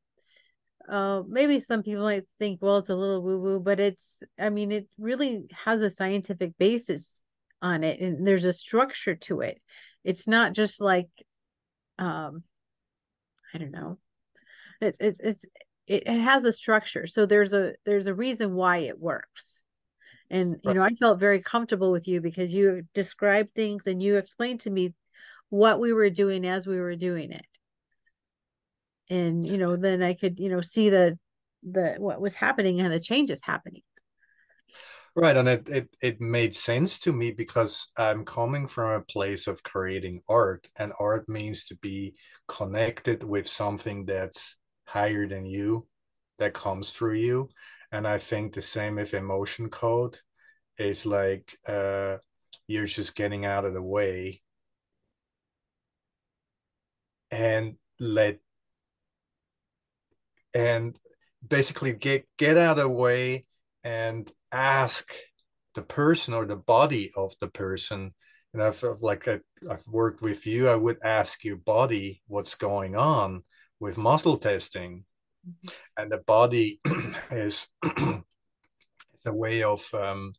uh 0.87 1.23
maybe 1.27 1.59
some 1.59 1.81
people 1.83 2.03
might 2.03 2.25
think, 2.39 2.61
well, 2.61 2.77
it's 2.77 2.89
a 2.89 2.95
little 2.95 3.21
woo-woo, 3.23 3.59
but 3.59 3.79
it's 3.79 4.21
I 4.39 4.49
mean, 4.49 4.71
it 4.71 4.87
really 4.99 5.47
has 5.65 5.81
a 5.81 5.89
scientific 5.89 6.57
basis 6.57 7.23
on 7.61 7.83
it 7.83 7.99
and 7.99 8.25
there's 8.27 8.45
a 8.45 8.53
structure 8.53 9.15
to 9.15 9.41
it. 9.41 9.61
It's 10.03 10.27
not 10.27 10.53
just 10.53 10.81
like 10.81 11.09
um 11.99 12.43
I 13.53 13.57
don't 13.57 13.71
know, 13.71 13.97
it's 14.81 14.97
it's 14.99 15.19
it's 15.19 15.45
it, 15.87 16.03
it 16.07 16.19
has 16.19 16.45
a 16.45 16.51
structure. 16.51 17.07
So 17.07 17.25
there's 17.25 17.53
a 17.53 17.73
there's 17.85 18.07
a 18.07 18.13
reason 18.13 18.55
why 18.55 18.77
it 18.79 18.99
works. 18.99 19.63
And 20.29 20.57
you 20.63 20.73
know 20.73 20.81
i 20.81 20.89
felt 20.89 21.19
very 21.19 21.39
comfortable 21.39 21.91
with 21.91 22.07
you 22.07 22.19
because 22.19 22.51
you 22.51 22.81
described 22.95 23.53
things 23.53 23.85
and 23.85 24.01
you 24.01 24.17
explained 24.17 24.61
to 24.61 24.71
me 24.71 24.93
what 25.49 25.79
we 25.79 25.93
were 25.93 26.09
doing 26.09 26.47
as 26.47 26.65
we 26.65 26.79
were 26.79 26.95
doing 26.95 27.31
it. 27.31 27.45
And 29.09 29.45
you 29.45 29.59
know 29.59 29.75
then 29.75 30.01
i 30.01 30.15
could 30.15 30.39
you 30.39 30.49
know 30.49 30.61
see 30.61 30.89
the 30.89 31.19
the 31.61 31.95
what 31.99 32.19
was 32.19 32.33
happening 32.33 32.81
and 32.81 32.91
the 32.91 32.99
changes 32.99 33.39
happening. 33.43 33.83
Right. 35.15 35.37
And 35.37 35.47
it, 35.47 35.69
it 35.69 35.89
it 36.01 36.21
made 36.21 36.55
sense 36.55 36.99
to 36.99 37.13
me 37.13 37.31
because 37.31 37.89
i'm 37.95 38.25
coming 38.25 38.67
from 38.67 38.89
a 38.89 39.05
place 39.05 39.47
of 39.47 39.63
creating 39.63 40.21
art 40.27 40.67
and 40.75 40.91
art 40.99 41.29
means 41.29 41.65
to 41.65 41.75
be 41.77 42.15
connected 42.47 43.23
with 43.23 43.47
something 43.47 44.05
that's 44.05 44.57
higher 44.85 45.27
than 45.27 45.45
you 45.45 45.87
that 46.39 46.53
comes 46.53 46.91
through 46.91 47.15
you. 47.15 47.49
And 47.91 48.07
i 48.07 48.17
think 48.17 48.53
the 48.53 48.61
same 48.61 48.95
with 48.95 49.13
emotion 49.13 49.69
code 49.69 50.17
is 50.77 51.05
like 51.05 51.57
uh 51.67 52.17
you're 52.67 52.85
just 52.87 53.15
getting 53.15 53.45
out 53.45 53.65
of 53.65 53.73
the 53.73 53.81
way 53.81 54.41
and 57.31 57.75
let 57.99 58.39
and 60.53 60.97
basically 61.47 61.93
get 61.93 62.25
get 62.37 62.57
out 62.57 62.77
of 62.77 62.83
the 62.83 62.89
way 62.89 63.45
and 63.83 64.31
ask 64.51 65.13
the 65.75 65.81
person 65.81 66.33
or 66.33 66.45
the 66.45 66.55
body 66.55 67.11
of 67.15 67.33
the 67.39 67.47
person. 67.49 68.13
And 68.53 68.63
I've, 68.63 68.81
like 69.01 69.27
I, 69.27 69.39
I've 69.69 69.85
worked 69.87 70.21
with 70.21 70.47
you 70.47 70.69
I 70.69 70.75
would 70.75 70.97
ask 71.03 71.43
your 71.43 71.57
body 71.57 72.21
what's 72.27 72.55
going 72.55 72.95
on 72.95 73.43
with 73.79 73.97
muscle 73.97 74.37
testing 74.37 75.05
mm-hmm. 75.47 76.01
and 76.01 76.11
the 76.11 76.19
body 76.19 76.79
is 77.31 77.67
the 77.83 78.23
way 79.33 79.63
of 79.63 79.83
um, 79.93 80.33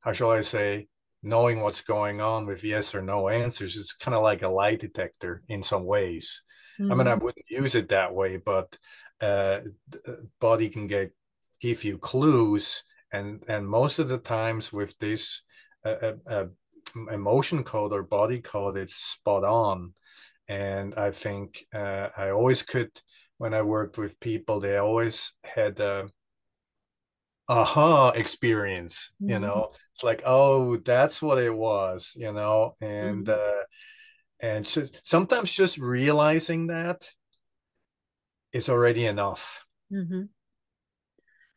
how 0.00 0.12
shall 0.12 0.30
I 0.30 0.40
say 0.42 0.88
knowing 1.24 1.60
what's 1.60 1.80
going 1.80 2.20
on 2.20 2.46
with 2.46 2.62
yes 2.62 2.94
or 2.94 3.02
no 3.02 3.28
answers. 3.28 3.76
It's 3.76 3.94
kind 3.94 4.14
of 4.14 4.22
like 4.22 4.42
a 4.42 4.48
lie 4.48 4.76
detector 4.76 5.42
in 5.48 5.62
some 5.62 5.84
ways. 5.84 6.44
Mm-hmm. 6.78 6.92
I 6.92 6.94
mean, 6.94 7.06
I 7.06 7.14
mm-hmm. 7.14 7.24
wouldn't 7.24 7.50
use 7.50 7.74
it 7.74 7.88
that 7.88 8.14
way, 8.14 8.36
but 8.36 8.78
uh, 9.20 9.60
body 10.40 10.68
can 10.68 10.86
get 10.86 11.12
give 11.60 11.82
you 11.82 11.98
clues, 11.98 12.84
and 13.10 13.42
and 13.48 13.66
most 13.66 13.98
of 13.98 14.08
the 14.08 14.18
times 14.18 14.72
with 14.72 14.96
this 14.98 15.42
uh, 15.84 16.12
uh, 16.26 16.46
emotion 17.10 17.64
code 17.64 17.92
or 17.92 18.02
body 18.02 18.40
code, 18.40 18.76
it's 18.76 18.94
spot 18.94 19.44
on. 19.44 19.94
And 20.48 20.94
I 20.94 21.10
think 21.10 21.64
uh, 21.72 22.08
I 22.16 22.30
always 22.30 22.62
could 22.62 22.90
when 23.38 23.54
I 23.54 23.62
worked 23.62 23.98
with 23.98 24.20
people, 24.20 24.60
they 24.60 24.76
always 24.76 25.34
had 25.44 25.80
a 25.80 26.08
aha 27.48 28.10
experience 28.10 29.12
mm-hmm. 29.22 29.32
you 29.32 29.38
know 29.38 29.70
it's 29.90 30.02
like 30.02 30.22
oh 30.24 30.76
that's 30.76 31.20
what 31.20 31.38
it 31.38 31.54
was 31.54 32.14
you 32.16 32.32
know 32.32 32.72
and 32.80 33.26
mm-hmm. 33.26 33.60
uh 33.60 33.62
and 34.40 34.64
just, 34.66 35.06
sometimes 35.06 35.54
just 35.54 35.78
realizing 35.78 36.68
that 36.68 37.06
is 38.52 38.68
already 38.70 39.04
enough 39.04 39.64
mm-hmm. 39.92 40.22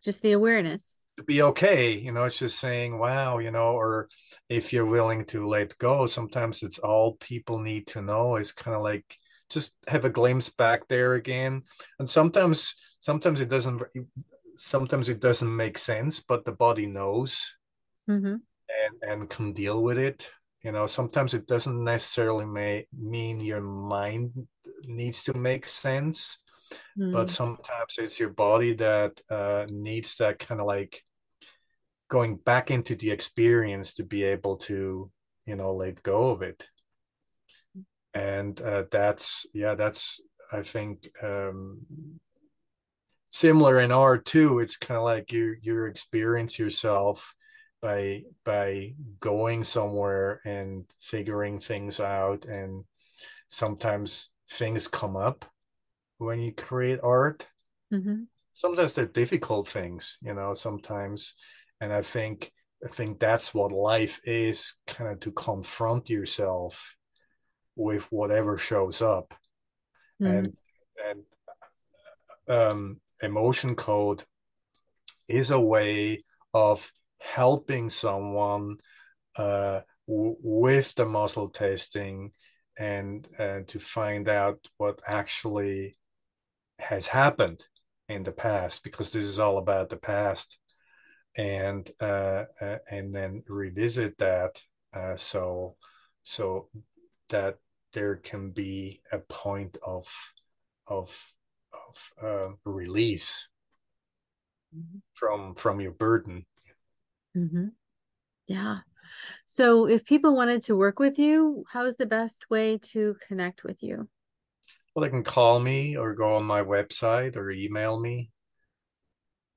just 0.03 0.21
the 0.21 0.33
awareness 0.33 0.96
be 1.25 1.41
okay 1.41 1.97
you 1.97 2.11
know 2.11 2.25
it's 2.25 2.39
just 2.39 2.59
saying 2.59 2.97
wow 2.97 3.39
you 3.39 3.51
know 3.51 3.73
or 3.73 4.07
if 4.49 4.71
you're 4.71 4.85
willing 4.85 5.25
to 5.25 5.47
let 5.47 5.77
go 5.77 6.05
sometimes 6.05 6.61
it's 6.61 6.79
all 6.79 7.13
people 7.15 7.59
need 7.59 7.87
to 7.87 8.01
know 8.01 8.35
is 8.35 8.51
kind 8.51 8.75
of 8.75 8.83
like 8.83 9.05
just 9.49 9.73
have 9.87 10.05
a 10.05 10.09
glimpse 10.09 10.49
back 10.49 10.87
there 10.87 11.15
again 11.15 11.61
and 11.99 12.09
sometimes 12.09 12.75
sometimes 12.99 13.41
it 13.41 13.49
doesn't 13.49 13.81
sometimes 14.57 15.07
it 15.07 15.21
doesn't 15.21 15.55
make 15.55 15.77
sense, 15.77 16.19
but 16.19 16.43
the 16.43 16.51
body 16.51 16.87
knows 16.87 17.55
mm-hmm. 18.09 18.35
and 18.35 18.95
and 19.01 19.29
can 19.29 19.53
deal 19.53 19.81
with 19.81 19.97
it. 19.97 20.29
You 20.63 20.71
know, 20.71 20.87
sometimes 20.87 21.33
it 21.33 21.47
doesn't 21.47 21.83
necessarily 21.83 22.45
may, 22.45 22.87
mean 22.91 23.39
your 23.39 23.61
mind 23.61 24.33
needs 24.83 25.23
to 25.23 25.33
make 25.33 25.67
sense, 25.67 26.39
mm. 26.99 27.13
but 27.13 27.29
sometimes 27.29 27.97
it's 27.99 28.19
your 28.19 28.31
body 28.31 28.73
that 28.73 29.21
uh, 29.29 29.67
needs 29.69 30.17
that 30.17 30.39
kind 30.39 30.59
of 30.59 30.67
like 30.67 31.01
going 32.07 32.37
back 32.37 32.71
into 32.71 32.95
the 32.95 33.11
experience 33.11 33.93
to 33.95 34.03
be 34.03 34.23
able 34.23 34.57
to, 34.57 35.11
you 35.45 35.55
know, 35.55 35.73
let 35.73 36.03
go 36.03 36.29
of 36.29 36.41
it. 36.41 36.67
And 38.13 38.59
uh, 38.61 38.85
that's 38.89 39.45
yeah, 39.53 39.75
that's 39.75 40.21
I 40.51 40.63
think 40.63 41.07
um, 41.21 41.81
similar 43.29 43.79
in 43.79 43.91
art 43.91 44.25
too 44.25 44.59
it's 44.59 44.77
kind 44.77 44.97
of 44.97 45.03
like 45.03 45.31
you 45.31 45.55
you 45.61 45.85
experience 45.85 46.57
yourself 46.57 47.35
by 47.81 48.23
by 48.45 48.93
going 49.19 49.63
somewhere 49.63 50.39
and 50.45 50.85
figuring 50.99 51.59
things 51.59 51.99
out 51.99 52.45
and 52.45 52.83
sometimes 53.47 54.31
things 54.49 54.87
come 54.87 55.15
up 55.15 55.45
when 56.17 56.39
you 56.39 56.53
create 56.53 56.99
art 57.03 57.47
mm-hmm. 57.93 58.23
sometimes 58.53 58.93
they're 58.93 59.05
difficult 59.05 59.67
things 59.67 60.17
you 60.21 60.33
know 60.33 60.53
sometimes 60.53 61.35
and 61.81 61.93
i 61.93 62.01
think 62.01 62.51
i 62.83 62.87
think 62.87 63.19
that's 63.19 63.53
what 63.53 63.71
life 63.71 64.19
is 64.23 64.75
kind 64.85 65.11
of 65.11 65.19
to 65.19 65.31
confront 65.31 66.09
yourself 66.09 66.95
with 67.75 68.07
whatever 68.11 68.57
shows 68.57 69.01
up 69.01 69.33
mm-hmm. 70.21 70.37
and 70.37 70.57
and 71.09 71.23
um 72.47 72.99
emotion 73.21 73.75
code 73.75 74.23
is 75.27 75.51
a 75.51 75.59
way 75.59 76.23
of 76.53 76.91
helping 77.19 77.89
someone 77.89 78.77
uh, 79.37 79.81
w- 80.07 80.37
with 80.41 80.93
the 80.95 81.05
muscle 81.05 81.49
testing 81.49 82.31
and 82.79 83.27
uh, 83.39 83.61
to 83.67 83.79
find 83.79 84.29
out 84.29 84.59
what 84.77 84.99
actually 85.07 85.97
has 86.79 87.07
happened 87.07 87.65
in 88.07 88.23
the 88.23 88.31
past 88.31 88.83
because 88.83 89.11
this 89.11 89.25
is 89.25 89.39
all 89.39 89.57
about 89.57 89.89
the 89.89 89.97
past 89.97 90.59
and 91.37 91.89
uh, 92.01 92.45
uh 92.61 92.77
and 92.89 93.13
then 93.13 93.41
revisit 93.47 94.17
that 94.17 94.61
uh, 94.93 95.15
so 95.15 95.75
so 96.23 96.69
that 97.29 97.57
there 97.93 98.15
can 98.15 98.51
be 98.51 99.01
a 99.11 99.19
point 99.19 99.77
of 99.85 100.07
of 100.87 101.33
of 101.73 102.11
uh, 102.23 102.49
release 102.65 103.47
mm-hmm. 104.75 104.97
from 105.13 105.55
from 105.55 105.79
your 105.79 105.93
burden. 105.93 106.45
Mm-hmm. 107.35 107.67
Yeah. 108.47 108.79
So, 109.45 109.87
if 109.87 110.05
people 110.05 110.35
wanted 110.35 110.63
to 110.63 110.75
work 110.75 110.99
with 110.99 111.17
you, 111.17 111.63
how 111.71 111.85
is 111.85 111.97
the 111.97 112.05
best 112.05 112.49
way 112.49 112.77
to 112.91 113.15
connect 113.27 113.63
with 113.63 113.81
you? 113.81 114.07
Well, 114.93 115.03
they 115.03 115.09
can 115.09 115.23
call 115.23 115.59
me 115.59 115.95
or 115.95 116.13
go 116.13 116.35
on 116.35 116.43
my 116.43 116.61
website 116.61 117.37
or 117.37 117.51
email 117.51 117.99
me. 117.99 118.31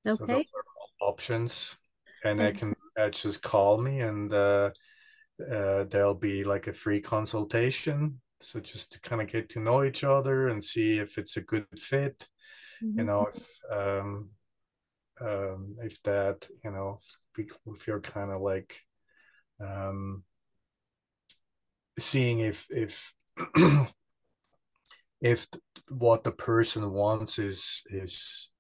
Okay. 0.07 0.17
So 0.17 0.27
those 0.27 0.47
are 0.55 1.07
options, 1.09 1.77
and 2.25 2.39
they 2.39 2.53
can 2.53 2.75
uh, 2.99 3.11
just 3.11 3.43
call 3.43 3.79
me, 3.79 4.01
and 4.01 4.33
uh, 4.33 4.71
uh, 5.51 5.85
there'll 5.85 6.15
be 6.15 6.45
like 6.45 6.67
a 6.67 6.73
free 6.73 7.01
consultation 7.01 8.21
so 8.41 8.59
just 8.59 8.93
to 8.93 9.01
kind 9.01 9.21
of 9.21 9.29
get 9.29 9.49
to 9.51 9.61
know 9.61 9.85
each 9.85 10.03
other 10.03 10.49
and 10.49 10.63
see 10.65 10.99
if 10.99 11.19
it's 11.19 11.37
a 11.37 11.43
good 11.43 11.67
fit 11.79 12.27
mm-hmm. 12.83 13.01
you 13.01 13.05
know 13.05 13.27
if 13.35 13.61
um 13.71 14.31
um 15.21 15.77
if 15.81 16.03
that 16.03 16.49
you 16.65 16.71
know 16.71 16.99
if 17.37 17.87
you're 17.87 18.01
kind 18.01 18.33
of 18.33 18.41
like 18.41 18.81
um 19.61 20.25
seeing 21.99 22.41
if 22.41 22.67
if 22.71 23.13
if 25.21 25.47
what 25.89 26.25
the 26.25 26.33
person 26.33 26.91
wants 26.93 27.39
is 27.39 27.83
is 27.87 28.51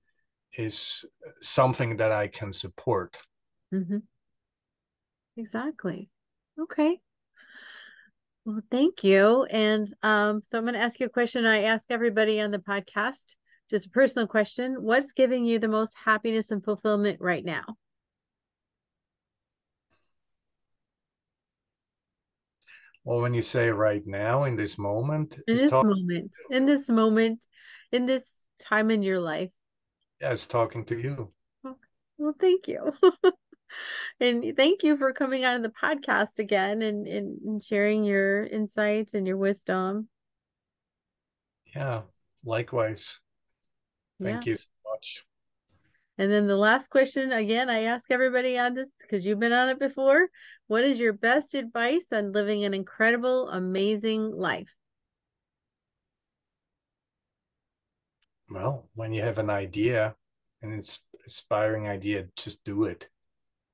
is 0.56 1.04
something 1.40 1.96
that 1.96 2.12
I 2.12 2.26
can 2.28 2.52
support. 2.52 3.18
Mm-hmm. 3.72 3.98
Exactly. 5.36 6.10
Okay. 6.60 6.98
Well, 8.44 8.60
thank 8.70 9.04
you. 9.04 9.44
And 9.44 9.92
um, 10.02 10.40
so 10.48 10.58
I'm 10.58 10.64
going 10.64 10.74
to 10.74 10.80
ask 10.80 10.98
you 10.98 11.06
a 11.06 11.10
question 11.10 11.44
I 11.44 11.64
ask 11.64 11.86
everybody 11.90 12.40
on 12.40 12.50
the 12.50 12.58
podcast, 12.58 13.36
just 13.68 13.86
a 13.86 13.90
personal 13.90 14.26
question. 14.26 14.76
What's 14.80 15.12
giving 15.12 15.44
you 15.44 15.58
the 15.58 15.68
most 15.68 15.94
happiness 16.02 16.50
and 16.50 16.64
fulfillment 16.64 17.20
right 17.20 17.44
now? 17.44 17.64
Well, 23.04 23.20
when 23.20 23.34
you 23.34 23.42
say 23.42 23.70
right 23.70 24.06
now, 24.06 24.44
in 24.44 24.56
this 24.56 24.78
moment, 24.78 25.38
in 25.48 25.56
this 25.56 25.70
talk- 25.70 25.86
moment, 25.86 26.34
in 26.50 26.66
this 26.66 26.88
moment, 26.88 27.46
in 27.92 28.06
this 28.06 28.44
time 28.60 28.90
in 28.90 29.02
your 29.02 29.20
life. 29.20 29.50
Yes, 30.20 30.46
talking 30.46 30.84
to 30.84 30.98
you. 30.98 31.32
Well, 32.18 32.34
thank 32.38 32.68
you. 32.68 32.92
and 34.20 34.54
thank 34.56 34.82
you 34.82 34.98
for 34.98 35.12
coming 35.14 35.46
on 35.46 35.62
the 35.62 35.72
podcast 35.82 36.38
again 36.38 36.82
and, 36.82 37.06
and 37.06 37.64
sharing 37.64 38.04
your 38.04 38.44
insights 38.44 39.14
and 39.14 39.26
your 39.26 39.38
wisdom. 39.38 40.08
Yeah, 41.74 42.02
likewise. 42.44 43.20
Thank 44.20 44.44
yeah. 44.44 44.52
you 44.52 44.58
so 44.58 44.68
much. 44.92 45.24
And 46.18 46.30
then 46.30 46.46
the 46.46 46.56
last 46.56 46.90
question 46.90 47.32
again, 47.32 47.70
I 47.70 47.84
ask 47.84 48.10
everybody 48.10 48.58
on 48.58 48.74
this 48.74 48.90
because 49.00 49.24
you've 49.24 49.40
been 49.40 49.52
on 49.52 49.70
it 49.70 49.78
before. 49.78 50.28
What 50.66 50.84
is 50.84 50.98
your 50.98 51.14
best 51.14 51.54
advice 51.54 52.04
on 52.12 52.32
living 52.32 52.64
an 52.64 52.74
incredible, 52.74 53.48
amazing 53.48 54.30
life? 54.30 54.68
Well, 58.50 58.88
when 58.94 59.12
you 59.12 59.22
have 59.22 59.38
an 59.38 59.50
idea, 59.50 60.16
an 60.62 60.82
inspiring 61.24 61.88
idea, 61.88 62.28
just 62.36 62.62
do 62.64 62.84
it 62.84 63.08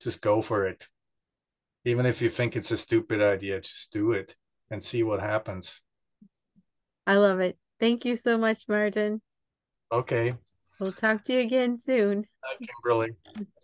just 0.01 0.20
go 0.20 0.43
for 0.43 0.66
it. 0.66 0.89
Even 1.85 2.07
if 2.07 2.20
you 2.20 2.29
think 2.29 2.57
it's 2.57 2.70
a 2.70 2.77
stupid 2.77 3.20
idea, 3.20 3.61
just 3.61 3.93
do 3.93 4.12
it 4.12 4.37
and 4.70 4.83
see 4.83 5.03
what 5.03 5.20
happens. 5.20 5.81
I 7.07 7.16
love 7.16 7.41
it. 7.41 7.57
Thank 7.79 8.05
you 8.05 8.16
so 8.16 8.37
much, 8.37 8.64
Martin. 8.68 9.20
Okay. 9.93 10.35
We'll 10.81 10.93
talk 10.93 11.24
to 11.24 11.33
you 11.33 11.41
again 11.41 11.79
soon. 11.79 12.27
Kimberley. 12.61 13.12